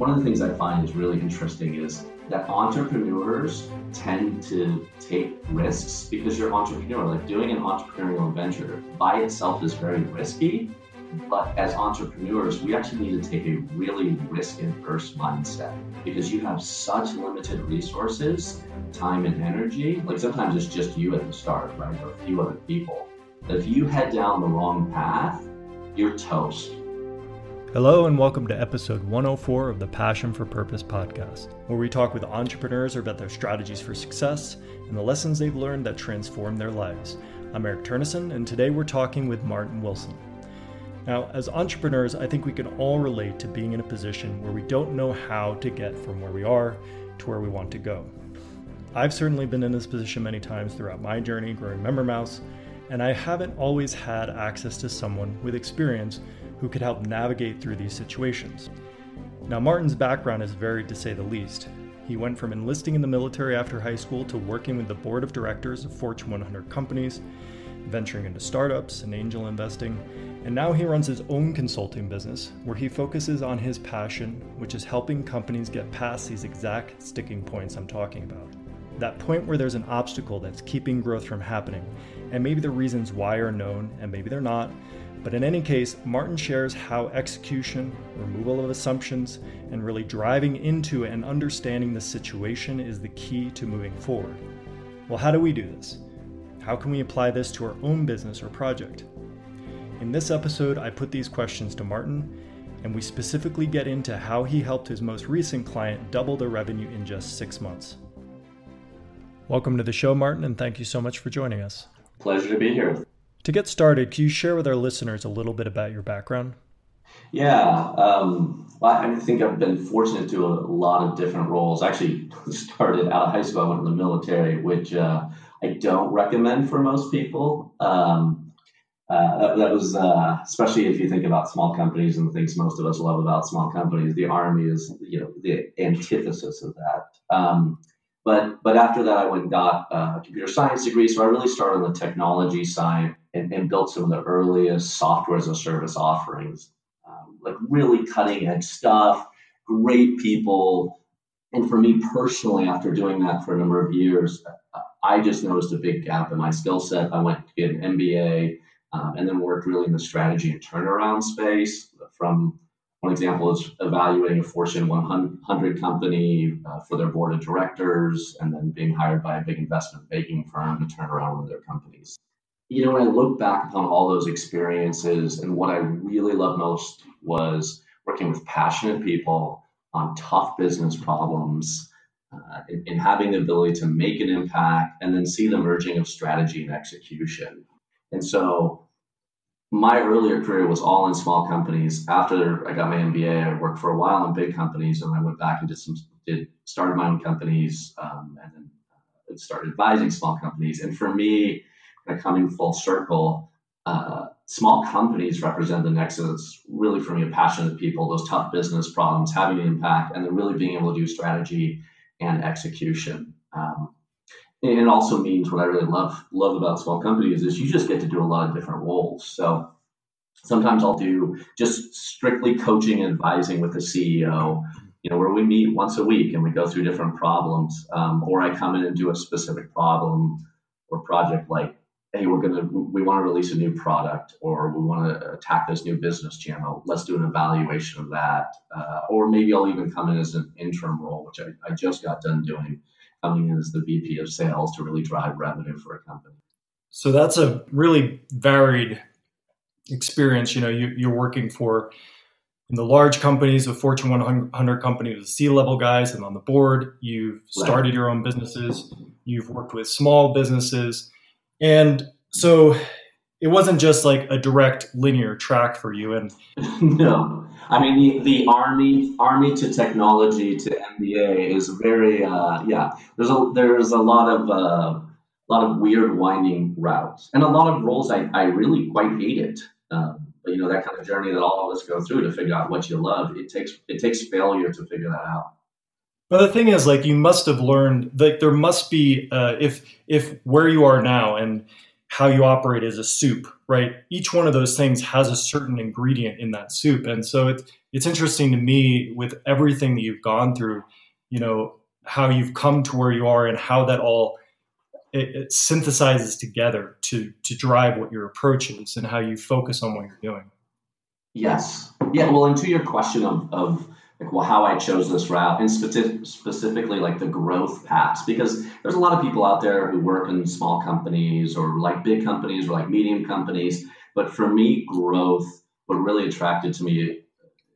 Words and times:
One 0.00 0.08
of 0.08 0.16
the 0.16 0.24
things 0.24 0.40
I 0.40 0.48
find 0.54 0.82
is 0.82 0.96
really 0.96 1.20
interesting 1.20 1.74
is 1.74 2.06
that 2.30 2.48
entrepreneurs 2.48 3.68
tend 3.92 4.42
to 4.44 4.88
take 4.98 5.36
risks 5.50 6.08
because 6.08 6.38
you're 6.38 6.48
an 6.48 6.54
entrepreneur. 6.54 7.04
Like 7.04 7.28
doing 7.28 7.50
an 7.50 7.58
entrepreneurial 7.58 8.32
venture 8.32 8.82
by 8.98 9.20
itself 9.20 9.62
is 9.62 9.74
very 9.74 10.00
risky. 10.00 10.70
But 11.28 11.54
as 11.58 11.74
entrepreneurs, 11.74 12.62
we 12.62 12.74
actually 12.74 13.10
need 13.10 13.22
to 13.22 13.30
take 13.30 13.46
a 13.46 13.56
really 13.74 14.12
risk 14.30 14.62
adverse 14.62 15.12
mindset 15.12 15.76
because 16.02 16.32
you 16.32 16.40
have 16.40 16.62
such 16.62 17.12
limited 17.12 17.60
resources, 17.60 18.62
time, 18.94 19.26
and 19.26 19.44
energy. 19.44 20.00
Like 20.06 20.18
sometimes 20.18 20.56
it's 20.56 20.74
just 20.74 20.96
you 20.96 21.14
at 21.14 21.26
the 21.26 21.32
start, 21.34 21.76
right? 21.76 22.00
Or 22.00 22.12
a 22.12 22.18
few 22.24 22.40
other 22.40 22.56
people. 22.66 23.06
That 23.48 23.58
if 23.58 23.66
you 23.66 23.84
head 23.84 24.14
down 24.14 24.40
the 24.40 24.46
wrong 24.46 24.90
path, 24.92 25.46
you're 25.94 26.16
toast. 26.16 26.70
Hello, 27.72 28.06
and 28.06 28.18
welcome 28.18 28.48
to 28.48 28.60
episode 28.60 29.00
104 29.04 29.68
of 29.68 29.78
the 29.78 29.86
Passion 29.86 30.32
for 30.32 30.44
Purpose 30.44 30.82
podcast, 30.82 31.52
where 31.68 31.78
we 31.78 31.88
talk 31.88 32.12
with 32.12 32.24
entrepreneurs 32.24 32.96
about 32.96 33.16
their 33.16 33.28
strategies 33.28 33.80
for 33.80 33.94
success 33.94 34.56
and 34.88 34.96
the 34.96 35.00
lessons 35.00 35.38
they've 35.38 35.54
learned 35.54 35.86
that 35.86 35.96
transform 35.96 36.56
their 36.56 36.72
lives. 36.72 37.16
I'm 37.54 37.64
Eric 37.64 37.84
Turnquist, 37.84 38.32
and 38.32 38.44
today 38.44 38.70
we're 38.70 38.82
talking 38.82 39.28
with 39.28 39.44
Martin 39.44 39.80
Wilson. 39.80 40.18
Now, 41.06 41.30
as 41.32 41.48
entrepreneurs, 41.48 42.16
I 42.16 42.26
think 42.26 42.44
we 42.44 42.52
can 42.52 42.66
all 42.76 42.98
relate 42.98 43.38
to 43.38 43.46
being 43.46 43.72
in 43.72 43.78
a 43.78 43.84
position 43.84 44.42
where 44.42 44.50
we 44.52 44.62
don't 44.62 44.96
know 44.96 45.12
how 45.12 45.54
to 45.54 45.70
get 45.70 45.96
from 45.96 46.20
where 46.20 46.32
we 46.32 46.42
are 46.42 46.76
to 47.18 47.26
where 47.30 47.38
we 47.38 47.48
want 47.48 47.70
to 47.70 47.78
go. 47.78 48.04
I've 48.96 49.14
certainly 49.14 49.46
been 49.46 49.62
in 49.62 49.70
this 49.70 49.86
position 49.86 50.24
many 50.24 50.40
times 50.40 50.74
throughout 50.74 51.00
my 51.00 51.20
journey 51.20 51.52
growing 51.52 51.78
MemberMouse, 51.78 52.40
and 52.90 53.00
I 53.00 53.12
haven't 53.12 53.56
always 53.56 53.94
had 53.94 54.28
access 54.28 54.76
to 54.78 54.88
someone 54.88 55.38
with 55.44 55.54
experience 55.54 56.18
who 56.60 56.68
could 56.68 56.82
help 56.82 57.06
navigate 57.06 57.60
through 57.60 57.76
these 57.76 57.92
situations. 57.92 58.70
Now, 59.48 59.58
Martin's 59.58 59.94
background 59.94 60.42
is 60.42 60.52
varied 60.52 60.88
to 60.88 60.94
say 60.94 61.12
the 61.12 61.22
least. 61.22 61.68
He 62.06 62.16
went 62.16 62.38
from 62.38 62.52
enlisting 62.52 62.94
in 62.94 63.00
the 63.00 63.08
military 63.08 63.56
after 63.56 63.80
high 63.80 63.96
school 63.96 64.24
to 64.26 64.36
working 64.36 64.76
with 64.76 64.88
the 64.88 64.94
board 64.94 65.24
of 65.24 65.32
directors 65.32 65.84
of 65.84 65.92
Fortune 65.92 66.30
100 66.30 66.68
companies, 66.68 67.20
venturing 67.86 68.26
into 68.26 68.40
startups 68.40 69.02
and 69.02 69.14
angel 69.14 69.48
investing, 69.48 69.98
and 70.44 70.54
now 70.54 70.72
he 70.72 70.84
runs 70.84 71.06
his 71.06 71.22
own 71.28 71.52
consulting 71.52 72.08
business 72.08 72.52
where 72.64 72.76
he 72.76 72.88
focuses 72.88 73.42
on 73.42 73.58
his 73.58 73.78
passion, 73.78 74.40
which 74.58 74.74
is 74.74 74.84
helping 74.84 75.22
companies 75.22 75.68
get 75.68 75.90
past 75.90 76.28
these 76.28 76.44
exact 76.44 77.02
sticking 77.02 77.42
points 77.42 77.76
I'm 77.76 77.86
talking 77.86 78.24
about. 78.24 78.48
That 78.98 79.18
point 79.18 79.46
where 79.46 79.56
there's 79.56 79.74
an 79.74 79.84
obstacle 79.84 80.40
that's 80.40 80.62
keeping 80.62 81.00
growth 81.00 81.24
from 81.24 81.40
happening, 81.40 81.84
and 82.32 82.42
maybe 82.42 82.60
the 82.60 82.70
reasons 82.70 83.12
why 83.12 83.36
are 83.36 83.52
known 83.52 83.90
and 84.00 84.10
maybe 84.10 84.30
they're 84.30 84.40
not, 84.40 84.70
but 85.22 85.34
in 85.34 85.44
any 85.44 85.60
case, 85.60 85.96
Martin 86.04 86.36
shares 86.36 86.72
how 86.72 87.08
execution, 87.08 87.94
removal 88.16 88.64
of 88.64 88.70
assumptions, 88.70 89.40
and 89.70 89.84
really 89.84 90.02
driving 90.02 90.56
into 90.56 91.04
and 91.04 91.24
understanding 91.24 91.92
the 91.92 92.00
situation 92.00 92.80
is 92.80 92.98
the 93.00 93.08
key 93.10 93.50
to 93.50 93.66
moving 93.66 93.94
forward. 94.00 94.36
Well, 95.08 95.18
how 95.18 95.30
do 95.30 95.38
we 95.40 95.52
do 95.52 95.62
this? 95.76 95.98
How 96.60 96.76
can 96.76 96.90
we 96.90 97.00
apply 97.00 97.30
this 97.30 97.52
to 97.52 97.66
our 97.66 97.76
own 97.82 98.06
business 98.06 98.42
or 98.42 98.48
project? 98.48 99.04
In 100.00 100.10
this 100.10 100.30
episode, 100.30 100.78
I 100.78 100.88
put 100.88 101.10
these 101.10 101.28
questions 101.28 101.74
to 101.74 101.84
Martin, 101.84 102.42
and 102.84 102.94
we 102.94 103.02
specifically 103.02 103.66
get 103.66 103.86
into 103.86 104.16
how 104.16 104.44
he 104.44 104.62
helped 104.62 104.88
his 104.88 105.02
most 105.02 105.26
recent 105.26 105.66
client 105.66 106.10
double 106.10 106.36
their 106.36 106.48
revenue 106.48 106.88
in 106.88 107.04
just 107.04 107.36
six 107.36 107.60
months. 107.60 107.96
Welcome 109.48 109.76
to 109.76 109.82
the 109.82 109.92
show, 109.92 110.14
Martin, 110.14 110.44
and 110.44 110.56
thank 110.56 110.78
you 110.78 110.84
so 110.84 111.00
much 111.00 111.18
for 111.18 111.28
joining 111.28 111.60
us. 111.60 111.88
Pleasure 112.18 112.48
to 112.48 112.58
be 112.58 112.72
here. 112.72 113.04
To 113.44 113.52
get 113.52 113.66
started, 113.66 114.10
can 114.10 114.24
you 114.24 114.28
share 114.28 114.54
with 114.54 114.66
our 114.66 114.76
listeners 114.76 115.24
a 115.24 115.28
little 115.28 115.54
bit 115.54 115.66
about 115.66 115.92
your 115.92 116.02
background? 116.02 116.54
Yeah, 117.32 117.92
um, 117.96 118.70
I 118.82 119.14
think 119.16 119.42
I've 119.42 119.58
been 119.58 119.76
fortunate 119.76 120.28
to 120.30 120.46
a 120.46 120.48
lot 120.48 121.02
of 121.02 121.16
different 121.16 121.48
roles. 121.48 121.82
I 121.82 121.88
actually 121.88 122.30
started 122.50 123.08
out 123.08 123.28
of 123.28 123.32
high 123.32 123.42
school, 123.42 123.62
I 123.62 123.68
went 123.68 123.80
in 123.80 123.84
the 123.84 123.90
military, 123.90 124.60
which 124.60 124.94
uh, 124.94 125.28
I 125.62 125.68
don't 125.68 126.12
recommend 126.12 126.68
for 126.68 126.80
most 126.80 127.10
people. 127.10 127.74
Um, 127.80 128.52
uh, 129.08 129.38
that, 129.38 129.56
that, 129.56 129.72
was 129.72 129.96
uh, 129.96 130.38
especially 130.44 130.86
if 130.86 131.00
you 131.00 131.08
think 131.08 131.24
about 131.24 131.50
small 131.50 131.74
companies 131.74 132.16
and 132.16 132.28
the 132.28 132.32
things 132.32 132.56
most 132.56 132.78
of 132.78 132.86
us 132.86 133.00
love 133.00 133.18
about 133.18 133.46
small 133.46 133.70
companies. 133.72 134.14
The 134.14 134.26
army 134.26 134.70
is, 134.70 134.94
you 135.00 135.20
know, 135.20 135.32
the 135.42 135.70
antithesis 135.78 136.62
of 136.62 136.74
that. 136.74 137.34
Um, 137.34 137.78
but 138.24 138.62
but 138.62 138.76
after 138.76 139.02
that, 139.04 139.16
I 139.16 139.26
went 139.26 139.44
and 139.44 139.50
got 139.50 139.86
a 139.90 140.20
computer 140.22 140.46
science 140.46 140.84
degree. 140.84 141.08
So 141.08 141.22
I 141.22 141.26
really 141.26 141.48
started 141.48 141.82
on 141.82 141.92
the 141.92 141.98
technology 141.98 142.64
side 142.64 143.14
and, 143.34 143.52
and 143.52 143.68
built 143.68 143.90
some 143.90 144.04
of 144.04 144.10
the 144.10 144.22
earliest 144.22 144.96
software 144.98 145.38
as 145.38 145.48
a 145.48 145.54
service 145.54 145.96
offerings, 145.96 146.72
um, 147.08 147.38
like 147.42 147.54
really 147.68 148.06
cutting 148.06 148.46
edge 148.46 148.64
stuff, 148.64 149.26
great 149.66 150.18
people. 150.18 151.00
And 151.52 151.68
for 151.68 151.78
me 151.78 152.00
personally, 152.12 152.68
after 152.68 152.92
doing 152.92 153.18
that 153.20 153.44
for 153.44 153.54
a 153.54 153.58
number 153.58 153.84
of 153.84 153.92
years, 153.92 154.44
I 155.02 155.20
just 155.20 155.42
noticed 155.42 155.72
a 155.72 155.78
big 155.78 156.04
gap 156.04 156.30
in 156.30 156.38
my 156.38 156.50
skill 156.50 156.78
set. 156.78 157.12
I 157.12 157.20
went 157.20 157.46
to 157.46 157.54
get 157.56 157.70
an 157.70 157.96
MBA 157.96 158.58
um, 158.92 159.14
and 159.16 159.26
then 159.26 159.40
worked 159.40 159.66
really 159.66 159.86
in 159.86 159.92
the 159.92 159.98
strategy 159.98 160.50
and 160.50 160.60
turnaround 160.60 161.22
space 161.22 161.94
from 162.16 162.58
one 163.00 163.12
example 163.12 163.50
is 163.50 163.70
evaluating 163.80 164.40
a 164.40 164.42
Fortune 164.42 164.86
100 164.86 165.80
company 165.80 166.58
uh, 166.66 166.80
for 166.80 166.98
their 166.98 167.08
board 167.08 167.32
of 167.32 167.40
directors 167.40 168.36
and 168.40 168.52
then 168.52 168.70
being 168.70 168.94
hired 168.94 169.22
by 169.22 169.38
a 169.38 169.44
big 169.44 169.58
investment 169.58 170.08
banking 170.10 170.44
firm 170.44 170.86
to 170.86 170.94
turn 170.94 171.08
around 171.08 171.36
one 171.36 171.44
of 171.44 171.48
their 171.48 171.62
companies. 171.62 172.18
You 172.68 172.84
know, 172.84 172.92
when 172.92 173.02
I 173.02 173.10
look 173.10 173.38
back 173.38 173.70
upon 173.70 173.86
all 173.86 174.08
those 174.08 174.26
experiences 174.26 175.40
and 175.40 175.56
what 175.56 175.70
I 175.70 175.78
really 175.78 176.34
love 176.34 176.58
most 176.58 177.02
was 177.22 177.82
working 178.04 178.30
with 178.30 178.44
passionate 178.44 179.02
people 179.02 179.64
on 179.94 180.14
tough 180.14 180.56
business 180.58 180.94
problems 180.94 181.90
uh, 182.32 182.60
and, 182.68 182.86
and 182.86 183.00
having 183.00 183.32
the 183.32 183.38
ability 183.38 183.80
to 183.80 183.86
make 183.86 184.20
an 184.20 184.28
impact 184.28 185.02
and 185.02 185.14
then 185.14 185.26
see 185.26 185.48
the 185.48 185.58
merging 185.58 185.98
of 185.98 186.06
strategy 186.06 186.62
and 186.62 186.72
execution. 186.72 187.64
And 188.12 188.24
so 188.24 188.79
my 189.70 190.00
earlier 190.00 190.42
career 190.42 190.66
was 190.66 190.80
all 190.80 191.06
in 191.06 191.14
small 191.14 191.46
companies. 191.46 192.06
After 192.08 192.66
I 192.68 192.72
got 192.72 192.90
my 192.90 192.96
MBA, 192.96 193.46
I 193.46 193.60
worked 193.60 193.78
for 193.78 193.90
a 193.90 193.96
while 193.96 194.26
in 194.26 194.34
big 194.34 194.54
companies, 194.54 195.02
and 195.02 195.14
I 195.14 195.22
went 195.22 195.38
back 195.38 195.58
and 195.60 195.68
did 195.68 195.78
some 195.78 195.94
did 196.26 196.48
started 196.64 196.96
my 196.96 197.06
own 197.06 197.20
companies, 197.20 197.94
um, 197.98 198.36
and 198.42 198.52
then 198.52 198.70
uh, 199.32 199.36
started 199.36 199.70
advising 199.70 200.10
small 200.10 200.38
companies. 200.38 200.80
And 200.80 200.96
for 200.96 201.14
me, 201.14 201.62
kind 202.06 202.18
of 202.18 202.22
coming 202.22 202.50
full 202.50 202.72
circle, 202.72 203.52
uh, 203.86 204.26
small 204.46 204.84
companies 204.84 205.40
represent 205.40 205.84
the 205.84 205.90
nexus 205.90 206.62
really 206.68 207.00
for 207.00 207.14
me 207.14 207.22
a 207.22 207.30
passion 207.30 207.68
of 207.68 207.78
people, 207.78 208.08
those 208.08 208.28
tough 208.28 208.52
business 208.52 208.92
problems, 208.92 209.32
having 209.32 209.60
an 209.60 209.66
impact, 209.66 210.16
and 210.16 210.24
then 210.24 210.34
really 210.34 210.58
being 210.58 210.76
able 210.76 210.92
to 210.92 211.00
do 211.00 211.06
strategy 211.06 211.80
and 212.20 212.44
execution. 212.44 213.34
Um, 213.52 213.94
and 214.62 214.78
it 214.78 214.88
also 214.88 215.18
means 215.18 215.50
what 215.50 215.62
I 215.62 215.66
really 215.66 215.86
love 215.86 216.22
love 216.32 216.56
about 216.56 216.80
small 216.80 217.00
companies 217.00 217.42
is 217.42 217.58
you 217.58 217.70
just 217.70 217.88
get 217.88 218.00
to 218.00 218.06
do 218.06 218.22
a 218.22 218.26
lot 218.26 218.48
of 218.48 218.54
different 218.54 218.82
roles. 218.82 219.26
So 219.26 219.70
sometimes 220.34 220.84
I'll 220.84 220.98
do 220.98 221.38
just 221.56 221.94
strictly 221.94 222.56
coaching 222.56 223.02
and 223.02 223.12
advising 223.12 223.60
with 223.60 223.72
the 223.72 223.78
CEO, 223.78 224.62
you 225.02 225.10
know, 225.10 225.18
where 225.18 225.30
we 225.30 225.42
meet 225.42 225.74
once 225.74 225.96
a 225.96 226.04
week 226.04 226.34
and 226.34 226.42
we 226.42 226.50
go 226.50 226.66
through 226.66 226.84
different 226.84 227.16
problems. 227.16 227.86
Um, 227.92 228.22
or 228.24 228.42
I 228.42 228.54
come 228.54 228.74
in 228.74 228.84
and 228.84 228.96
do 228.96 229.10
a 229.10 229.16
specific 229.16 229.72
problem 229.72 230.46
or 230.90 231.00
project 231.00 231.48
like, 231.48 231.74
hey, 232.12 232.26
we're 232.26 232.40
gonna 232.40 232.64
we 232.64 233.00
want 233.00 233.18
to 233.18 233.22
release 233.22 233.52
a 233.52 233.56
new 233.56 233.72
product 233.72 234.34
or 234.42 234.78
we 234.78 234.84
want 234.84 235.08
to 235.08 235.32
attack 235.32 235.68
this 235.68 235.86
new 235.86 235.96
business 235.96 236.36
channel. 236.36 236.82
Let's 236.84 237.04
do 237.04 237.16
an 237.16 237.24
evaluation 237.24 238.02
of 238.02 238.10
that. 238.10 238.48
Uh, 238.76 239.00
or 239.08 239.30
maybe 239.30 239.54
I'll 239.54 239.68
even 239.68 239.90
come 239.90 240.10
in 240.10 240.18
as 240.18 240.34
an 240.34 240.52
interim 240.58 241.00
role, 241.00 241.24
which 241.24 241.40
I, 241.40 241.52
I 241.66 241.74
just 241.74 242.02
got 242.02 242.20
done 242.20 242.42
doing 242.42 242.82
coming 243.22 243.48
in 243.50 243.58
as 243.58 243.70
the 243.72 243.80
VP 243.80 244.18
of 244.18 244.32
sales 244.32 244.74
to 244.76 244.82
really 244.82 245.02
drive 245.02 245.38
revenue 245.38 245.78
for 245.78 245.96
a 245.96 245.98
company. 246.00 246.34
So 246.90 247.12
that's 247.12 247.38
a 247.38 247.64
really 247.70 248.20
varied 248.32 249.00
experience. 249.90 250.54
You 250.54 250.60
know, 250.60 250.68
you, 250.68 251.08
are 251.08 251.14
working 251.14 251.48
for 251.50 251.92
in 252.68 252.76
the 252.76 252.84
large 252.84 253.20
companies, 253.20 253.64
the 253.64 253.74
Fortune 253.74 254.10
100 254.10 254.80
companies, 254.80 255.18
the 255.20 255.26
C-level 255.26 255.76
guys, 255.76 256.14
and 256.14 256.24
on 256.24 256.34
the 256.34 256.40
board. 256.40 256.96
You've 257.00 257.40
started 257.48 257.88
right. 257.88 257.94
your 257.94 258.10
own 258.10 258.22
businesses. 258.22 258.92
You've 259.24 259.50
worked 259.50 259.74
with 259.74 259.88
small 259.88 260.32
businesses, 260.32 261.10
and 261.60 262.04
so 262.30 262.76
it 263.40 263.48
wasn't 263.48 263.80
just 263.80 264.04
like 264.04 264.30
a 264.30 264.38
direct 264.38 264.94
linear 264.94 265.34
track 265.34 265.76
for 265.76 265.92
you. 265.92 266.14
And 266.14 266.32
no, 266.82 267.46
I 267.68 267.80
mean, 267.80 268.22
the, 268.22 268.24
the 268.24 268.46
army, 268.46 269.16
army 269.18 269.54
to 269.56 269.72
technology 269.72 270.56
to 270.56 270.70
MBA 270.70 271.56
is 271.56 271.68
very, 271.68 272.24
uh, 272.24 272.62
yeah. 272.66 272.90
There's 273.16 273.30
a 273.30 273.52
there's 273.54 273.92
a 273.92 273.98
lot 273.98 274.28
of 274.28 274.50
uh, 274.50 275.00
a 275.00 275.48
lot 275.48 275.70
of 275.70 275.78
weird 275.78 276.16
winding 276.16 276.74
routes 276.76 277.30
and 277.34 277.42
a 277.42 277.48
lot 277.48 277.74
of 277.74 277.82
roles 277.82 278.10
I, 278.10 278.28
I 278.34 278.44
really 278.44 278.90
quite 278.90 279.18
hated. 279.18 279.58
Um, 279.90 280.26
but 280.44 280.52
you 280.52 280.58
know 280.58 280.68
that 280.68 280.84
kind 280.84 280.98
of 280.98 281.06
journey 281.06 281.32
that 281.32 281.40
all 281.40 281.70
of 281.70 281.76
us 281.76 281.86
go 281.86 282.00
through 282.00 282.22
to 282.22 282.32
figure 282.32 282.54
out 282.54 282.70
what 282.70 282.88
you 282.88 282.96
love. 282.96 283.36
It 283.36 283.50
takes 283.50 283.72
it 283.88 284.00
takes 284.00 284.26
failure 284.28 284.72
to 284.72 284.86
figure 284.86 285.08
that 285.08 285.24
out. 285.26 285.54
But 286.30 286.46
the 286.46 286.52
thing 286.52 286.68
is, 286.68 286.86
like, 286.86 287.04
you 287.04 287.16
must 287.16 287.46
have 287.46 287.58
learned. 287.58 288.12
Like, 288.16 288.38
there 288.38 288.52
must 288.52 288.88
be 288.90 289.28
uh, 289.32 289.56
if 289.60 289.84
if 290.06 290.38
where 290.44 290.68
you 290.68 290.84
are 290.84 291.02
now 291.02 291.36
and 291.36 291.64
how 292.10 292.26
you 292.26 292.44
operate 292.44 292.82
as 292.82 292.98
a 292.98 293.04
soup, 293.04 293.46
right? 293.68 293.92
Each 294.10 294.34
one 294.34 294.48
of 294.48 294.52
those 294.52 294.76
things 294.76 295.00
has 295.00 295.28
a 295.28 295.36
certain 295.36 295.78
ingredient 295.78 296.40
in 296.40 296.50
that 296.50 296.72
soup. 296.72 297.06
And 297.06 297.24
so 297.24 297.48
it's 297.48 297.62
it's 297.92 298.04
interesting 298.04 298.50
to 298.50 298.56
me 298.56 299.12
with 299.16 299.34
everything 299.46 299.94
that 299.94 300.02
you've 300.02 300.22
gone 300.22 300.54
through, 300.54 300.82
you 301.30 301.38
know, 301.38 301.76
how 302.04 302.28
you've 302.28 302.54
come 302.54 302.82
to 302.82 302.96
where 302.96 303.12
you 303.12 303.28
are 303.28 303.46
and 303.46 303.56
how 303.56 303.84
that 303.84 304.00
all 304.00 304.38
it, 305.12 305.36
it 305.36 305.50
synthesizes 305.50 306.38
together 306.38 306.96
to 307.02 307.32
to 307.44 307.56
drive 307.56 307.96
what 307.96 308.10
your 308.10 308.26
approach 308.26 308.70
is 308.70 308.96
and 308.96 309.06
how 309.06 309.20
you 309.20 309.36
focus 309.36 309.80
on 309.82 309.94
what 309.94 310.06
you're 310.06 310.18
doing. 310.20 310.50
Yes. 311.32 311.92
Yeah. 312.12 312.28
Well, 312.30 312.46
and 312.46 312.56
to 312.56 312.68
your 312.68 312.84
question 312.84 313.24
of, 313.24 313.48
of 313.52 313.88
like 314.20 314.32
well 314.32 314.44
how 314.44 314.64
I 314.64 314.76
chose 314.76 315.10
this 315.10 315.30
route 315.30 315.60
and 315.60 315.70
specific, 315.70 316.26
specifically 316.26 317.00
like 317.00 317.18
the 317.18 317.26
growth 317.26 317.84
paths 317.86 318.22
because 318.24 318.66
there's 318.82 318.94
a 318.94 318.98
lot 318.98 319.12
of 319.12 319.22
people 319.22 319.44
out 319.44 319.60
there 319.60 319.90
who 319.90 320.00
work 320.00 320.28
in 320.28 320.46
small 320.46 320.82
companies 320.82 321.56
or 321.56 321.80
like 321.80 322.04
big 322.04 322.24
companies 322.24 322.68
or 322.68 322.72
like 322.72 322.90
medium 322.90 323.24
companies 323.24 323.86
but 324.14 324.30
for 324.30 324.48
me 324.48 324.84
growth 324.86 325.46
what 325.86 325.96
really 325.96 326.28
attracted 326.28 326.74
to 326.74 326.84
me 326.84 327.20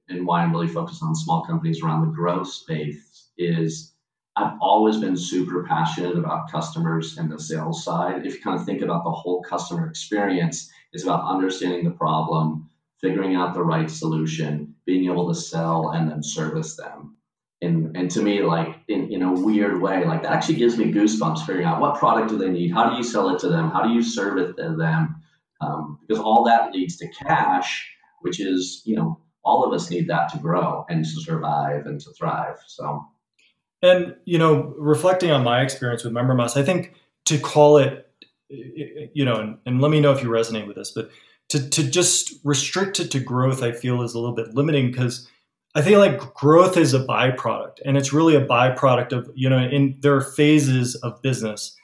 and 0.08 0.26
why 0.26 0.43
I'm 0.43 0.52
really 0.52 0.69
focused 0.69 1.02
on 1.02 1.14
small 1.14 1.44
companies 1.44 1.82
around 1.82 2.02
the 2.02 2.14
growth 2.14 2.49
space 2.49 3.31
is 3.38 3.94
I've 4.37 4.58
always 4.61 4.99
been 4.99 5.17
super 5.17 5.64
passionate 5.64 6.17
about 6.19 6.50
customers 6.50 7.19
and 7.19 7.31
the 7.31 7.38
sales 7.38 7.85
side. 7.85 8.26
If 8.26 8.35
you 8.35 8.40
kind 8.40 8.58
of 8.58 8.67
think 8.67 8.82
about 8.82 9.05
the 9.05 9.11
whole 9.11 9.43
customer 9.43 9.87
experience, 9.87 10.70
it's 10.93 11.05
about 11.05 11.25
understanding 11.25 11.85
the 11.85 11.93
problem, 11.93 12.69
figuring 13.00 13.37
out 13.37 13.55
the 13.55 13.62
right 13.62 13.88
solution, 13.88 14.74
being 14.86 15.10
able 15.10 15.28
to 15.28 15.34
sell 15.34 15.90
and 15.90 16.10
then 16.10 16.22
service 16.22 16.76
them. 16.76 17.16
And, 17.62 17.96
and 17.96 18.10
to 18.10 18.22
me, 18.22 18.42
like 18.42 18.76
in, 18.88 19.10
in 19.10 19.22
a 19.22 19.32
weird 19.32 19.81
way, 19.81 20.04
like 20.04 20.22
that 20.22 20.32
actually 20.32 20.56
gives 20.56 20.76
me 20.76 20.92
goosebumps 20.92 21.46
figuring 21.46 21.66
out 21.66 21.81
what 21.81 21.98
product 21.98 22.28
do 22.28 22.36
they 22.36 22.50
need? 22.50 22.72
How 22.72 22.90
do 22.90 22.96
you 22.96 23.02
sell 23.02 23.34
it 23.34 23.38
to 23.40 23.48
them? 23.48 23.70
How 23.70 23.82
do 23.82 23.90
you 23.90 24.02
serve 24.02 24.38
it 24.38 24.56
to 24.56 24.76
them? 24.76 25.16
Um, 25.60 25.98
because 26.06 26.22
all 26.22 26.44
that 26.44 26.72
leads 26.72 26.96
to 26.98 27.08
cash, 27.08 27.88
which 28.20 28.40
is, 28.40 28.82
you 28.84 28.96
know, 28.96 29.20
all 29.44 29.64
of 29.64 29.72
us 29.72 29.90
need 29.90 30.08
that 30.08 30.31
to 30.32 30.38
grow 30.38 30.84
and 30.88 31.04
to 31.04 31.10
survive 31.10 31.87
and 31.87 32.00
to 32.00 32.10
thrive. 32.12 32.56
So, 32.66 33.04
and 33.82 34.16
you 34.25 34.38
know, 34.38 34.75
reflecting 34.78 35.30
on 35.30 35.44
my 35.44 35.62
experience 35.62 36.04
with 36.04 36.12
MemberMouse, 36.12 36.56
I 36.56 36.64
think 36.64 36.94
to 37.26 37.38
call 37.38 37.78
it, 37.78 38.08
you 38.48 39.25
know, 39.25 39.37
and, 39.37 39.58
and 39.66 39.80
let 39.80 39.90
me 39.90 40.00
know 40.00 40.12
if 40.12 40.22
you 40.22 40.28
resonate 40.28 40.66
with 40.66 40.76
this, 40.76 40.90
but 40.90 41.10
to, 41.50 41.69
to 41.70 41.82
just 41.82 42.35
restrict 42.44 43.00
it 43.00 43.11
to 43.12 43.20
growth, 43.20 43.62
I 43.62 43.73
feel 43.73 44.02
is 44.02 44.14
a 44.14 44.19
little 44.19 44.35
bit 44.35 44.55
limiting 44.55 44.91
because 44.91 45.29
I 45.75 45.82
feel 45.82 45.99
like 45.99 46.35
growth 46.35 46.76
is 46.76 46.94
a 46.94 47.05
byproduct 47.05 47.81
and 47.85 47.96
it's 47.96 48.12
really 48.12 48.37
a 48.37 48.46
byproduct 48.46 49.12
of, 49.12 49.31
you 49.35 49.49
know, 49.49 49.58
in 49.58 49.96
there 50.00 50.14
are 50.14 50.20
phases 50.20 50.94
of 50.96 51.20
business. 51.23 51.76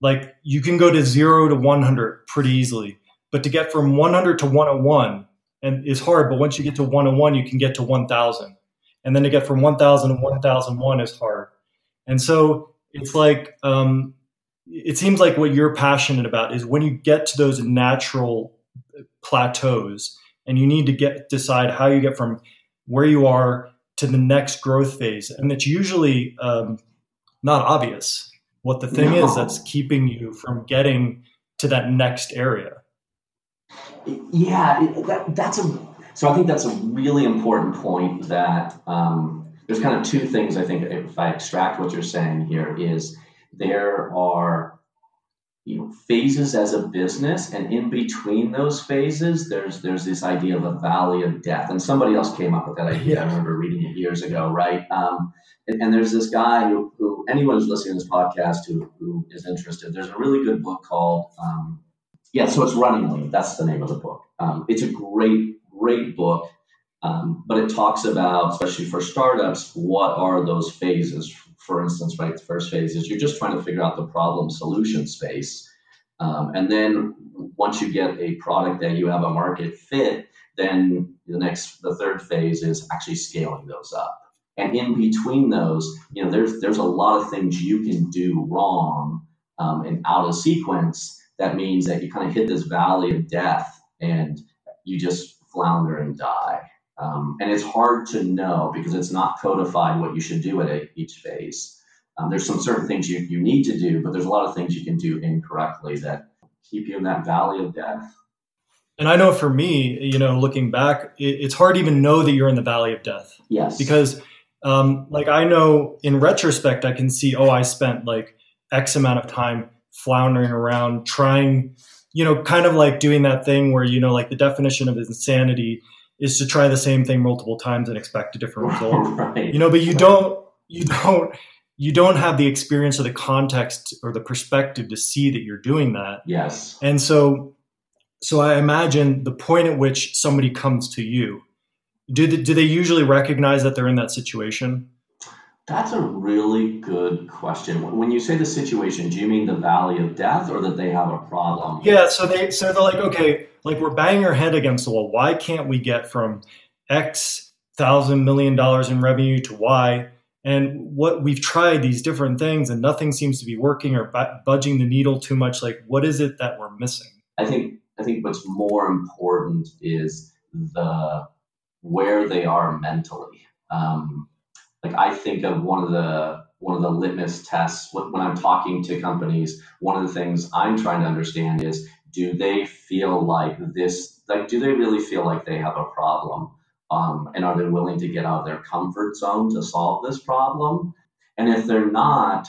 Like 0.00 0.34
you 0.42 0.60
can 0.60 0.76
go 0.76 0.90
to 0.90 1.04
zero 1.04 1.48
to 1.48 1.54
100 1.54 2.26
pretty 2.26 2.50
easily, 2.50 2.98
but 3.30 3.42
to 3.42 3.48
get 3.48 3.72
from 3.72 3.96
100 3.96 4.38
to 4.40 4.46
101 4.46 5.26
and 5.62 5.86
is 5.86 6.00
hard. 6.00 6.30
But 6.30 6.38
once 6.38 6.58
you 6.58 6.64
get 6.64 6.76
to 6.76 6.84
101, 6.84 7.34
you 7.34 7.48
can 7.48 7.58
get 7.58 7.74
to 7.76 7.82
1000. 7.82 8.56
And 9.04 9.16
then 9.16 9.24
to 9.24 9.30
get 9.30 9.46
from 9.46 9.60
1000 9.60 10.08
to 10.08 10.22
1001 10.22 11.00
is 11.00 11.18
hard. 11.18 11.48
And 12.06 12.20
so 12.22 12.74
it's 12.92 13.14
like, 13.14 13.56
um, 13.62 14.14
it 14.66 14.98
seems 14.98 15.18
like 15.18 15.36
what 15.36 15.52
you're 15.52 15.74
passionate 15.74 16.26
about 16.26 16.54
is 16.54 16.64
when 16.64 16.82
you 16.82 16.90
get 16.90 17.26
to 17.26 17.38
those 17.38 17.60
natural 17.60 18.56
plateaus 19.22 20.18
and 20.46 20.58
you 20.58 20.66
need 20.66 20.86
to 20.86 20.92
get 20.92 21.28
decide 21.28 21.70
how 21.70 21.86
you 21.86 22.00
get 22.00 22.16
from 22.16 22.40
where 22.86 23.04
you 23.04 23.26
are 23.26 23.70
to 23.96 24.06
the 24.06 24.18
next 24.18 24.60
growth 24.60 24.98
phase 24.98 25.30
and 25.30 25.52
it's 25.52 25.66
usually 25.66 26.36
um, 26.40 26.78
not 27.42 27.64
obvious 27.64 28.30
what 28.62 28.80
the 28.80 28.88
thing 28.88 29.10
no. 29.10 29.24
is 29.24 29.34
that's 29.34 29.58
keeping 29.60 30.08
you 30.08 30.32
from 30.32 30.64
getting 30.66 31.22
to 31.58 31.68
that 31.68 31.90
next 31.90 32.32
area 32.32 32.82
yeah 34.32 34.86
that, 35.06 35.34
that's 35.34 35.58
a 35.58 35.78
so 36.14 36.28
i 36.28 36.34
think 36.34 36.46
that's 36.46 36.64
a 36.64 36.74
really 36.84 37.24
important 37.24 37.74
point 37.76 38.28
that 38.28 38.80
um, 38.86 39.52
there's 39.66 39.80
kind 39.80 39.96
of 39.96 40.02
two 40.02 40.26
things 40.26 40.56
i 40.56 40.64
think 40.64 40.82
if 40.82 41.18
i 41.18 41.30
extract 41.30 41.78
what 41.78 41.92
you're 41.92 42.02
saying 42.02 42.46
here 42.46 42.76
is 42.76 43.16
there 43.52 44.12
are 44.14 44.71
you 45.64 45.78
know 45.78 45.92
phases 46.08 46.54
as 46.54 46.72
a 46.72 46.88
business 46.88 47.52
and 47.52 47.72
in 47.72 47.88
between 47.88 48.50
those 48.50 48.82
phases 48.82 49.48
there's 49.48 49.80
there's 49.80 50.04
this 50.04 50.22
idea 50.22 50.56
of 50.56 50.64
a 50.64 50.78
valley 50.80 51.22
of 51.22 51.42
death. 51.42 51.70
And 51.70 51.80
somebody 51.80 52.14
else 52.14 52.36
came 52.36 52.54
up 52.54 52.66
with 52.66 52.76
that 52.78 52.88
idea. 52.88 53.20
I 53.20 53.24
remember 53.26 53.56
reading 53.56 53.84
it 53.88 53.96
years 53.96 54.22
ago 54.22 54.50
right? 54.50 54.84
Um, 54.90 55.32
and, 55.68 55.80
and, 55.80 55.94
there's 55.94 56.10
this 56.10 56.28
guy 56.30 56.68
who, 56.68 56.92
who 56.98 57.24
anyone 57.28 57.54
who's 57.54 57.68
listening 57.68 57.94
to 57.94 58.00
this 58.00 58.10
podcast 58.10 58.66
who, 58.66 58.90
who 58.98 59.24
is 59.30 59.46
interested 59.46 59.94
there's 59.94 60.08
a 60.08 60.18
really 60.18 60.44
good 60.44 60.62
book 60.62 60.82
called 60.82 61.26
um, 61.40 61.80
yeah 62.32 62.46
so 62.46 62.64
it's 62.64 62.74
running 62.74 63.08
lean 63.10 63.30
that's 63.30 63.56
the 63.56 63.64
name 63.64 63.82
of 63.82 63.88
the 63.88 63.94
book. 63.94 64.22
Um, 64.40 64.64
it's 64.68 64.82
a 64.82 64.90
great 64.90 65.56
great 65.70 66.16
book 66.16 66.50
um, 67.04 67.44
but 67.46 67.58
it 67.58 67.70
talks 67.70 68.04
about 68.04 68.52
especially 68.52 68.86
for 68.86 69.00
startups 69.00 69.70
what 69.74 70.18
are 70.18 70.44
those 70.44 70.72
phases 70.72 71.32
for 71.66 71.82
instance, 71.82 72.18
right, 72.18 72.36
the 72.36 72.42
first 72.42 72.70
phase 72.70 72.96
is 72.96 73.08
you're 73.08 73.18
just 73.18 73.38
trying 73.38 73.56
to 73.56 73.62
figure 73.62 73.82
out 73.82 73.96
the 73.96 74.06
problem 74.06 74.50
solution 74.50 75.06
space. 75.06 75.68
Um, 76.20 76.52
and 76.54 76.70
then 76.70 77.14
once 77.56 77.80
you 77.80 77.92
get 77.92 78.18
a 78.18 78.34
product 78.36 78.80
that 78.80 78.92
you 78.92 79.06
have 79.08 79.22
a 79.22 79.30
market 79.30 79.76
fit, 79.76 80.28
then 80.56 81.14
the 81.26 81.38
next, 81.38 81.80
the 81.82 81.94
third 81.96 82.22
phase 82.22 82.62
is 82.62 82.86
actually 82.92 83.16
scaling 83.16 83.66
those 83.66 83.92
up. 83.92 84.18
And 84.56 84.76
in 84.76 84.94
between 84.94 85.50
those, 85.50 85.90
you 86.12 86.22
know, 86.22 86.30
there's 86.30 86.60
there's 86.60 86.78
a 86.78 86.82
lot 86.82 87.20
of 87.20 87.30
things 87.30 87.62
you 87.62 87.82
can 87.82 88.10
do 88.10 88.46
wrong 88.50 89.26
um, 89.58 89.86
and 89.86 90.04
out 90.06 90.28
of 90.28 90.34
sequence. 90.34 91.18
That 91.38 91.56
means 91.56 91.86
that 91.86 92.02
you 92.02 92.12
kind 92.12 92.28
of 92.28 92.34
hit 92.34 92.48
this 92.48 92.64
valley 92.64 93.16
of 93.16 93.28
death 93.28 93.80
and 94.00 94.38
you 94.84 94.98
just 94.98 95.36
flounder 95.50 95.96
and 95.98 96.18
die. 96.18 96.60
Um, 96.98 97.38
and 97.40 97.50
it's 97.50 97.62
hard 97.62 98.06
to 98.08 98.22
know 98.22 98.70
because 98.74 98.94
it's 98.94 99.10
not 99.10 99.40
codified 99.40 100.00
what 100.00 100.14
you 100.14 100.20
should 100.20 100.42
do 100.42 100.60
at 100.60 100.90
each 100.94 101.14
phase. 101.14 101.78
Um, 102.18 102.28
there's 102.28 102.46
some 102.46 102.60
certain 102.60 102.86
things 102.86 103.08
you, 103.08 103.18
you 103.18 103.40
need 103.40 103.64
to 103.64 103.78
do, 103.78 104.02
but 104.02 104.12
there's 104.12 104.26
a 104.26 104.28
lot 104.28 104.46
of 104.46 104.54
things 104.54 104.76
you 104.76 104.84
can 104.84 104.98
do 104.98 105.18
incorrectly 105.18 105.96
that 105.98 106.28
keep 106.70 106.86
you 106.86 106.96
in 106.96 107.04
that 107.04 107.24
valley 107.24 107.64
of 107.64 107.74
death. 107.74 108.14
And 108.98 109.08
I 109.08 109.16
know 109.16 109.32
for 109.32 109.48
me, 109.48 109.98
you 110.00 110.18
know, 110.18 110.38
looking 110.38 110.70
back, 110.70 111.14
it, 111.18 111.24
it's 111.24 111.54
hard 111.54 111.76
to 111.76 111.80
even 111.80 112.02
know 112.02 112.22
that 112.22 112.32
you're 112.32 112.48
in 112.48 112.54
the 112.54 112.62
valley 112.62 112.92
of 112.92 113.02
death. 113.02 113.32
Yes. 113.48 113.78
Because, 113.78 114.20
um, 114.62 115.06
like, 115.08 115.28
I 115.28 115.44
know 115.44 115.98
in 116.02 116.20
retrospect, 116.20 116.84
I 116.84 116.92
can 116.92 117.08
see, 117.08 117.34
oh, 117.34 117.48
I 117.48 117.62
spent 117.62 118.04
like 118.04 118.36
X 118.70 118.94
amount 118.94 119.24
of 119.24 119.30
time 119.30 119.70
floundering 119.92 120.50
around 120.50 121.06
trying, 121.06 121.76
you 122.12 122.24
know, 122.24 122.42
kind 122.42 122.66
of 122.66 122.74
like 122.74 123.00
doing 123.00 123.22
that 123.22 123.44
thing 123.44 123.72
where, 123.72 123.84
you 123.84 123.98
know, 123.98 124.12
like 124.12 124.28
the 124.28 124.36
definition 124.36 124.88
of 124.88 124.98
insanity 124.98 125.80
is 126.22 126.38
to 126.38 126.46
try 126.46 126.68
the 126.68 126.76
same 126.76 127.04
thing 127.04 127.20
multiple 127.20 127.58
times 127.58 127.88
and 127.88 127.98
expect 127.98 128.36
a 128.36 128.38
different 128.38 128.72
result. 128.72 129.18
right. 129.18 129.52
You 129.52 129.58
know, 129.58 129.68
but 129.68 129.82
you 129.82 129.92
don't 129.92 130.42
you 130.68 130.84
don't 130.84 131.36
you 131.76 131.92
don't 131.92 132.16
have 132.16 132.38
the 132.38 132.46
experience 132.46 132.98
or 132.98 133.02
the 133.02 133.12
context 133.12 133.92
or 134.02 134.12
the 134.12 134.20
perspective 134.20 134.88
to 134.88 134.96
see 134.96 135.30
that 135.32 135.42
you're 135.42 135.58
doing 135.58 135.92
that. 135.94 136.22
Yes. 136.24 136.78
And 136.80 137.02
so 137.02 137.56
so 138.22 138.40
I 138.40 138.56
imagine 138.56 139.24
the 139.24 139.32
point 139.32 139.66
at 139.66 139.78
which 139.78 140.16
somebody 140.16 140.50
comes 140.50 140.94
to 140.94 141.02
you, 141.02 141.42
do 142.12 142.28
they, 142.28 142.36
do 142.36 142.54
they 142.54 142.62
usually 142.62 143.02
recognize 143.02 143.64
that 143.64 143.74
they're 143.74 143.88
in 143.88 143.96
that 143.96 144.12
situation? 144.12 144.90
That's 145.66 145.92
a 145.92 146.00
really 146.00 146.78
good 146.78 147.28
question. 147.28 147.96
When 147.96 148.12
you 148.12 148.20
say 148.20 148.36
the 148.36 148.46
situation, 148.46 149.08
do 149.10 149.18
you 149.18 149.26
mean 149.26 149.46
the 149.46 149.54
valley 149.54 149.98
of 149.98 150.14
death 150.14 150.50
or 150.50 150.60
that 150.60 150.76
they 150.76 150.90
have 150.90 151.12
a 151.12 151.18
problem? 151.18 151.80
Yeah, 151.82 152.08
so 152.08 152.26
they 152.26 152.52
so 152.52 152.72
they're 152.72 152.82
like, 152.82 152.94
okay, 152.94 153.48
like 153.64 153.80
we're 153.80 153.90
banging 153.90 154.24
our 154.24 154.34
head 154.34 154.54
against 154.54 154.84
the 154.84 154.90
wall. 154.90 155.10
Why 155.10 155.34
can't 155.34 155.68
we 155.68 155.78
get 155.78 156.10
from 156.10 156.42
X 156.88 157.52
thousand 157.76 158.24
million 158.24 158.56
dollars 158.56 158.88
in 158.88 159.00
revenue 159.00 159.40
to 159.40 159.54
Y? 159.54 160.08
And 160.44 160.96
what 160.96 161.22
we've 161.22 161.40
tried 161.40 161.82
these 161.82 162.02
different 162.02 162.38
things 162.38 162.68
and 162.68 162.80
nothing 162.82 163.12
seems 163.12 163.38
to 163.40 163.46
be 163.46 163.56
working 163.56 163.94
or 163.94 164.12
budging 164.44 164.78
the 164.78 164.84
needle 164.84 165.20
too 165.20 165.36
much. 165.36 165.62
Like, 165.62 165.82
what 165.86 166.04
is 166.04 166.20
it 166.20 166.38
that 166.38 166.58
we're 166.58 166.76
missing? 166.76 167.12
I 167.38 167.46
think 167.46 167.74
I 167.98 168.02
think 168.02 168.24
what's 168.24 168.42
more 168.46 168.86
important 168.86 169.68
is 169.80 170.32
the 170.52 171.26
where 171.82 172.28
they 172.28 172.44
are 172.44 172.78
mentally. 172.78 173.46
Um, 173.70 174.28
like 174.84 174.94
I 174.94 175.14
think 175.14 175.44
of 175.44 175.62
one 175.62 175.84
of 175.84 175.90
the 175.90 176.44
one 176.58 176.76
of 176.76 176.82
the 176.82 176.90
litmus 176.90 177.46
tests 177.46 177.92
when 177.92 178.20
I'm 178.20 178.36
talking 178.36 178.82
to 178.84 179.00
companies. 179.00 179.62
One 179.80 180.02
of 180.02 180.06
the 180.06 180.14
things 180.14 180.48
I'm 180.52 180.76
trying 180.76 181.00
to 181.02 181.06
understand 181.06 181.62
is 181.62 181.88
do 182.12 182.34
they 182.34 182.66
feel 182.66 183.24
like 183.24 183.56
this 183.74 184.20
like 184.28 184.48
do 184.48 184.60
they 184.60 184.72
really 184.72 185.00
feel 185.00 185.24
like 185.24 185.44
they 185.44 185.58
have 185.58 185.76
a 185.76 185.84
problem? 185.84 186.50
Um, 186.90 187.30
and 187.34 187.44
are 187.44 187.56
they 187.56 187.64
willing 187.64 187.98
to 188.00 188.08
get 188.08 188.26
out 188.26 188.40
of 188.40 188.46
their 188.46 188.62
comfort 188.62 189.16
zone 189.16 189.52
to 189.54 189.62
solve 189.62 190.04
this 190.04 190.18
problem? 190.20 190.94
And 191.38 191.48
if 191.48 191.66
they're 191.66 191.90
not 191.90 192.48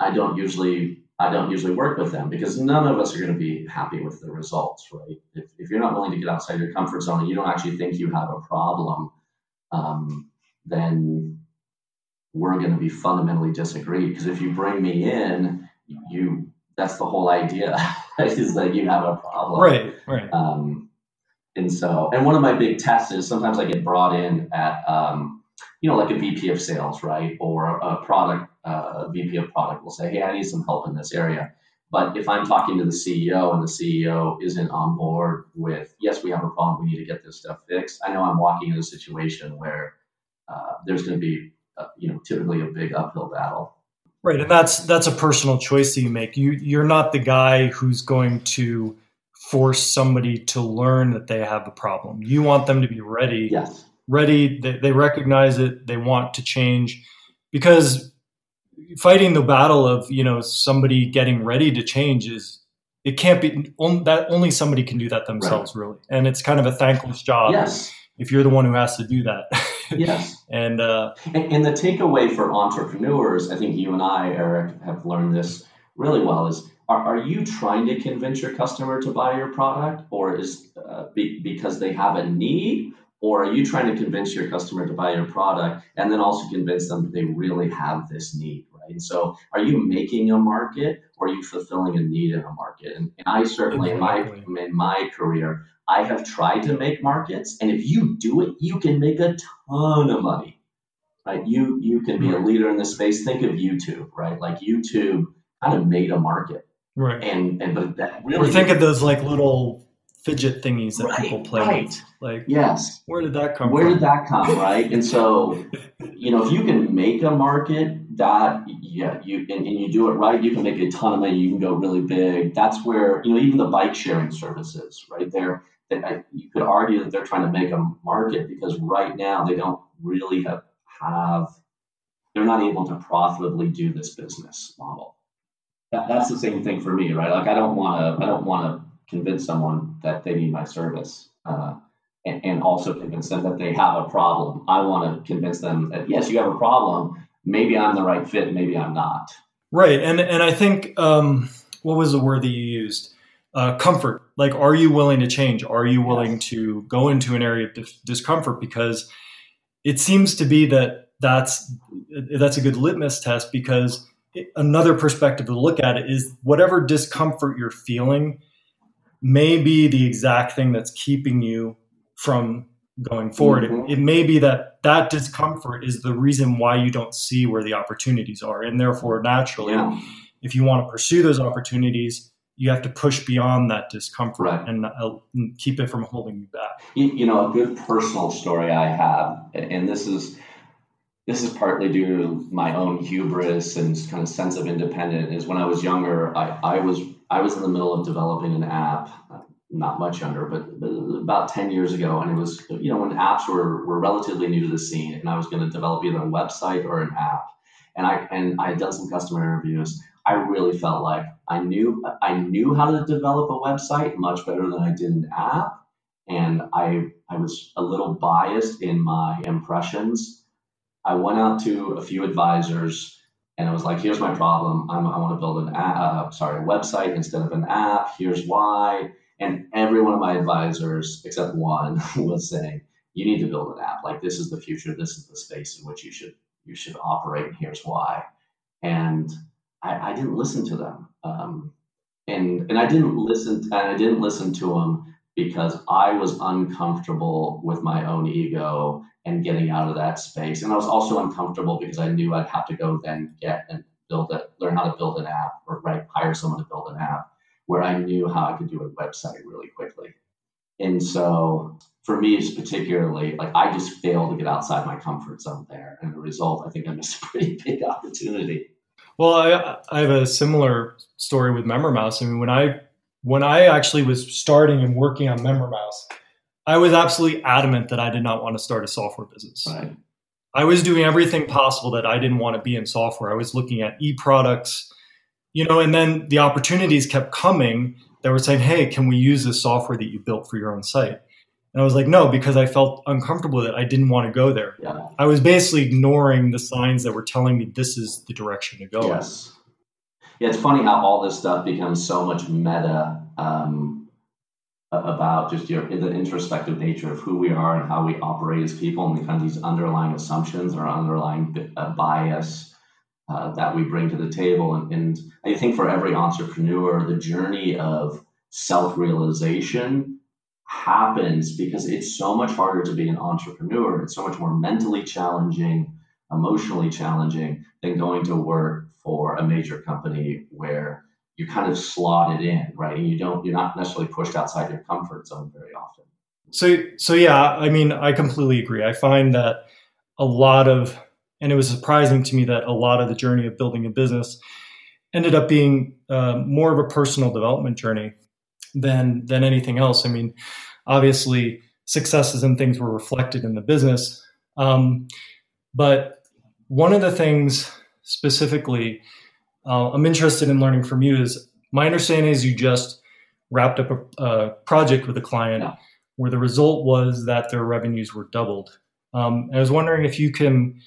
i 0.00 0.10
don't 0.12 0.36
usually 0.36 1.04
i 1.18 1.30
don't 1.30 1.50
usually 1.50 1.74
work 1.74 1.96
with 1.98 2.10
them 2.12 2.28
because 2.28 2.58
none 2.58 2.88
of 2.88 2.98
us 2.98 3.14
are 3.14 3.20
going 3.20 3.32
to 3.32 3.38
be 3.38 3.66
happy 3.68 4.02
with 4.02 4.20
the 4.20 4.30
results 4.30 4.88
right? 4.92 5.18
If, 5.34 5.44
if 5.58 5.70
you're 5.70 5.80
not 5.80 5.94
willing 5.94 6.10
to 6.12 6.18
get 6.18 6.28
outside 6.28 6.58
your 6.58 6.72
comfort 6.72 7.02
zone 7.02 7.20
and 7.20 7.28
you 7.28 7.34
don't 7.34 7.48
actually 7.48 7.76
think 7.76 7.98
you 7.98 8.10
have 8.12 8.30
a 8.30 8.40
problem 8.40 9.10
um, 9.72 10.30
then 10.66 11.40
we're 12.32 12.58
going 12.58 12.72
to 12.72 12.78
be 12.78 12.88
fundamentally 12.88 13.52
disagreed. 13.52 14.10
Because 14.10 14.26
if 14.26 14.40
you 14.40 14.52
bring 14.52 14.80
me 14.82 15.10
in 15.10 15.68
you 16.10 16.50
that's 16.76 16.96
the 16.96 17.04
whole 17.04 17.28
idea? 17.28 17.76
Is 18.18 18.54
that 18.54 18.74
you 18.74 18.88
have 18.88 19.04
a 19.04 19.16
problem. 19.16 19.60
Right, 19.60 19.94
right. 20.06 20.32
Um, 20.32 20.90
and 21.56 21.72
so, 21.72 22.10
and 22.12 22.24
one 22.24 22.34
of 22.34 22.40
my 22.40 22.52
big 22.52 22.78
tests 22.78 23.12
is 23.12 23.26
sometimes 23.26 23.58
I 23.58 23.64
get 23.64 23.84
brought 23.84 24.18
in 24.18 24.48
at, 24.52 24.88
um, 24.88 25.42
you 25.80 25.90
know, 25.90 25.96
like 25.96 26.10
a 26.10 26.18
VP 26.18 26.48
of 26.48 26.60
sales, 26.60 27.02
right? 27.02 27.36
Or 27.40 27.78
a 27.78 28.04
product, 28.04 28.50
uh, 28.64 29.08
VP 29.08 29.36
of 29.36 29.52
product 29.52 29.84
will 29.84 29.90
say, 29.90 30.10
hey, 30.10 30.22
I 30.22 30.32
need 30.32 30.44
some 30.44 30.64
help 30.64 30.88
in 30.88 30.94
this 30.94 31.12
area. 31.12 31.52
But 31.90 32.16
if 32.16 32.26
I'm 32.26 32.46
talking 32.46 32.78
to 32.78 32.84
the 32.84 32.90
CEO 32.90 33.52
and 33.52 33.62
the 33.62 33.66
CEO 33.66 34.42
isn't 34.42 34.70
on 34.70 34.96
board 34.96 35.44
with, 35.54 35.94
yes, 36.00 36.24
we 36.24 36.30
have 36.30 36.42
a 36.42 36.48
problem, 36.48 36.86
we 36.86 36.92
need 36.92 36.98
to 36.98 37.04
get 37.04 37.22
this 37.22 37.40
stuff 37.40 37.58
fixed, 37.68 38.00
I 38.02 38.14
know 38.14 38.22
I'm 38.22 38.38
walking 38.38 38.72
in 38.72 38.78
a 38.78 38.82
situation 38.82 39.58
where 39.58 39.94
uh, 40.48 40.74
there's 40.86 41.02
going 41.02 41.20
to 41.20 41.20
be, 41.20 41.52
uh, 41.76 41.88
you 41.98 42.08
know, 42.08 42.18
typically 42.26 42.62
a 42.62 42.66
big 42.66 42.94
uphill 42.94 43.28
battle. 43.28 43.76
Right, 44.24 44.40
and 44.40 44.50
that's 44.50 44.78
that's 44.80 45.08
a 45.08 45.12
personal 45.12 45.58
choice 45.58 45.94
that 45.94 46.02
you 46.02 46.10
make. 46.10 46.36
You 46.36 46.52
you're 46.52 46.84
not 46.84 47.12
the 47.12 47.18
guy 47.18 47.68
who's 47.68 48.02
going 48.02 48.40
to 48.40 48.96
force 49.34 49.82
somebody 49.82 50.38
to 50.38 50.60
learn 50.60 51.10
that 51.10 51.26
they 51.26 51.40
have 51.40 51.66
a 51.66 51.72
problem. 51.72 52.22
You 52.22 52.42
want 52.42 52.66
them 52.66 52.80
to 52.82 52.88
be 52.88 53.00
ready. 53.00 53.48
Yes. 53.50 53.84
Ready. 54.08 54.60
They, 54.60 54.78
they 54.78 54.92
recognize 54.92 55.58
it. 55.58 55.86
They 55.86 55.96
want 55.96 56.34
to 56.34 56.42
change 56.42 57.04
because 57.50 58.12
fighting 58.98 59.34
the 59.34 59.42
battle 59.42 59.86
of 59.86 60.10
you 60.10 60.24
know 60.24 60.40
somebody 60.40 61.06
getting 61.06 61.44
ready 61.44 61.70
to 61.70 61.82
change 61.82 62.28
is 62.28 62.60
it 63.04 63.12
can't 63.12 63.40
be 63.40 63.72
that 64.04 64.26
only 64.28 64.50
somebody 64.50 64.82
can 64.82 64.98
do 64.98 65.08
that 65.08 65.26
themselves 65.26 65.74
right. 65.74 65.86
really 65.86 65.98
and 66.08 66.26
it's 66.26 66.42
kind 66.42 66.58
of 66.58 66.66
a 66.66 66.72
thankless 66.72 67.22
job 67.22 67.52
yes 67.52 67.92
if 68.18 68.30
you're 68.30 68.42
the 68.42 68.50
one 68.50 68.64
who 68.64 68.74
has 68.74 68.96
to 68.96 69.06
do 69.06 69.22
that. 69.24 69.44
Yes. 69.94 70.42
And, 70.48 70.80
uh, 70.80 71.12
and 71.34 71.52
and 71.52 71.62
the 71.62 71.72
takeaway 71.72 72.34
for 72.34 72.50
entrepreneurs 72.50 73.50
i 73.50 73.56
think 73.56 73.76
you 73.76 73.92
and 73.92 74.00
i 74.00 74.30
eric 74.30 74.80
have 74.82 75.04
learned 75.04 75.36
this 75.36 75.66
really 75.96 76.20
well 76.20 76.46
is 76.46 76.66
are, 76.88 77.16
are 77.16 77.18
you 77.18 77.44
trying 77.44 77.86
to 77.86 78.00
convince 78.00 78.42
your 78.42 78.54
customer 78.54 79.00
to 79.00 79.10
buy 79.12 79.36
your 79.36 79.48
product 79.48 80.04
or 80.10 80.36
is 80.36 80.68
uh, 80.76 81.06
be, 81.14 81.40
because 81.40 81.80
they 81.80 81.92
have 81.92 82.16
a 82.16 82.26
need? 82.28 82.92
Or 83.20 83.44
are 83.44 83.52
you 83.52 83.64
trying 83.64 83.94
to 83.94 84.02
convince 84.02 84.34
your 84.34 84.50
customer 84.50 84.86
to 84.86 84.92
buy 84.92 85.14
your 85.14 85.26
product 85.26 85.86
and 85.96 86.10
then 86.10 86.20
also 86.20 86.48
convince 86.50 86.88
them 86.88 87.04
that 87.04 87.12
they 87.12 87.24
really 87.24 87.70
have 87.70 88.08
this 88.08 88.34
need 88.34 88.66
right? 88.82 89.00
So 89.00 89.36
are 89.52 89.62
you 89.62 89.78
making 89.86 90.30
a 90.30 90.38
market 90.38 91.02
or 91.16 91.28
are 91.28 91.32
you 91.32 91.42
fulfilling 91.42 91.96
a 91.96 92.02
need 92.02 92.34
in 92.34 92.40
a 92.40 92.52
market? 92.52 92.96
And, 92.96 93.12
and 93.18 93.26
I 93.26 93.44
certainly 93.44 93.90
in 93.90 93.98
my 93.98 94.20
in 94.20 94.74
my 94.74 95.10
career, 95.14 95.66
I 95.88 96.04
have 96.04 96.24
tried 96.24 96.62
to 96.64 96.76
make 96.76 97.02
markets, 97.02 97.58
and 97.60 97.70
if 97.70 97.84
you 97.84 98.16
do 98.18 98.40
it, 98.42 98.54
you 98.60 98.78
can 98.78 99.00
make 99.00 99.20
a 99.20 99.36
ton 99.68 100.10
of 100.10 100.22
money. 100.22 100.60
Right? 101.26 101.46
You 101.46 101.78
you 101.80 102.02
can 102.02 102.20
be 102.20 102.32
a 102.32 102.38
leader 102.38 102.68
in 102.68 102.76
this 102.76 102.92
space. 102.92 103.24
Think 103.24 103.42
of 103.42 103.50
YouTube, 103.50 104.10
right? 104.16 104.40
Like 104.40 104.60
YouTube 104.60 105.26
kind 105.62 105.78
of 105.78 105.86
made 105.86 106.10
a 106.10 106.18
market. 106.18 106.66
Right. 106.96 107.22
And 107.22 107.62
and 107.62 107.74
but 107.74 107.96
that 107.96 108.24
really 108.24 108.48
or 108.48 108.52
think 108.52 108.68
of 108.68 108.80
those 108.80 109.02
like 109.02 109.22
little 109.22 109.86
fidget 110.24 110.62
thingies 110.62 110.98
that 110.98 111.06
right, 111.06 111.20
people 111.20 111.40
play 111.40 111.60
right. 111.60 111.84
with. 111.86 112.02
Like, 112.20 112.44
yes, 112.46 113.02
where 113.06 113.22
did 113.22 113.34
that 113.34 113.56
come? 113.56 113.68
From? 113.68 113.72
Where 113.72 113.84
from? 113.84 113.92
did 113.94 114.02
that 114.02 114.28
come? 114.28 114.58
Right, 114.58 114.90
and 114.90 115.04
so, 115.04 115.64
you 116.14 116.30
know, 116.30 116.46
if 116.46 116.52
you 116.52 116.64
can 116.64 116.94
make 116.94 117.22
a 117.22 117.30
market 117.30 118.01
that, 118.16 118.64
yeah, 118.66 119.20
you 119.24 119.46
and, 119.48 119.66
and, 119.66 119.80
you 119.80 119.90
do 119.90 120.10
it 120.10 120.14
right, 120.14 120.42
you 120.42 120.52
can 120.52 120.62
make 120.62 120.78
a 120.78 120.90
ton 120.90 121.14
of 121.14 121.20
money. 121.20 121.36
You 121.36 121.50
can 121.50 121.60
go 121.60 121.74
really 121.74 122.00
big. 122.00 122.54
That's 122.54 122.84
where 122.84 123.22
you 123.24 123.34
know 123.34 123.40
even 123.40 123.58
the 123.58 123.66
bike 123.66 123.94
sharing 123.94 124.30
services, 124.30 125.06
right 125.10 125.30
there. 125.30 125.64
You 125.90 126.50
could 126.50 126.62
argue 126.62 127.02
that 127.04 127.10
they're 127.10 127.24
trying 127.24 127.50
to 127.50 127.58
make 127.58 127.70
a 127.70 127.90
market 128.02 128.48
because 128.48 128.78
right 128.80 129.14
now 129.14 129.44
they 129.44 129.54
don't 129.54 129.80
really 130.02 130.42
have 130.44 130.62
have 131.00 131.48
they're 132.34 132.44
not 132.44 132.62
able 132.62 132.86
to 132.86 132.96
profitably 132.96 133.68
do 133.68 133.92
this 133.92 134.14
business 134.14 134.74
model. 134.78 135.16
That, 135.90 136.08
that's 136.08 136.30
the 136.30 136.38
same 136.38 136.64
thing 136.64 136.80
for 136.80 136.92
me, 136.94 137.12
right? 137.12 137.30
Like 137.30 137.48
I 137.48 137.54
don't 137.54 137.76
want 137.76 138.18
to 138.18 138.24
I 138.24 138.26
don't 138.26 138.44
want 138.44 138.78
to 138.78 138.92
convince 139.08 139.44
someone 139.44 139.96
that 140.02 140.24
they 140.24 140.34
need 140.34 140.50
my 140.50 140.64
service 140.64 141.28
uh, 141.44 141.74
and, 142.24 142.62
also 142.62 142.94
convince 142.94 143.28
them 143.28 143.42
that 143.42 143.58
they 143.58 143.72
have 143.74 143.96
a 143.96 144.08
problem. 144.08 144.64
I 144.68 144.80
want 144.82 145.24
to 145.24 145.26
convince 145.32 145.60
them 145.60 145.90
that, 145.90 146.08
yes, 146.08 146.30
you 146.30 146.38
have 146.38 146.52
a 146.52 146.56
problem. 146.56 147.21
Maybe 147.44 147.76
I'm 147.76 147.94
the 147.94 148.02
right 148.02 148.28
fit, 148.28 148.52
maybe 148.52 148.76
I'm 148.76 148.94
not. 148.94 149.32
Right. 149.70 150.00
And, 150.00 150.20
and 150.20 150.42
I 150.42 150.52
think, 150.52 150.98
um, 150.98 151.48
what 151.82 151.96
was 151.96 152.12
the 152.12 152.18
word 152.18 152.42
that 152.42 152.48
you 152.48 152.62
used? 152.62 153.12
Uh, 153.54 153.76
comfort. 153.76 154.22
Like, 154.36 154.54
are 154.54 154.74
you 154.74 154.90
willing 154.90 155.20
to 155.20 155.26
change? 155.26 155.64
Are 155.64 155.86
you 155.86 156.00
willing 156.02 156.32
yes. 156.32 156.44
to 156.46 156.82
go 156.82 157.08
into 157.08 157.34
an 157.34 157.42
area 157.42 157.66
of 157.68 157.74
dis- 157.74 157.98
discomfort? 158.04 158.60
Because 158.60 159.10
it 159.84 160.00
seems 160.00 160.34
to 160.36 160.44
be 160.44 160.66
that 160.66 161.10
that's 161.20 161.72
that's 162.30 162.56
a 162.56 162.60
good 162.60 162.76
litmus 162.76 163.20
test 163.20 163.52
because 163.52 164.06
another 164.56 164.94
perspective 164.94 165.46
to 165.46 165.58
look 165.58 165.80
at 165.80 165.96
it 165.96 166.10
is 166.10 166.34
whatever 166.42 166.80
discomfort 166.80 167.58
you're 167.58 167.70
feeling 167.70 168.40
may 169.20 169.62
be 169.62 169.86
the 169.86 170.06
exact 170.06 170.52
thing 170.52 170.72
that's 170.72 170.90
keeping 170.90 171.42
you 171.42 171.76
from 172.14 172.66
going 173.00 173.32
forward. 173.32 173.64
Mm-hmm. 173.64 173.90
It, 173.90 173.98
it, 173.98 173.98
may 173.98 174.22
be 174.22 174.38
that 174.40 174.82
that 174.82 175.10
discomfort 175.10 175.84
is 175.84 176.02
the 176.02 176.12
reason 176.12 176.58
why 176.58 176.76
you 176.76 176.90
don't 176.90 177.14
see 177.14 177.46
where 177.46 177.62
the 177.62 177.74
opportunities 177.74 178.42
are. 178.42 178.62
And 178.62 178.78
therefore, 178.78 179.22
naturally, 179.22 179.72
yeah. 179.72 179.98
if 180.42 180.54
you 180.54 180.64
want 180.64 180.86
to 180.86 180.90
pursue 180.90 181.22
those 181.22 181.40
opportunities, 181.40 182.30
you 182.56 182.70
have 182.70 182.82
to 182.82 182.90
push 182.90 183.24
beyond 183.24 183.70
that 183.70 183.88
discomfort 183.90 184.46
right. 184.46 184.68
and, 184.68 184.84
uh, 184.84 185.16
keep 185.58 185.80
it 185.80 185.88
from 185.88 186.02
holding 186.04 186.38
you 186.38 186.46
back. 186.46 186.82
You, 186.94 187.06
you, 187.06 187.26
know, 187.26 187.50
a 187.50 187.52
good 187.52 187.76
personal 187.76 188.30
story 188.30 188.70
I 188.70 188.88
have, 188.88 189.46
and 189.54 189.88
this 189.88 190.06
is 190.06 190.38
this 191.26 191.44
is 191.44 191.50
partly 191.50 191.88
due 191.88 192.18
to 192.18 192.48
my 192.50 192.74
own 192.74 192.98
hubris 192.98 193.76
and 193.76 193.96
kind 194.10 194.22
of 194.22 194.28
sense 194.28 194.56
of 194.56 194.66
independence. 194.66 195.42
Is 195.42 195.46
when 195.46 195.56
I 195.56 195.66
was 195.66 195.82
younger, 195.82 196.36
I, 196.36 196.58
I 196.62 196.78
was 196.80 197.00
I 197.30 197.40
was 197.40 197.56
in 197.56 197.62
the 197.62 197.68
middle 197.68 197.94
of 197.94 198.04
developing 198.04 198.54
an 198.54 198.64
app, 198.64 199.08
not 199.72 199.98
much 199.98 200.20
younger, 200.20 200.46
but 200.46 200.68
about 201.22 201.48
10 201.48 201.70
years 201.70 201.92
ago. 201.92 202.20
And 202.20 202.30
it 202.30 202.34
was, 202.34 202.64
you 202.68 202.92
know, 202.92 202.98
when 202.98 203.16
apps 203.16 203.48
were, 203.48 203.86
were 203.86 203.98
relatively 203.98 204.46
new 204.46 204.60
to 204.60 204.68
the 204.68 204.78
scene 204.78 205.14
and 205.14 205.28
I 205.28 205.36
was 205.36 205.46
going 205.46 205.62
to 205.62 205.70
develop 205.70 206.04
either 206.04 206.18
a 206.18 206.26
website 206.26 206.84
or 206.84 207.00
an 207.02 207.10
app. 207.18 207.46
And 207.96 208.06
I, 208.06 208.28
and 208.30 208.60
I 208.60 208.70
had 208.70 208.78
done 208.78 208.92
some 208.92 209.10
customer 209.10 209.42
interviews. 209.42 210.00
I 210.26 210.34
really 210.34 210.76
felt 210.78 211.02
like 211.02 211.24
I 211.48 211.60
knew, 211.60 212.02
I 212.22 212.36
knew 212.36 212.74
how 212.74 212.90
to 212.90 213.04
develop 213.06 213.50
a 213.50 213.58
website 213.58 214.16
much 214.16 214.44
better 214.46 214.68
than 214.68 214.82
I 214.82 214.90
did 214.90 215.10
an 215.10 215.30
app. 215.36 215.72
And 216.28 216.62
I, 216.72 217.08
I 217.28 217.36
was 217.36 217.72
a 217.76 217.82
little 217.82 218.14
biased 218.14 218.82
in 218.82 219.00
my 219.00 219.40
impressions. 219.44 220.44
I 221.04 221.14
went 221.14 221.38
out 221.38 221.62
to 221.64 221.94
a 221.94 222.02
few 222.02 222.24
advisors 222.24 223.18
and 223.58 223.68
I 223.68 223.72
was 223.72 223.84
like, 223.84 224.00
here's 224.00 224.20
my 224.20 224.34
problem. 224.34 224.90
I'm, 224.90 225.06
i 225.06 225.18
want 225.18 225.34
to 225.34 225.40
build 225.40 225.68
an 225.68 225.74
app, 225.74 225.96
uh, 225.96 226.30
sorry, 226.30 226.62
a 226.62 226.66
website 226.66 227.14
instead 227.14 227.42
of 227.42 227.52
an 227.52 227.64
app. 227.68 228.16
Here's 228.18 228.46
why. 228.46 229.10
And 229.42 229.66
every 229.74 230.00
one 230.00 230.14
of 230.14 230.20
my 230.20 230.38
advisors, 230.38 231.20
except 231.24 231.56
one, 231.56 232.00
was 232.16 232.48
saying, 232.48 232.82
you 233.14 233.24
need 233.24 233.40
to 233.40 233.48
build 233.48 233.76
an 233.76 233.84
app. 233.84 234.04
Like 234.04 234.22
this 234.22 234.38
is 234.38 234.50
the 234.50 234.60
future. 234.60 234.94
This 234.94 235.18
is 235.18 235.26
the 235.26 235.36
space 235.36 235.80
in 235.80 235.86
which 235.86 236.04
you 236.04 236.12
should 236.12 236.34
you 236.64 236.76
should 236.76 236.96
operate. 237.02 237.46
And 237.46 237.56
here's 237.56 237.84
why. 237.84 238.22
And 238.82 239.30
I, 239.82 240.12
I 240.12 240.14
didn't 240.14 240.36
listen 240.36 240.64
to 240.68 240.76
them. 240.76 241.08
Um, 241.24 241.72
and 242.28 242.70
and 242.70 242.78
I 242.78 242.86
didn't 242.86 243.16
listen. 243.16 243.62
And 243.64 243.74
I 243.74 243.96
didn't 243.96 244.20
listen 244.20 244.52
to 244.54 244.74
them 244.74 245.14
because 245.34 245.76
I 245.88 246.12
was 246.12 246.38
uncomfortable 246.40 247.60
with 247.64 247.82
my 247.82 248.06
own 248.06 248.28
ego 248.28 249.04
and 249.24 249.44
getting 249.44 249.70
out 249.70 249.88
of 249.88 249.96
that 249.96 250.20
space. 250.20 250.62
And 250.62 250.72
I 250.72 250.76
was 250.76 250.86
also 250.86 251.18
uncomfortable 251.18 251.80
because 251.80 251.98
I 251.98 252.08
knew 252.12 252.34
I'd 252.34 252.48
have 252.48 252.66
to 252.66 252.76
go 252.76 253.00
then 253.02 253.34
get 253.40 253.66
and 253.68 253.82
build 254.08 254.32
it, 254.32 254.50
learn 254.60 254.76
how 254.76 254.84
to 254.84 254.96
build 254.96 255.18
an 255.18 255.26
app 255.26 255.62
or 255.66 255.80
right, 255.80 256.06
hire 256.14 256.34
someone 256.34 256.60
to 256.60 256.66
build 256.68 256.88
an 256.90 257.00
app 257.00 257.31
where 257.72 257.82
I 257.82 257.96
knew 257.96 258.28
how 258.28 258.52
I 258.52 258.58
could 258.58 258.68
do 258.68 258.82
a 258.82 258.90
website 258.90 259.40
really 259.46 259.68
quickly. 259.68 260.12
And 260.78 261.02
so 261.02 261.78
for 262.04 262.20
me, 262.20 262.34
it's 262.34 262.50
particularly 262.50 263.34
like 263.34 263.50
I 263.54 263.72
just 263.72 263.98
failed 264.00 264.32
to 264.32 264.36
get 264.36 264.46
outside 264.46 264.84
my 264.84 264.96
comfort 264.96 265.40
zone 265.40 265.66
there. 265.70 265.98
And 266.02 266.12
the 266.12 266.20
result, 266.20 266.66
I 266.66 266.70
think 266.70 266.86
I 266.86 266.92
missed 266.92 267.16
a 267.22 267.26
pretty 267.26 267.58
big 267.64 267.82
opportunity. 267.82 268.66
Well, 269.16 269.32
I, 269.32 269.78
I 269.90 270.00
have 270.00 270.10
a 270.10 270.26
similar 270.26 270.98
story 271.16 271.50
with 271.50 271.64
MemberMouse. 271.64 272.22
I 272.22 272.26
mean, 272.26 272.40
when 272.40 272.50
I 272.50 272.80
when 273.22 273.42
I 273.42 273.62
actually 273.62 274.02
was 274.02 274.36
starting 274.36 274.80
and 274.80 274.94
working 274.94 275.30
on 275.30 275.38
MemberMouse, 275.38 275.94
I 276.66 276.76
was 276.76 276.92
absolutely 276.92 277.42
adamant 277.42 277.88
that 277.88 278.00
I 278.00 278.10
did 278.10 278.22
not 278.22 278.42
want 278.42 278.54
to 278.54 278.62
start 278.62 278.84
a 278.84 278.88
software 278.88 279.28
business. 279.28 279.66
Right. 279.66 279.96
I 280.54 280.64
was 280.64 280.82
doing 280.82 281.04
everything 281.04 281.46
possible 281.46 281.90
that 281.92 282.04
I 282.04 282.18
didn't 282.18 282.38
want 282.38 282.56
to 282.56 282.62
be 282.62 282.76
in 282.76 282.84
software. 282.84 283.30
I 283.30 283.34
was 283.34 283.54
looking 283.54 283.80
at 283.80 283.96
e-products, 283.98 284.91
you 285.52 285.64
know, 285.64 285.80
and 285.80 285.94
then 285.94 286.28
the 286.28 286.38
opportunities 286.38 287.06
kept 287.06 287.32
coming 287.32 287.96
that 288.22 288.30
were 288.30 288.38
saying, 288.38 288.60
"Hey, 288.60 288.86
can 288.86 289.08
we 289.08 289.16
use 289.16 289.44
this 289.44 289.62
software 289.62 289.98
that 289.98 290.10
you 290.10 290.18
built 290.18 290.48
for 290.48 290.56
your 290.56 290.74
own 290.74 290.82
site?" 290.82 291.20
And 291.74 291.80
I 291.80 291.84
was 291.84 291.94
like, 291.94 292.06
"No," 292.06 292.28
because 292.28 292.56
I 292.56 292.66
felt 292.66 293.02
uncomfortable 293.06 293.60
that 293.62 293.74
I 293.74 293.84
didn't 293.84 294.08
want 294.08 294.26
to 294.26 294.32
go 294.32 294.52
there. 294.52 294.76
Yeah. 294.82 295.08
I 295.18 295.26
was 295.26 295.40
basically 295.40 295.82
ignoring 295.82 296.50
the 296.50 296.58
signs 296.58 297.02
that 297.04 297.12
were 297.12 297.22
telling 297.22 297.58
me 297.58 297.66
this 297.66 297.98
is 297.98 298.24
the 298.26 298.34
direction 298.34 298.78
to 298.78 298.86
go. 298.86 299.06
Yes. 299.06 299.52
Yeah, 300.38 300.48
it's 300.48 300.58
funny 300.58 300.82
how 300.82 301.04
all 301.04 301.22
this 301.22 301.38
stuff 301.38 301.64
becomes 301.64 302.04
so 302.04 302.24
much 302.24 302.48
meta. 302.48 303.20
Um, 303.38 304.02
about 304.92 305.50
just 305.50 305.70
your 305.70 305.82
the 305.88 306.10
introspective 306.10 306.78
nature 306.78 307.10
of 307.10 307.18
who 307.18 307.38
we 307.38 307.50
are 307.50 307.80
and 307.80 307.88
how 307.88 308.04
we 308.04 308.16
operate 308.20 308.62
as 308.62 308.78
people 308.78 309.06
and 309.06 309.16
the 309.16 309.26
kind 309.26 309.42
of 309.42 309.42
these 309.42 309.62
underlying 309.62 310.14
assumptions 310.14 310.74
or 310.74 310.86
underlying 310.86 311.72
uh, 311.78 311.90
bias 311.94 312.74
uh, 313.32 313.52
that 313.52 313.74
we 313.74 313.82
bring 313.84 314.10
to 314.10 314.16
the 314.16 314.28
table. 314.28 314.74
And, 314.74 314.92
and 314.92 315.18
I 315.44 315.54
think 315.54 315.76
for 315.76 315.88
every 315.88 316.14
entrepreneur, 316.14 317.06
the 317.06 317.16
journey 317.16 317.78
of 317.78 318.24
self 318.50 318.98
realization 318.98 320.20
happens 320.66 321.56
because 321.56 321.88
it's 321.88 322.16
so 322.16 322.34
much 322.34 322.50
harder 322.50 322.82
to 322.82 322.94
be 322.94 323.08
an 323.08 323.18
entrepreneur. 323.18 324.02
It's 324.02 324.14
so 324.14 324.26
much 324.26 324.38
more 324.38 324.54
mentally 324.54 325.02
challenging, 325.02 325.92
emotionally 326.30 326.90
challenging 326.90 327.64
than 327.82 327.98
going 327.98 328.24
to 328.24 328.36
work 328.36 328.86
for 329.02 329.36
a 329.36 329.46
major 329.46 329.80
company 329.80 330.46
where 330.50 331.04
you're 331.36 331.48
kind 331.48 331.70
of 331.70 331.78
slotted 331.78 332.44
in, 332.44 332.72
right? 332.74 332.96
And 332.96 333.08
you 333.08 333.18
don't, 333.18 333.44
you're 333.44 333.54
not 333.54 333.76
necessarily 333.76 334.12
pushed 334.12 334.36
outside 334.36 334.70
your 334.70 334.80
comfort 334.80 335.26
zone 335.26 335.50
very 335.54 335.72
often. 335.74 336.04
So, 336.50 336.76
so 336.98 337.14
yeah, 337.14 337.56
I 337.56 337.70
mean, 337.70 337.92
I 337.92 338.12
completely 338.12 338.58
agree. 338.60 338.84
I 338.84 338.92
find 338.92 339.34
that 339.34 339.64
a 340.18 340.24
lot 340.24 340.68
of, 340.68 340.98
and 341.42 341.52
it 341.52 341.56
was 341.56 341.68
surprising 341.68 342.22
to 342.22 342.36
me 342.36 342.44
that 342.46 342.64
a 342.64 342.72
lot 342.72 343.02
of 343.02 343.08
the 343.08 343.14
journey 343.14 343.46
of 343.46 343.58
building 343.58 343.84
a 343.84 343.90
business 343.90 344.40
ended 345.12 345.34
up 345.34 345.48
being 345.48 345.94
uh, 346.08 346.38
more 346.46 346.72
of 346.72 346.78
a 346.78 346.88
personal 346.88 347.30
development 347.32 347.76
journey 347.76 348.12
than 348.74 349.26
than 349.26 349.44
anything 349.44 349.78
else. 349.78 350.06
I 350.06 350.08
mean, 350.08 350.32
obviously, 350.86 351.60
successes 351.84 352.42
and 352.42 352.56
things 352.56 352.78
were 352.78 352.90
reflected 352.90 353.44
in 353.44 353.56
the 353.56 353.60
business, 353.60 354.24
um, 354.56 355.08
but 355.74 356.22
one 356.68 356.94
of 356.94 357.02
the 357.02 357.12
things 357.12 357.70
specifically 358.02 359.02
uh, 359.66 359.90
I'm 359.90 360.06
interested 360.06 360.48
in 360.48 360.60
learning 360.60 360.84
from 360.84 361.02
you 361.02 361.20
is 361.20 361.48
my 361.72 361.86
understanding 361.86 362.32
is 362.32 362.44
you 362.44 362.54
just 362.54 363.00
wrapped 363.50 363.78
up 363.78 363.90
a, 363.90 364.24
a 364.24 364.50
project 364.66 365.06
with 365.06 365.16
a 365.16 365.20
client 365.20 365.62
yeah. 365.62 365.74
where 366.16 366.30
the 366.30 366.38
result 366.38 366.84
was 366.84 367.26
that 367.26 367.50
their 367.50 367.64
revenues 367.64 368.14
were 368.14 368.28
doubled. 368.32 368.78
Um, 369.14 369.50
I 369.54 369.58
was 369.58 369.70
wondering 369.70 370.04
if 370.04 370.18
you 370.18 370.32
can 370.32 370.80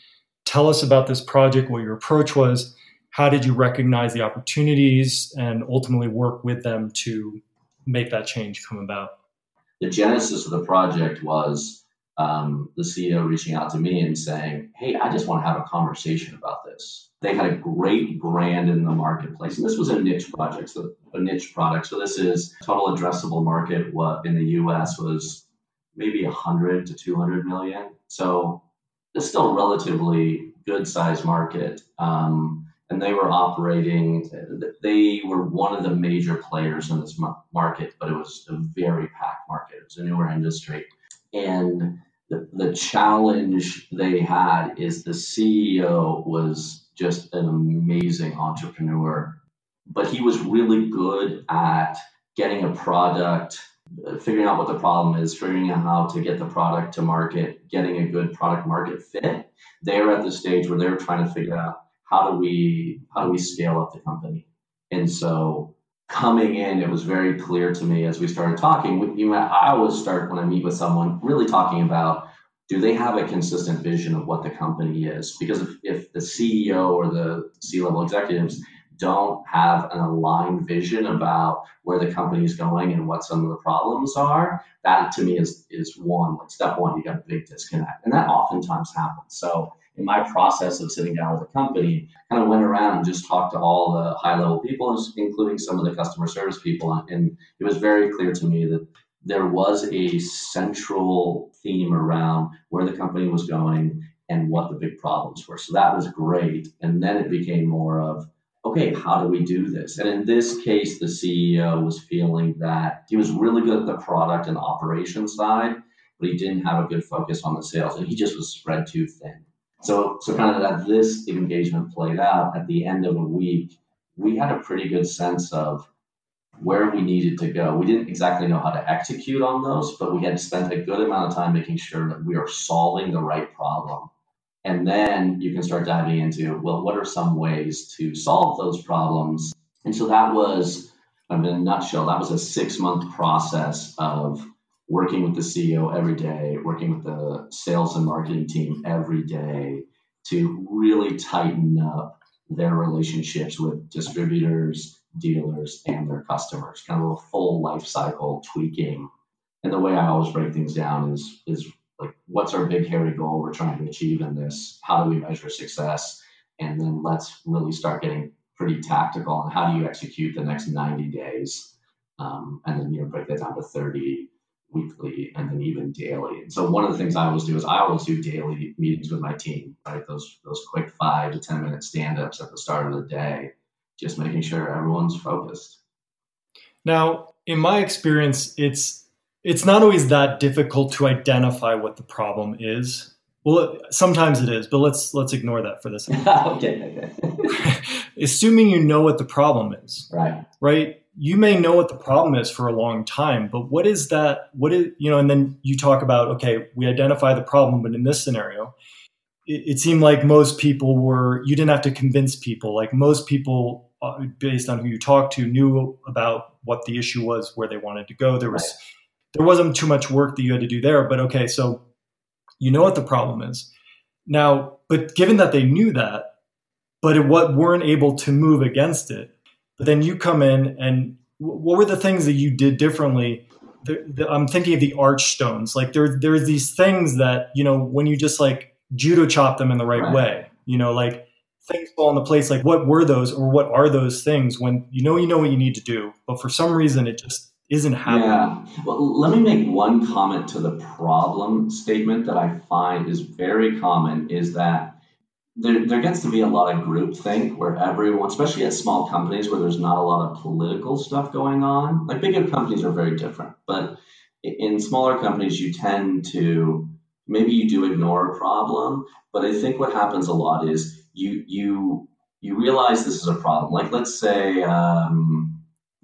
tell 0.46 0.70
us 0.70 0.84
about 0.84 1.08
this 1.08 1.22
project, 1.22 1.70
what 1.70 1.82
your 1.82 1.94
approach 1.94 2.36
was, 2.36 2.76
how 3.10 3.30
did 3.30 3.46
you 3.46 3.54
recognize 3.54 4.14
the 4.14 4.22
opportunities, 4.22 5.34
and 5.38 5.64
ultimately 5.70 6.08
work 6.08 6.44
with 6.44 6.64
them 6.64 6.92
to 6.92 7.42
make 7.86 8.10
that 8.12 8.28
change 8.28 8.66
come 8.68 8.78
about? 8.78 9.12
The 9.82 9.90
genesis 9.90 10.46
of 10.46 10.52
the 10.52 10.66
project 10.66 11.24
was 11.24 11.86
um, 12.18 12.70
the 12.78 12.84
CEO 12.84 13.28
reaching 13.28 13.56
out 13.56 13.70
to 13.72 13.78
me 13.78 14.02
and 14.02 14.18
saying, 14.18 14.72
Hey, 14.76 14.96
I 14.96 15.12
just 15.12 15.28
want 15.28 15.44
to 15.44 15.48
have 15.48 15.58
a 15.58 15.64
conversation 15.64 16.36
about 16.36 16.66
this. 16.66 17.10
They 17.22 17.34
had 17.34 17.46
a 17.46 17.56
great 17.56 18.20
brand 18.20 18.70
in 18.70 18.86
the 18.86 18.92
marketplace. 18.92 19.58
And 19.58 19.66
this 19.66 19.78
was 19.78 19.90
a 19.90 20.02
niche 20.02 20.32
project, 20.32 20.70
so 20.70 20.92
a 21.14 21.20
niche 21.20 21.54
product. 21.54 21.88
So 21.88 22.00
this 22.00 22.18
is 22.18 22.54
total 22.64 22.96
addressable 22.96 23.44
market. 23.44 23.94
What 23.94 24.26
in 24.26 24.36
the 24.36 24.46
US 24.62 25.00
was 25.00 25.46
maybe 25.96 26.26
100 26.26 26.86
to 26.88 26.94
200 26.94 27.46
million. 27.46 27.92
So 28.08 28.62
it's 29.16 29.28
still 29.28 29.52
a 29.52 29.56
relatively 29.56 30.54
good 30.68 30.88
sized 30.88 31.26
market. 31.26 31.82
Um, 32.00 32.68
and 32.92 33.02
they 33.02 33.14
were 33.14 33.32
operating, 33.32 34.30
they 34.84 35.22
were 35.26 35.44
one 35.44 35.76
of 35.76 35.84
the 35.84 35.96
major 35.96 36.38
players 36.38 36.92
in 36.92 37.02
this 37.02 37.20
market, 37.54 37.96
but 38.00 38.10
it 38.10 38.16
was 38.16 38.48
a 38.50 38.58
very 38.58 39.08
packed 39.10 39.50
market. 39.50 39.78
It 39.78 39.86
was 39.86 39.98
a 39.98 40.06
newer 40.06 40.30
industry. 40.30 40.86
And 41.34 42.00
the, 42.30 42.48
the 42.54 42.74
challenge 42.74 43.90
they 43.92 44.22
had 44.22 44.76
is 44.78 45.04
the 45.04 45.12
CEO 45.12 46.26
was 46.28 46.88
just 46.96 47.34
an 47.36 47.50
amazing 47.50 48.36
entrepreneur, 48.36 49.36
but 49.88 50.08
he 50.08 50.22
was 50.22 50.40
really 50.40 50.90
good 50.90 51.46
at 51.50 51.98
getting 52.38 52.66
a 52.66 52.74
product, 52.74 53.60
figuring 54.20 54.48
out 54.48 54.58
what 54.58 54.68
the 54.68 54.80
problem 54.80 55.22
is, 55.22 55.34
figuring 55.34 55.70
out 55.72 55.84
how 55.84 56.08
to 56.08 56.22
get 56.22 56.40
the 56.40 56.46
product 56.46 56.94
to 56.96 57.02
market, 57.02 57.70
getting 57.70 57.98
a 57.98 58.08
good 58.08 58.34
product 58.34 58.68
market 58.68 59.02
fit. 59.04 59.50
They're 59.82 60.12
at 60.12 60.24
the 60.24 60.32
stage 60.32 60.70
where 60.70 60.80
they're 60.80 60.98
trying 60.98 61.26
to 61.26 61.34
figure 61.34 61.56
out 61.56 61.82
how 62.04 62.32
do 62.32 62.38
we 62.38 63.02
how 63.14 63.26
do 63.26 63.32
we 63.32 63.38
scale 63.38 63.80
up 63.82 63.94
the 63.94 64.00
company. 64.00 64.48
And 64.92 65.10
so 65.10 65.76
coming 66.10 66.56
in, 66.56 66.82
it 66.82 66.90
was 66.90 67.04
very 67.04 67.40
clear 67.40 67.74
to 67.74 67.84
me 67.84 68.06
as 68.06 68.20
we 68.20 68.28
started 68.28 68.58
talking. 68.58 69.18
You 69.18 69.34
I 69.34 69.70
always 69.72 70.00
start 70.00 70.30
when 70.30 70.40
I 70.40 70.46
meet 70.46 70.64
with 70.64 70.76
someone 70.76 71.20
really 71.22 71.46
talking 71.46 71.82
about 71.82 72.30
do 72.68 72.82
they 72.82 72.94
have 72.94 73.18
a 73.18 73.28
consistent 73.28 73.82
vision 73.82 74.16
of 74.16 74.26
what 74.26 74.42
the 74.42 74.50
company 74.50 75.06
is? 75.06 75.38
Because 75.40 75.62
if, 75.62 75.70
if 75.84 76.14
the 76.14 76.20
CEO 76.20 76.90
or 76.92 77.12
the 77.12 77.52
C 77.62 77.82
level 77.82 78.02
executives 78.02 78.60
don't 78.98 79.46
have 79.48 79.90
an 79.92 80.00
aligned 80.00 80.68
vision 80.68 81.06
about 81.08 81.64
where 81.84 82.00
the 82.00 82.14
company 82.14 82.46
is 82.46 82.56
going 82.56 82.94
and 82.94 83.08
what 83.08 83.24
some 83.24 83.44
of 83.44 83.50
the 83.50 83.58
problems 83.58 84.16
are, 84.16 84.64
that 84.84 85.12
to 85.14 85.24
me 85.24 85.38
is 85.38 85.66
is 85.70 85.98
one 85.98 86.38
like 86.38 86.52
step 86.52 86.78
one. 86.78 86.98
You 86.98 87.04
got 87.04 87.18
a 87.18 87.24
big 87.28 87.46
disconnect, 87.46 88.06
and 88.06 88.14
that 88.14 88.30
oftentimes 88.30 88.94
happens. 88.96 89.36
So 89.38 89.74
in 89.98 90.06
my 90.06 90.30
process 90.30 90.82
of 90.82 90.92
sitting 90.92 91.16
down 91.16 91.34
with 91.34 91.44
a 91.44 91.52
company, 91.54 92.10
kind 92.30 92.44
of 92.44 92.50
went 92.50 92.64
around 92.64 92.98
and 92.98 93.06
just 93.06 93.28
talked 93.28 93.54
to 93.54 93.60
all 93.60 93.94
the 93.94 94.14
high 94.16 94.38
level 94.38 94.60
people, 94.60 95.02
including 95.16 95.58
some 95.58 95.80
of 95.80 95.86
the 95.86 95.96
customer 95.96 96.28
service 96.28 96.60
people. 96.62 97.06
And 97.10 97.38
it 97.60 97.64
was 97.64 97.78
very 97.78 98.12
clear 98.12 98.34
to 98.34 98.46
me 98.46 98.66
that 98.66 98.86
there 99.24 99.48
was 99.48 99.88
a 99.92 100.20
central 100.20 101.52
theme 101.64 101.94
around 101.94 102.52
where 102.70 102.86
the 102.86 102.98
company 102.98 103.28
was 103.28 103.48
going 103.48 104.04
and 104.30 104.50
what 104.50 104.70
the 104.70 104.78
big 104.78 104.98
problems 104.98 105.48
were. 105.48 105.58
So 105.58 105.74
that 105.74 105.96
was 105.96 106.10
great. 106.10 106.68
And 106.82 107.02
then 107.02 107.18
it 107.18 107.30
became 107.30 107.66
more 107.66 108.02
of, 108.02 108.28
okay, 108.66 108.94
how 108.94 109.22
do 109.22 109.28
we 109.28 109.46
do 109.46 109.70
this? 109.70 110.00
And 110.00 110.10
in 110.10 110.26
this 110.26 110.62
case, 110.64 111.00
the 111.00 111.06
CEO 111.06 111.84
was 111.84 112.00
feeling 112.00 112.56
that 112.58 113.06
he 113.08 113.16
was 113.16 113.30
really 113.30 113.62
good 113.62 113.80
at 113.80 113.86
the 113.86 113.98
product 113.98 114.48
and 114.48 114.58
operation 114.58 115.28
side, 115.28 115.76
but 116.20 116.30
he 116.30 116.36
didn't 116.36 116.66
have 116.66 116.84
a 116.84 116.88
good 116.88 117.04
focus 117.04 117.44
on 117.44 117.54
the 117.54 117.62
sales 117.62 117.96
and 117.96 118.08
he 118.08 118.16
just 118.16 118.36
was 118.36 118.52
spread 118.52 118.88
too 118.88 119.08
thin. 119.08 119.46
So, 119.84 120.18
so 120.22 120.36
kind 120.36 120.56
of 120.56 120.62
that 120.64 120.88
this 120.88 121.28
engagement 121.28 121.94
played 121.94 122.20
out 122.20 122.58
at 122.58 122.66
the 122.66 122.86
end 122.86 123.06
of 123.06 123.16
a 123.16 123.24
week, 123.24 123.78
we 124.18 124.36
had 124.36 124.52
a 124.52 124.60
pretty 124.60 124.90
good 124.90 125.08
sense 125.08 125.54
of 125.54 125.88
where 126.60 126.90
we 126.90 127.02
needed 127.02 127.38
to 127.40 127.52
go. 127.52 127.76
We 127.76 127.86
didn't 127.86 128.08
exactly 128.08 128.48
know 128.48 128.60
how 128.60 128.72
to 128.72 128.90
execute 128.90 129.42
on 129.42 129.62
those, 129.62 129.98
but 129.98 130.16
we 130.16 130.24
had 130.24 130.40
spent 130.40 130.74
a 130.74 130.82
good 130.82 131.02
amount 131.02 131.30
of 131.30 131.36
time 131.36 131.54
making 131.54 131.78
sure 131.78 132.10
that 132.10 132.24
we 132.24 132.36
are 132.36 132.48
solving 132.48 133.12
the 133.12 133.22
right 133.22 133.54
problem. 133.54 134.10
And 134.66 134.88
then 134.88 135.42
you 135.42 135.54
can 135.54 135.62
start 135.62 135.86
diving 135.86 136.20
into, 136.20 136.58
well, 136.58 136.84
what 136.84 136.98
are 136.98 137.06
some 137.06 137.36
ways 137.36 137.94
to 137.98 138.16
solve 138.16 138.58
those 138.58 138.82
problems? 138.82 139.54
And 139.86 139.96
so 139.96 140.08
that 140.08 140.34
was, 140.34 140.92
in 141.30 141.46
a 141.46 141.60
nutshell, 141.60 142.08
that 142.08 142.18
was 142.18 142.32
a 142.32 142.40
six 142.40 142.80
month 142.80 143.14
process 143.14 143.94
of 144.00 144.44
working 144.90 145.22
with 145.22 145.36
the 145.36 145.42
CEO 145.42 145.96
every 145.96 146.16
day, 146.16 146.58
working 146.64 146.96
with 146.96 147.04
the 147.04 147.48
sales 147.52 147.96
and 147.96 148.06
marketing 148.06 148.48
team 148.48 148.82
every 148.88 149.24
day 149.24 149.84
to 150.30 150.68
really 150.72 151.18
tighten 151.18 151.80
up 151.80 152.20
their 152.50 152.74
relationships 152.74 153.60
with 153.60 153.88
distributors, 153.92 155.00
dealers, 155.16 155.84
and 155.86 156.10
their 156.10 156.24
customers, 156.24 156.84
kind 156.88 157.04
of 157.04 157.12
a 157.12 157.22
full 157.30 157.62
life 157.62 157.86
cycle 157.86 158.44
tweaking. 158.52 159.10
And 159.64 159.72
the 159.72 159.80
way 159.80 159.94
I 159.94 160.08
always 160.08 160.34
break 160.34 160.54
things 160.54 160.74
down 160.74 161.14
is 161.14 161.44
is 161.46 161.72
like 162.00 162.16
what's 162.28 162.54
our 162.54 162.66
big 162.66 162.88
hairy 162.88 163.12
goal 163.12 163.40
we're 163.40 163.54
trying 163.54 163.78
to 163.80 163.90
achieve 163.90 164.22
in 164.22 164.36
this? 164.36 164.80
How 164.84 165.04
do 165.04 165.10
we 165.10 165.18
measure 165.18 165.50
success? 165.50 166.22
And 166.60 166.80
then 166.80 167.04
let's 167.04 167.42
really 167.46 167.72
start 167.72 168.02
getting 168.02 168.32
pretty 168.56 168.82
tactical 168.82 169.34
on 169.34 169.52
how 169.52 169.72
do 169.72 169.80
you 169.80 169.86
execute 169.86 170.36
the 170.36 170.44
next 170.44 170.68
90 170.68 171.10
days? 171.10 171.76
Um, 172.20 172.62
and 172.66 172.80
then 172.80 172.94
you 172.94 173.02
know 173.02 173.08
break 173.08 173.28
that 173.28 173.40
down 173.40 173.56
to 173.56 173.62
30 173.62 174.30
weekly 174.72 175.32
and 175.36 175.50
then 175.50 175.62
even 175.62 175.92
daily. 175.92 176.42
And 176.42 176.54
so 176.54 176.70
one 176.70 176.84
of 176.84 176.92
the 176.92 176.98
things 176.98 177.16
I 177.16 177.26
always 177.26 177.46
do 177.46 177.56
is 177.56 177.66
I 177.66 177.80
always 177.80 178.04
do 178.04 178.22
daily 178.22 178.76
meetings 178.78 179.12
with 179.12 179.22
my 179.22 179.34
team, 179.34 179.76
right? 179.88 180.06
Those 180.08 180.40
those 180.44 180.64
quick 180.70 180.92
five 181.00 181.32
to 181.32 181.40
ten 181.40 181.64
minute 181.64 181.84
stand 181.84 182.20
ups 182.20 182.42
at 182.42 182.52
the 182.52 182.58
start 182.58 182.88
of 182.88 182.94
the 182.94 183.08
day, 183.08 183.52
just 184.00 184.20
making 184.20 184.42
sure 184.42 184.76
everyone's 184.76 185.20
focused. 185.20 185.80
Now, 186.84 187.34
in 187.48 187.58
my 187.58 187.80
experience, 187.80 188.54
it's 188.58 189.05
it's 189.46 189.66
not 189.66 189.82
always 189.82 190.10
that 190.10 190.40
difficult 190.40 190.92
to 190.94 191.08
identify 191.08 191.74
what 191.76 191.96
the 191.96 192.04
problem 192.04 192.58
is. 192.60 193.14
Well, 193.46 193.78
sometimes 193.92 194.42
it 194.42 194.50
is, 194.50 194.68
but 194.68 194.80
let's 194.80 195.14
let's 195.14 195.32
ignore 195.32 195.62
that 195.62 195.82
for 195.82 195.90
this. 195.90 196.10
okay. 196.28 197.12
okay. 197.24 197.82
Assuming 198.22 198.70
you 198.70 198.84
know 198.84 199.02
what 199.02 199.18
the 199.18 199.26
problem 199.26 199.74
is, 199.74 200.10
right? 200.12 200.46
Right 200.60 201.02
you 201.18 201.38
may 201.38 201.58
know 201.58 201.74
what 201.74 201.88
the 201.88 201.96
problem 201.96 202.36
is 202.36 202.50
for 202.52 202.68
a 202.68 202.74
long 202.74 203.06
time, 203.06 203.48
but 203.48 203.72
what 203.72 203.88
is 203.88 204.10
that? 204.10 204.50
What 204.54 204.74
is, 204.74 204.88
you 204.98 205.10
know, 205.10 205.18
and 205.18 205.30
then 205.30 205.58
you 205.62 205.78
talk 205.78 206.02
about, 206.02 206.28
okay, 206.30 206.68
we 206.76 206.88
identify 206.88 207.34
the 207.34 207.42
problem, 207.42 207.82
but 207.82 207.94
in 207.94 208.04
this 208.04 208.24
scenario, 208.24 208.76
it, 209.48 209.64
it 209.66 209.80
seemed 209.80 210.02
like 210.02 210.26
most 210.26 210.58
people 210.58 210.98
were, 210.98 211.42
you 211.46 211.56
didn't 211.56 211.70
have 211.70 211.82
to 211.84 211.92
convince 211.92 212.36
people. 212.36 212.76
Like 212.76 212.94
most 212.94 213.28
people, 213.28 213.92
uh, 214.02 214.20
based 214.40 214.68
on 214.68 214.80
who 214.80 214.88
you 214.88 215.00
talked 215.00 215.34
to, 215.34 215.46
knew 215.46 215.98
about 216.06 216.56
what 216.66 216.84
the 216.86 216.98
issue 216.98 217.26
was, 217.26 217.54
where 217.56 217.68
they 217.68 217.78
wanted 217.78 218.08
to 218.10 218.14
go. 218.14 218.38
There 218.38 218.52
was, 218.52 218.64
right. 218.64 218.95
There 219.36 219.46
wasn't 219.46 219.76
too 219.76 219.88
much 219.88 220.10
work 220.10 220.36
that 220.36 220.44
you 220.44 220.52
had 220.54 220.62
to 220.62 220.68
do 220.68 220.82
there, 220.82 221.04
but 221.08 221.20
okay, 221.20 221.48
so 221.48 221.82
you 222.60 222.72
know 222.72 222.82
what 222.82 222.96
the 222.96 223.04
problem 223.04 223.42
is. 223.42 223.72
Now, 224.26 224.78
but 224.88 225.14
given 225.16 225.38
that 225.38 225.52
they 225.52 225.64
knew 225.64 225.92
that, 225.94 226.36
but 227.02 227.18
it, 227.18 227.28
what 227.28 227.56
weren't 227.56 227.84
able 227.84 228.16
to 228.16 228.32
move 228.32 228.62
against 228.62 229.12
it, 229.12 229.36
but 229.78 229.86
then 229.86 230.02
you 230.02 230.16
come 230.16 230.42
in 230.42 230.78
and 230.80 231.18
what 231.38 231.78
were 231.78 231.86
the 231.86 231.98
things 231.98 232.26
that 232.26 232.34
you 232.34 232.50
did 232.50 232.78
differently? 232.78 233.48
The, 233.84 234.06
the, 234.08 234.30
I'm 234.30 234.48
thinking 234.48 234.74
of 234.74 234.80
the 234.80 234.94
arch 234.94 235.26
stones. 235.26 235.76
Like 235.76 235.92
there, 235.92 236.18
there 236.18 236.34
are 236.34 236.40
these 236.40 236.74
things 236.74 237.18
that 237.18 237.50
you 237.56 237.64
know 237.64 237.78
when 237.78 238.08
you 238.08 238.16
just 238.16 238.40
like 238.40 238.74
judo 238.96 239.26
chop 239.26 239.58
them 239.58 239.70
in 239.70 239.78
the 239.78 239.86
right, 239.86 240.02
right. 240.02 240.14
way. 240.14 240.48
You 240.66 240.78
know, 240.78 240.94
like 240.94 241.28
things 241.68 241.90
fall 241.96 242.10
into 242.10 242.24
place 242.24 242.50
like 242.50 242.64
what 242.64 242.88
were 242.88 243.04
those 243.04 243.34
or 243.34 243.50
what 243.50 243.68
are 243.72 243.90
those 243.90 244.24
things 244.24 244.60
when 244.60 244.86
you 244.92 245.04
know 245.04 245.18
you 245.18 245.28
know 245.28 245.40
what 245.40 245.50
you 245.50 245.58
need 245.58 245.74
to 245.74 245.82
do 245.82 246.14
but 246.28 246.40
for 246.40 246.48
some 246.48 246.72
reason 246.72 247.08
it 247.08 247.18
just 247.18 247.52
isn't 247.70 247.94
happening 247.94 248.30
yeah 248.30 248.84
well 248.86 249.20
let 249.20 249.32
me 249.36 249.42
make 249.42 249.68
one 249.68 250.06
comment 250.08 250.48
to 250.50 250.60
the 250.60 250.78
problem 250.96 251.70
statement 251.70 252.26
that 252.28 252.38
i 252.38 252.58
find 252.70 253.10
is 253.10 253.22
very 253.22 253.80
common 253.80 254.30
is 254.30 254.54
that 254.54 254.96
there, 255.56 255.86
there 255.86 256.02
gets 256.02 256.22
to 256.24 256.32
be 256.32 256.42
a 256.42 256.48
lot 256.48 256.74
of 256.74 256.82
groupthink 256.82 257.58
where 257.58 257.78
everyone, 257.78 258.28
especially 258.28 258.66
at 258.66 258.74
small 258.74 259.08
companies 259.08 259.50
where 259.50 259.60
there's 259.60 259.80
not 259.80 259.98
a 259.98 260.02
lot 260.02 260.30
of 260.30 260.42
political 260.42 260.98
stuff 260.98 261.32
going 261.32 261.64
on. 261.64 262.08
Like 262.08 262.22
bigger 262.22 262.48
companies 262.48 262.84
are 262.84 262.92
very 262.92 263.16
different, 263.16 263.56
but 263.66 263.98
in 264.44 264.80
smaller 264.80 265.20
companies, 265.20 265.60
you 265.60 265.74
tend 265.74 266.26
to 266.32 266.90
maybe 267.28 267.54
you 267.54 267.70
do 267.70 267.92
ignore 267.92 268.34
a 268.34 268.38
problem, 268.38 269.06
but 269.32 269.46
I 269.46 269.54
think 269.54 269.80
what 269.80 269.94
happens 269.94 270.28
a 270.28 270.34
lot 270.34 270.68
is 270.68 271.04
you 271.14 271.44
you 271.48 272.10
you 272.42 272.60
realize 272.60 273.06
this 273.06 273.22
is 273.22 273.28
a 273.28 273.36
problem. 273.36 273.72
Like 273.72 273.92
let's 273.92 274.20
say 274.20 274.62
um, 274.62 275.45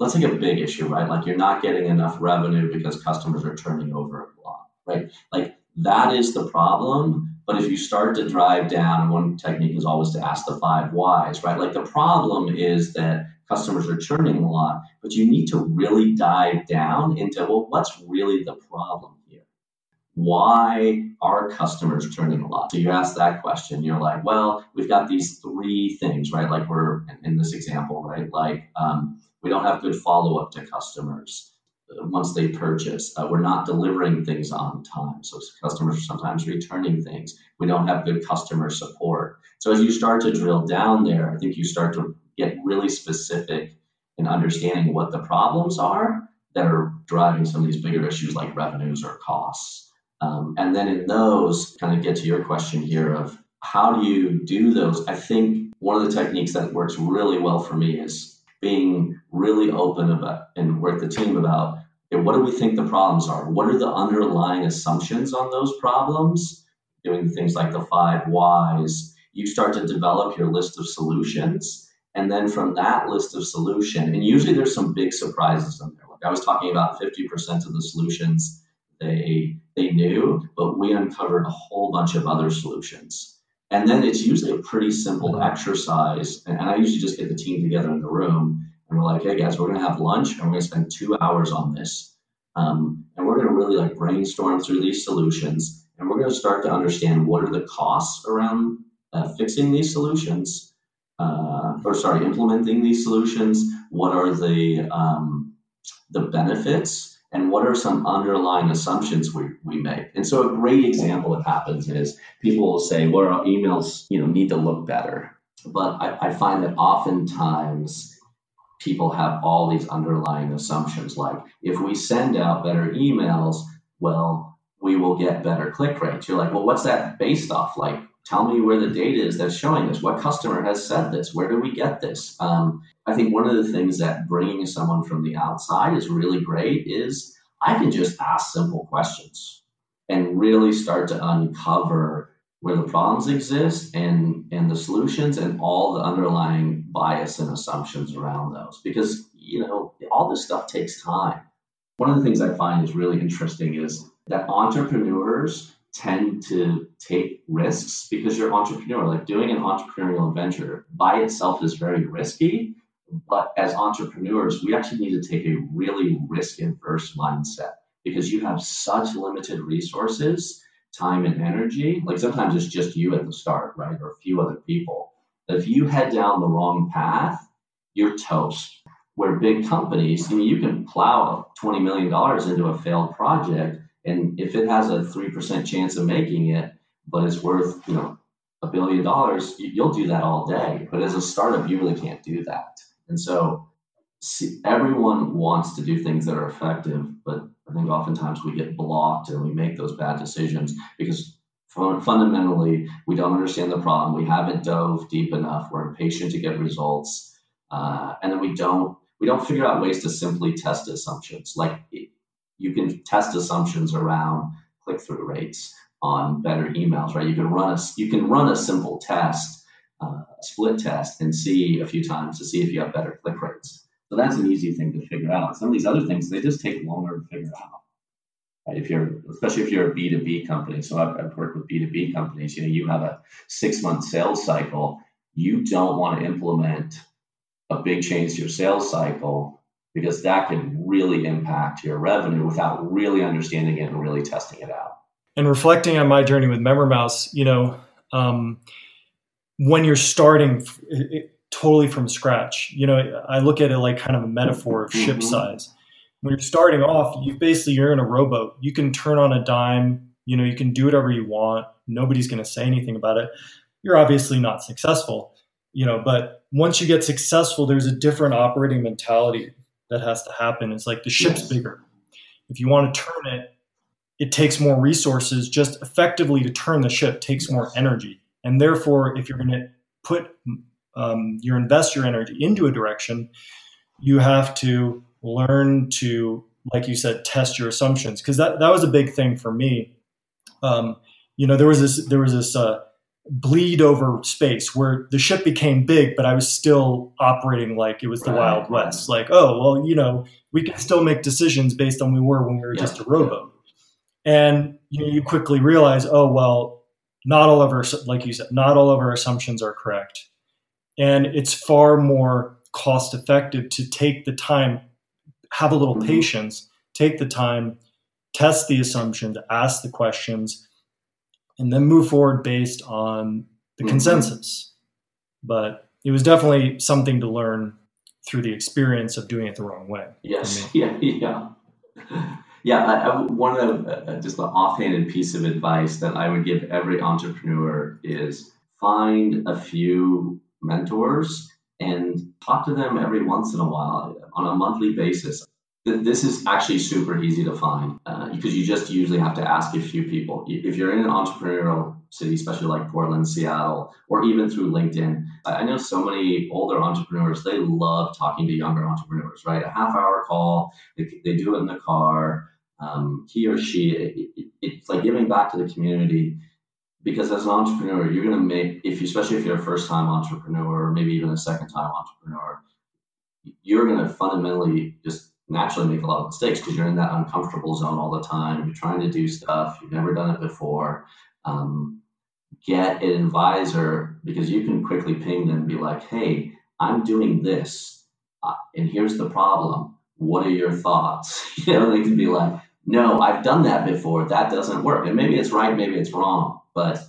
let's 0.02 0.14
take 0.14 0.24
a 0.24 0.36
big 0.36 0.60
issue, 0.60 0.88
right? 0.88 1.08
Like 1.08 1.26
you're 1.26 1.38
not 1.38 1.62
getting 1.62 1.86
enough 1.86 2.18
revenue 2.20 2.72
because 2.74 3.02
customers 3.02 3.46
are 3.46 3.56
turning 3.56 3.94
over 3.94 4.24
a 4.24 4.48
lot, 4.48 4.68
right? 4.86 5.12
Like 5.32 5.56
that 5.78 6.14
is 6.14 6.34
the 6.34 6.48
problem 6.48 7.32
but 7.52 7.62
if 7.62 7.70
you 7.70 7.76
start 7.76 8.16
to 8.16 8.30
drive 8.30 8.70
down, 8.70 9.10
one 9.10 9.36
technique 9.36 9.76
is 9.76 9.86
always 9.86 10.12
to 10.12 10.26
ask 10.26 10.46
the 10.46 10.58
five 10.58 10.94
whys, 10.94 11.44
right? 11.44 11.60
Like 11.60 11.74
the 11.74 11.84
problem 11.84 12.56
is 12.56 12.94
that 12.94 13.26
customers 13.50 13.90
are 13.90 13.98
churning 13.98 14.38
a 14.38 14.50
lot, 14.50 14.84
but 15.02 15.12
you 15.12 15.30
need 15.30 15.48
to 15.48 15.58
really 15.58 16.16
dive 16.16 16.66
down 16.68 17.18
into, 17.18 17.42
well, 17.42 17.66
what's 17.68 18.02
really 18.08 18.44
the 18.44 18.54
problem 18.54 19.16
here? 19.28 19.42
Why 20.14 21.10
are 21.22 21.50
customers 21.50 22.10
churning 22.16 22.42
a 22.42 22.48
lot? 22.48 22.72
So 22.72 22.78
you 22.78 22.90
ask 22.92 23.16
that 23.16 23.42
question, 23.42 23.84
you're 23.84 24.00
like, 24.00 24.24
well, 24.24 24.66
we've 24.76 24.88
got 24.88 25.10
these 25.10 25.40
three 25.40 25.98
things, 26.00 26.32
right? 26.32 26.50
Like 26.50 26.70
we're 26.70 27.02
in 27.24 27.38
this 27.38 27.54
example, 27.54 28.04
right? 28.04 28.32
Like 28.32 28.70
um, 28.76 29.20
we 29.42 29.50
don't 29.50 29.64
have 29.64 29.82
good 29.82 29.96
follow 29.96 30.38
up 30.38 30.52
to 30.52 30.66
customers 30.66 31.52
once 32.04 32.34
they 32.34 32.48
purchase. 32.50 33.14
Uh, 33.18 33.28
we're 33.30 33.42
not 33.42 33.66
delivering 33.66 34.24
things 34.24 34.52
on 34.52 34.84
time. 34.84 35.24
So 35.24 35.40
customers 35.62 35.98
are 35.98 36.02
sometimes 36.02 36.48
returning 36.48 37.04
things. 37.04 37.38
We 37.60 37.68
don't 37.68 37.88
have 37.88 38.06
good 38.06 38.26
customer 38.26 38.70
support. 38.70 39.38
So 39.60 39.72
as 39.72 39.82
you 39.82 39.92
start 39.92 40.22
to 40.22 40.32
drill 40.32 40.66
down 40.66 41.04
there, 41.04 41.32
I 41.32 41.38
think 41.38 41.58
you 41.58 41.64
start 41.64 41.94
to 41.96 42.16
get 42.38 42.58
really 42.64 42.90
specific 42.90 43.74
in 44.18 44.28
understanding 44.28 44.94
what 44.94 45.12
the 45.12 45.20
problems 45.20 45.80
are 45.80 46.22
that 46.54 46.66
are 46.66 46.94
driving 47.06 47.46
some 47.46 47.62
of 47.62 47.68
these 47.72 47.82
bigger 47.82 48.06
issues 48.08 48.36
like 48.36 48.56
revenues 48.56 49.04
or 49.04 49.18
costs. 49.26 49.92
Um, 50.22 50.56
and 50.58 50.76
then 50.76 50.88
in 50.88 51.08
those, 51.08 51.76
kind 51.80 51.98
of 51.98 52.04
get 52.04 52.16
to 52.18 52.26
your 52.26 52.44
question 52.46 52.82
here 52.82 53.14
of 53.14 53.38
how 53.62 53.94
do 53.94 54.08
you 54.08 54.44
do 54.46 54.74
those? 54.74 55.06
I 55.08 55.16
think 55.16 55.74
one 55.80 56.00
of 56.00 56.06
the 56.06 56.12
techniques 56.12 56.54
that 56.54 56.74
works 56.74 56.98
really 56.98 57.38
well 57.38 57.60
for 57.60 57.76
me 57.76 58.00
is 58.00 58.41
being 58.62 59.20
really 59.32 59.72
open 59.72 60.12
about 60.12 60.44
and 60.56 60.82
work 60.82 61.00
the 61.00 61.08
team 61.08 61.38
about 61.38 61.80
what 62.12 62.34
do 62.34 62.42
we 62.42 62.52
think 62.52 62.76
the 62.76 62.88
problems 62.88 63.30
are? 63.30 63.50
What 63.50 63.68
are 63.68 63.78
the 63.78 63.88
underlying 63.88 64.66
assumptions 64.66 65.34
on 65.34 65.50
those 65.50 65.78
problems? 65.80 66.66
Doing 67.04 67.30
things 67.30 67.56
like 67.56 67.72
the 67.72 67.82
five 67.82 68.28
whys, 68.28 69.16
you 69.34 69.48
start 69.48 69.74
to 69.74 69.88
develop 69.88 70.38
your 70.38 70.52
list 70.52 70.78
of 70.78 70.88
solutions. 70.88 71.90
And 72.14 72.30
then 72.30 72.50
from 72.50 72.76
that 72.76 73.08
list 73.08 73.36
of 73.36 73.48
solution, 73.48 74.14
and 74.14 74.24
usually 74.24 74.54
there's 74.54 74.76
some 74.76 74.94
big 74.94 75.14
surprises 75.14 75.80
in 75.82 75.96
there. 75.96 76.06
Like 76.10 76.20
I 76.26 76.30
was 76.30 76.44
talking 76.44 76.70
about 76.70 77.02
50% 77.02 77.66
of 77.66 77.74
the 77.74 77.82
solutions 77.82 78.64
they 79.00 79.56
they 79.76 79.92
knew, 79.92 80.42
but 80.58 80.78
we 80.78 80.92
uncovered 80.92 81.46
a 81.46 81.50
whole 81.50 81.92
bunch 81.92 82.16
of 82.16 82.28
other 82.28 82.50
solutions. 82.50 83.41
And 83.72 83.88
then 83.88 84.04
it's 84.04 84.22
usually 84.22 84.52
a 84.52 84.62
pretty 84.62 84.92
simple 84.92 85.42
exercise. 85.42 86.44
And 86.46 86.60
I 86.60 86.76
usually 86.76 87.00
just 87.00 87.18
get 87.18 87.30
the 87.30 87.36
team 87.36 87.64
together 87.64 87.90
in 87.90 88.02
the 88.02 88.10
room 88.10 88.70
and 88.90 89.00
we're 89.00 89.06
like, 89.06 89.24
hey 89.24 89.38
guys, 89.38 89.58
we're 89.58 89.68
gonna 89.68 89.88
have 89.88 90.02
lunch 90.02 90.34
and 90.34 90.42
we're 90.42 90.52
gonna 90.52 90.62
spend 90.62 90.92
two 90.92 91.18
hours 91.20 91.54
on 91.54 91.74
this. 91.74 92.18
Um, 92.58 93.06
and 93.16 93.26
we're 93.26 93.38
gonna 93.38 93.54
really 93.54 93.78
like 93.78 93.96
brainstorm 93.96 94.60
through 94.62 94.82
these 94.82 95.06
solutions 95.06 95.88
and 95.98 96.10
we're 96.10 96.20
gonna 96.20 96.34
start 96.34 96.64
to 96.64 96.72
understand 96.72 97.26
what 97.26 97.44
are 97.44 97.52
the 97.52 97.62
costs 97.62 98.26
around 98.28 98.80
uh, 99.14 99.30
fixing 99.38 99.72
these 99.72 99.94
solutions, 99.94 100.74
uh, 101.20 101.78
or 101.86 101.94
sorry, 101.94 102.26
implementing 102.26 102.84
these 102.84 103.04
solutions. 103.04 103.64
What 103.90 104.14
are 104.14 104.34
the 104.34 104.88
um, 104.92 105.54
the 106.10 106.22
benefits 106.22 107.11
and 107.32 107.50
what 107.50 107.66
are 107.66 107.76
some 107.76 108.06
underlying 108.06 108.70
assumptions 108.70 109.34
we, 109.34 109.46
we 109.64 109.78
make? 109.78 110.08
And 110.16 110.28
so 110.28 110.50
a 110.50 110.56
great 110.56 110.84
example 110.84 111.36
that 111.36 111.48
happens 111.48 111.90
is 111.90 112.18
people 112.42 112.72
will 112.72 112.80
say, 112.80 113.08
well, 113.08 113.28
our 113.28 113.44
emails, 113.46 114.06
you 114.10 114.20
know, 114.20 114.26
need 114.28 114.50
to 114.50 114.58
look 114.58 114.86
better. 114.86 115.38
But 115.66 115.98
I, 116.02 116.30
I 116.30 116.34
find 116.34 116.64
that 116.64 116.76
oftentimes 116.76 118.18
people 118.82 119.12
have 119.12 119.44
all 119.44 119.70
these 119.70 119.88
underlying 119.90 120.52
assumptions 120.54 121.16
like 121.16 121.38
if 121.62 121.80
we 121.80 121.94
send 121.94 122.36
out 122.36 122.64
better 122.64 122.92
emails 122.94 123.58
well 124.00 124.58
we 124.82 124.96
will 124.96 125.16
get 125.16 125.44
better 125.44 125.70
click 125.70 126.02
rates 126.02 126.28
you're 126.28 126.38
like 126.38 126.52
well 126.52 126.66
what's 126.66 126.84
that 126.84 127.20
based 127.20 127.52
off 127.52 127.78
like 127.78 128.00
tell 128.26 128.52
me 128.52 128.62
where 128.62 128.80
the 128.80 128.90
data 128.90 129.26
is 129.26 129.38
that's 129.38 129.56
showing 129.56 129.88
this. 129.88 130.02
What 130.02 130.22
customer 130.22 130.62
has 130.64 130.86
said 130.86 131.12
this? 131.12 131.34
Where 131.34 131.50
do 131.50 131.60
we 131.60 131.74
get 131.74 132.02
this? 132.02 132.36
Um, 132.40 132.84
i 133.08 133.14
think 133.14 133.34
one 133.34 133.48
of 133.48 133.56
the 133.56 133.72
things 133.72 133.98
that 133.98 134.28
bringing 134.28 134.66
someone 134.66 135.04
from 135.04 135.24
the 135.24 135.36
outside 135.36 135.98
is 135.98 136.08
really 136.08 136.40
great 136.40 136.86
is 136.86 137.36
i 137.62 137.74
can 137.74 137.90
just 137.92 138.22
ask 138.22 138.54
simple 138.54 138.86
questions 138.88 139.64
and 140.08 140.40
really 140.40 140.72
start 140.72 141.08
to 141.08 141.28
uncover 141.28 142.32
where 142.60 142.76
the 142.76 142.84
problems 142.84 143.28
exist 143.28 143.96
and 143.96 144.46
and 144.52 144.70
the 144.70 144.76
solutions 144.76 145.38
and 145.38 145.60
all 145.60 145.94
the 145.94 146.02
underlying 146.02 146.86
bias 146.92 147.40
and 147.40 147.52
assumptions 147.52 148.16
around 148.16 148.54
those. 148.54 148.82
Because 148.84 149.28
you 149.34 149.60
know 149.60 149.94
all 150.12 150.30
this 150.30 150.46
stuff 150.46 150.68
takes 150.68 151.02
time. 151.02 151.42
One 151.98 152.10
of 152.10 152.18
the 152.18 152.24
things 152.24 152.42
i 152.42 152.54
find 152.56 152.84
is 152.84 152.96
really 152.96 153.20
interesting 153.20 153.76
is 153.76 154.06
that 154.28 154.48
entrepreneurs 154.48 155.72
tend 155.94 156.44
to 156.44 156.88
take 157.00 157.44
risks 157.48 158.08
because 158.10 158.38
you're 158.38 158.54
entrepreneur 158.54 159.08
like 159.08 159.26
doing 159.26 159.52
an 159.52 159.58
entrepreneurial 159.58 160.34
venture 160.34 160.86
by 160.94 161.22
itself 161.22 161.64
is 161.64 161.74
very 161.74 162.06
risky 162.06 162.74
but 163.28 163.52
as 163.58 163.74
entrepreneurs 163.74 164.64
we 164.64 164.74
actually 164.74 165.00
need 165.00 165.22
to 165.22 165.30
take 165.30 165.46
a 165.46 165.58
really 165.74 166.18
risk 166.30 166.60
averse 166.62 167.16
mindset 167.18 167.74
because 168.06 168.32
you 168.32 168.40
have 168.40 168.62
such 168.62 169.16
limited 169.16 169.60
resources 169.60 170.64
time 170.98 171.26
and 171.26 171.42
energy. 171.42 172.02
Like 172.06 172.20
sometimes 172.20 172.56
it's 172.56 172.74
just 172.74 172.96
you 172.96 173.16
at 173.16 173.26
the 173.26 173.34
start, 173.34 173.74
right? 173.78 173.98
Or 174.02 174.12
a 174.12 174.18
few 174.22 174.42
other 174.42 174.56
people. 174.56 175.12
If 175.48 175.68
you 175.68 175.88
head 175.88 176.14
down 176.14 176.42
the 176.42 176.48
wrong 176.48 176.90
path, 176.94 177.40
you're 177.94 178.18
toast. 178.18 178.78
Where 179.16 179.40
big 179.40 179.68
companies, 179.68 180.32
I 180.32 180.36
mean, 180.36 180.48
you 180.48 180.60
can 180.60 180.86
plow 180.86 181.52
$20 181.62 181.82
million 181.82 182.08
into 182.50 182.68
a 182.68 182.78
failed 182.78 183.14
project. 183.16 183.81
And 184.06 184.40
if 184.40 184.56
it 184.56 184.68
has 184.68 184.90
a 184.90 185.00
3% 185.00 185.66
chance 185.66 185.96
of 185.96 186.06
making 186.06 186.50
it, 186.50 186.74
but 187.08 187.26
it's 187.26 187.44
worth, 187.44 187.88
you 187.88 187.94
know, 187.94 188.18
a 188.64 188.68
billion 188.68 189.04
dollars, 189.04 189.56
you'll 189.58 189.94
do 189.94 190.08
that 190.08 190.24
all 190.24 190.46
day. 190.46 190.88
But 190.92 191.02
as 191.02 191.16
a 191.16 191.22
startup, 191.22 191.70
you 191.70 191.80
really 191.80 192.00
can't 192.00 192.22
do 192.24 192.44
that. 192.46 192.80
And 193.08 193.20
so 193.20 193.68
see, 194.22 194.62
everyone 194.64 195.34
wants 195.36 195.76
to 195.76 195.82
do 195.82 196.02
things 196.02 196.26
that 196.26 196.38
are 196.38 196.48
effective, 196.48 197.06
but 197.26 197.44
I 197.70 197.74
think 197.74 197.90
oftentimes 197.90 198.44
we 198.44 198.56
get 198.56 198.78
blocked 198.78 199.30
and 199.30 199.44
we 199.44 199.54
make 199.54 199.78
those 199.78 199.96
bad 199.96 200.20
decisions 200.20 200.74
because 200.98 201.38
fundamentally 201.68 202.88
we 203.08 203.16
don't 203.16 203.34
understand 203.34 203.72
the 203.72 203.80
problem. 203.80 204.16
We 204.16 204.30
haven't 204.30 204.64
dove 204.64 205.10
deep 205.10 205.34
enough. 205.34 205.70
We're 205.72 205.90
impatient 205.90 206.32
to 206.32 206.40
get 206.40 206.60
results, 206.60 207.38
uh, 207.72 208.16
and 208.22 208.32
then 208.32 208.40
we 208.40 208.54
don't 208.54 208.98
we 209.20 209.28
don't 209.28 209.46
figure 209.46 209.66
out 209.66 209.82
ways 209.82 210.02
to 210.04 210.10
simply 210.10 210.54
test 210.54 210.88
assumptions. 210.88 211.54
Like 211.56 211.80
you 212.62 212.74
can 212.74 213.04
test 213.04 213.36
assumptions 213.36 213.94
around 213.94 214.54
click 214.84 215.02
through 215.02 215.26
rates 215.26 215.74
on 216.02 216.42
better 216.42 216.66
emails, 216.70 217.14
right? 217.14 217.28
You 217.28 217.36
can 217.36 217.50
run 217.50 217.74
a 217.74 217.82
you 217.98 218.10
can 218.10 218.28
run 218.28 218.52
a 218.52 218.56
simple 218.56 218.98
test, 219.00 219.64
uh, 220.00 220.22
split 220.42 220.80
test, 220.80 221.22
and 221.22 221.34
see 221.34 221.80
a 221.82 221.88
few 221.88 222.04
times 222.04 222.40
to 222.40 222.46
see 222.46 222.62
if 222.62 222.70
you 222.70 222.80
have 222.82 222.94
better 222.94 223.20
click 223.24 223.42
rates. 223.42 223.88
So 224.10 224.18
that's 224.18 224.36
an 224.36 224.52
easy 224.52 224.74
thing 224.74 224.92
to 224.94 225.08
figure 225.08 225.32
out. 225.32 225.56
Some 225.56 225.70
of 225.70 225.74
these 225.74 225.86
other 225.86 226.06
things, 226.06 226.30
they 226.30 226.42
just 226.42 226.62
take 226.62 226.84
longer 226.84 227.20
to 227.20 227.28
figure 227.28 227.54
out. 227.56 227.82
Right? 228.68 228.78
If 228.78 228.90
you're, 228.90 229.22
especially 229.32 229.64
if 229.64 229.72
you're 229.72 229.92
a 229.92 229.96
B2B 229.96 230.48
company. 230.48 230.82
So 230.82 230.98
I've, 230.98 231.16
I've 231.18 231.38
worked 231.38 231.56
with 231.56 231.70
B2B 231.70 232.14
companies, 232.14 232.58
you 232.58 232.64
know, 232.64 232.68
you 232.68 232.88
have 232.88 233.04
a 233.04 233.22
six 233.48 233.82
month 233.82 234.04
sales 234.04 234.46
cycle. 234.46 235.00
You 235.34 235.64
don't 235.64 235.98
want 235.98 236.20
to 236.20 236.26
implement 236.26 237.00
a 237.70 237.82
big 237.82 238.04
change 238.04 238.34
to 238.34 238.42
your 238.42 238.50
sales 238.50 238.92
cycle 238.92 239.64
because 239.94 240.24
that 240.24 240.50
can 240.50 240.81
really 240.92 241.26
impact 241.26 241.84
your 241.84 241.98
revenue 241.98 242.46
without 242.46 242.92
really 242.92 243.24
understanding 243.24 243.78
it 243.78 243.90
and 243.90 244.00
really 244.00 244.22
testing 244.22 244.60
it 244.60 244.70
out. 244.70 244.98
And 245.38 245.48
reflecting 245.48 245.98
on 245.98 246.08
my 246.08 246.24
journey 246.24 246.48
with 246.48 246.60
MemberMouse, 246.60 247.30
you 247.32 247.46
know, 247.46 247.80
um, 248.12 248.60
when 249.58 249.86
you're 249.86 249.96
starting, 249.96 250.66
it, 250.90 251.38
totally 251.52 251.88
from 251.88 252.10
scratch. 252.10 252.74
You 252.76 252.88
know, 252.88 253.24
I 253.30 253.40
look 253.40 253.62
at 253.62 253.72
it 253.72 253.78
like 253.78 253.98
kind 253.98 254.16
of 254.16 254.24
a 254.24 254.28
metaphor 254.28 254.86
of 254.86 254.92
ship 254.92 255.18
mm-hmm. 255.18 255.30
size. 255.30 255.70
When 256.22 256.32
you're 256.32 256.40
starting 256.40 256.82
off, 256.82 257.16
you 257.26 257.36
basically 257.36 257.74
you're 257.74 257.94
in 257.94 258.00
a 258.00 258.06
rowboat. 258.06 258.58
You 258.62 258.74
can 258.74 258.92
turn 258.92 259.18
on 259.18 259.32
a 259.34 259.44
dime. 259.44 260.10
You 260.26 260.38
know, 260.38 260.44
you 260.44 260.56
can 260.56 260.74
do 260.74 260.86
whatever 260.86 261.12
you 261.12 261.26
want. 261.26 261.66
Nobody's 261.88 262.28
going 262.28 262.44
to 262.44 262.50
say 262.50 262.64
anything 262.64 262.96
about 262.96 263.18
it. 263.18 263.30
You're 263.84 263.98
obviously 263.98 264.40
not 264.40 264.64
successful. 264.64 265.34
you 265.74 265.86
know, 265.86 266.02
but 266.04 266.44
once 266.52 266.82
you 266.82 266.88
get 266.88 267.04
successful, 267.04 267.66
there's 267.66 267.86
a 267.86 267.96
different 267.96 268.34
operating 268.34 268.84
mentality 268.84 269.54
that 269.92 270.02
has 270.02 270.24
to 270.24 270.32
happen. 270.32 270.72
It's 270.72 270.88
like 270.88 271.04
the 271.04 271.10
ship's 271.10 271.44
bigger. 271.44 271.84
If 272.50 272.60
you 272.60 272.68
want 272.68 272.96
to 272.96 273.02
turn 273.02 273.34
it, 273.34 273.54
it 274.18 274.32
takes 274.32 274.60
more 274.60 274.80
resources. 274.80 275.50
Just 275.50 275.82
effectively 275.82 276.42
to 276.42 276.50
turn 276.50 276.82
the 276.82 276.90
ship 276.90 277.22
takes 277.22 277.52
more 277.52 277.72
energy. 277.76 278.22
And 278.44 278.60
therefore, 278.60 279.16
if 279.18 279.30
you're 279.30 279.38
going 279.38 279.52
to 279.52 279.70
put 280.04 280.32
um, 280.96 281.38
your 281.42 281.58
invest 281.58 281.96
your 281.96 282.06
energy 282.06 282.36
into 282.40 282.66
a 282.66 282.72
direction, 282.72 283.30
you 284.00 284.20
have 284.20 284.56
to 284.56 285.04
learn 285.22 285.90
to, 285.92 286.44
like 286.74 286.88
you 286.88 286.96
said, 286.96 287.24
test 287.24 287.60
your 287.60 287.68
assumptions. 287.68 288.22
Because 288.22 288.38
that, 288.38 288.60
that 288.60 288.70
was 288.70 288.84
a 288.84 288.88
big 288.88 289.14
thing 289.14 289.38
for 289.38 289.52
me. 289.52 289.96
Um, 290.64 290.98
you 291.38 291.48
know, 291.48 291.58
there 291.58 291.68
was 291.68 291.82
this 291.82 292.08
there 292.08 292.20
was 292.20 292.34
this 292.34 292.56
uh, 292.56 292.80
bleed 293.30 293.82
over 293.82 294.20
space 294.24 294.76
where 294.76 295.08
the 295.12 295.20
ship 295.20 295.44
became 295.44 295.86
big, 295.86 296.16
but 296.16 296.26
I 296.26 296.34
was 296.34 296.52
still 296.52 297.14
operating 297.20 297.76
like 297.76 298.02
it 298.04 298.08
was 298.08 298.22
the 298.22 298.32
right, 298.32 298.40
Wild 298.40 298.70
West. 298.70 299.08
Like, 299.08 299.28
oh, 299.30 299.60
well, 299.60 299.88
you 299.88 299.96
know, 299.96 300.26
we 300.52 300.64
can 300.64 300.78
still 300.78 301.04
make 301.04 301.22
decisions 301.22 301.74
based 301.74 302.02
on 302.02 302.14
we 302.14 302.20
were 302.20 302.46
when 302.46 302.58
we 302.58 302.62
were 302.62 302.74
yeah, 302.74 302.82
just 302.82 303.00
a 303.00 303.04
rowboat. 303.04 303.54
And 304.26 304.78
you, 304.90 305.02
know, 305.02 305.12
you 305.12 305.22
quickly 305.22 305.60
realize, 305.60 306.06
oh, 306.06 306.32
well, 306.32 306.84
not 307.26 307.50
all 307.50 307.62
of 307.62 307.72
our, 307.72 307.84
like 308.06 308.26
you 308.26 308.34
said, 308.34 308.48
not 308.52 308.78
all 308.78 308.90
of 308.90 309.00
our 309.00 309.14
assumptions 309.14 309.62
are 309.62 309.74
correct. 309.74 310.28
And 310.98 311.28
it's 311.28 311.54
far 311.54 311.98
more 311.98 312.58
cost 312.74 313.14
effective 313.14 313.70
to 313.70 313.90
take 313.90 314.26
the 314.26 314.34
time, 314.34 314.82
have 315.54 315.72
a 315.72 315.76
little 315.76 315.96
mm-hmm. 315.96 316.08
patience, 316.08 316.70
take 316.94 317.18
the 317.18 317.28
time, 317.28 317.78
test 318.34 318.68
the 318.68 318.80
assumptions, 318.80 319.38
ask 319.50 319.82
the 319.84 319.90
questions, 319.90 320.68
and 321.62 321.72
then 321.72 321.86
move 321.86 322.10
forward 322.10 322.44
based 322.44 322.82
on 322.84 323.46
the 323.78 323.84
mm-hmm. 323.84 323.90
consensus. 323.90 324.74
But 325.44 325.90
it 326.04 326.12
was 326.12 326.24
definitely 326.24 326.80
something 326.80 327.22
to 327.22 327.30
learn 327.30 327.78
through 328.28 328.42
the 328.42 328.54
experience 328.54 329.18
of 329.18 329.28
doing 329.28 329.48
it 329.48 329.56
the 329.56 329.64
wrong 329.64 329.88
way. 329.88 330.08
Yes. 330.24 330.70
Yeah. 330.74 330.98
Yeah. 331.02 331.50
Yeah. 332.64 332.86
I, 332.86 332.94
I, 332.94 333.22
one 333.24 333.60
of 333.60 333.86
the, 333.86 333.92
uh, 333.92 334.22
just 334.22 334.38
the 334.38 334.44
offhanded 334.44 335.10
piece 335.10 335.36
of 335.36 335.46
advice 335.46 335.98
that 335.98 336.16
I 336.16 336.30
would 336.30 336.46
give 336.46 336.64
every 336.66 337.02
entrepreneur 337.02 338.00
is 338.04 338.52
find 338.80 339.48
a 339.48 339.60
few 339.60 340.42
mentors 340.62 341.52
and 341.80 342.34
talk 342.44 342.66
to 342.66 342.76
them 342.76 342.98
every 342.98 343.24
once 343.24 343.54
in 343.54 343.60
a 343.60 343.68
while 343.68 344.16
on 344.34 344.48
a 344.48 344.56
monthly 344.56 344.94
basis. 344.94 345.46
This 345.84 346.24
is 346.24 346.46
actually 346.46 346.78
super 346.78 347.24
easy 347.24 347.44
to 347.44 347.56
find 347.56 348.00
uh, 348.06 348.30
because 348.30 348.56
you 348.56 348.64
just 348.64 348.92
usually 348.92 349.18
have 349.18 349.34
to 349.36 349.42
ask 349.42 349.76
a 349.76 349.82
few 349.82 350.04
people. 350.04 350.46
If 350.48 350.76
you're 350.76 350.94
in 350.94 351.00
an 351.00 351.10
entrepreneurial 351.10 351.98
city, 352.12 352.36
especially 352.36 352.68
like 352.68 352.90
Portland, 352.90 353.28
Seattle, 353.28 353.92
or 354.08 354.24
even 354.24 354.48
through 354.48 354.72
LinkedIn, 354.72 355.26
I 355.44 355.64
know 355.64 355.78
so 355.78 356.06
many 356.06 356.50
older 356.52 356.80
entrepreneurs, 356.80 357.44
they 357.44 357.58
love 357.58 358.16
talking 358.16 358.46
to 358.46 358.54
younger 358.54 358.86
entrepreneurs, 358.86 359.42
right? 359.44 359.64
A 359.64 359.72
half 359.72 359.96
hour 359.96 360.24
call, 360.28 360.72
they, 360.98 361.06
they 361.26 361.36
do 361.36 361.56
it 361.56 361.60
in 361.60 361.66
the 361.66 361.80
car. 361.80 362.50
Um, 362.80 363.26
he 363.28 363.48
or 363.48 363.58
she, 363.58 363.92
it, 363.92 364.30
it, 364.36 364.52
it's 364.62 364.90
like 364.90 365.02
giving 365.02 365.28
back 365.28 365.52
to 365.52 365.58
the 365.58 365.72
community 365.72 366.38
because 367.04 367.32
as 367.32 367.46
an 367.46 367.50
entrepreneur, 367.50 368.12
you're 368.12 368.24
going 368.24 368.38
to 368.38 368.44
make, 368.44 368.82
if 368.84 369.02
you, 369.02 369.08
especially 369.08 369.38
if 369.38 369.46
you're 369.46 369.58
a 369.58 369.64
first 369.64 369.88
time 369.88 370.08
entrepreneur, 370.08 370.90
or 370.90 370.92
maybe 370.92 371.14
even 371.14 371.30
a 371.30 371.38
second 371.38 371.70
time 371.70 371.92
entrepreneur, 371.92 372.60
you're 373.64 373.88
going 373.88 374.08
to 374.08 374.10
fundamentally 374.14 374.98
just 375.04 375.31
naturally 375.52 375.96
make 375.96 376.04
a 376.04 376.08
lot 376.08 376.22
of 376.22 376.28
mistakes 376.28 376.60
because 376.60 376.76
you're 376.76 376.88
in 376.88 376.96
that 376.96 377.14
uncomfortable 377.14 377.76
zone 377.76 378.00
all 378.00 378.12
the 378.12 378.24
time. 378.24 378.66
You're 378.66 378.76
trying 378.76 379.02
to 379.02 379.10
do 379.10 379.28
stuff, 379.28 379.80
you've 379.82 379.92
never 379.92 380.14
done 380.14 380.34
it 380.34 380.40
before. 380.40 381.06
Um, 381.46 382.02
get 382.66 383.04
an 383.04 383.26
advisor 383.26 384.20
because 384.24 384.50
you 384.50 384.64
can 384.64 384.84
quickly 384.84 385.16
ping 385.16 385.48
them 385.48 385.58
and 385.58 385.68
be 385.68 385.76
like, 385.76 386.04
hey, 386.04 386.54
I'm 386.80 387.04
doing 387.04 387.44
this, 387.44 388.04
uh, 388.44 388.56
and 388.76 388.90
here's 388.90 389.18
the 389.18 389.30
problem. 389.30 389.96
What 390.18 390.46
are 390.46 390.52
your 390.52 390.72
thoughts? 390.72 391.46
you 391.68 391.74
know, 391.74 391.92
they 391.92 392.02
can 392.02 392.16
be 392.16 392.28
like, 392.28 392.62
no, 392.86 393.22
I've 393.22 393.44
done 393.44 393.64
that 393.64 393.86
before. 393.86 394.28
That 394.28 394.50
doesn't 394.50 394.84
work. 394.84 395.06
And 395.06 395.16
maybe 395.16 395.38
it's 395.38 395.52
right, 395.52 395.76
maybe 395.76 395.96
it's 395.96 396.12
wrong, 396.12 396.62
but 396.74 397.00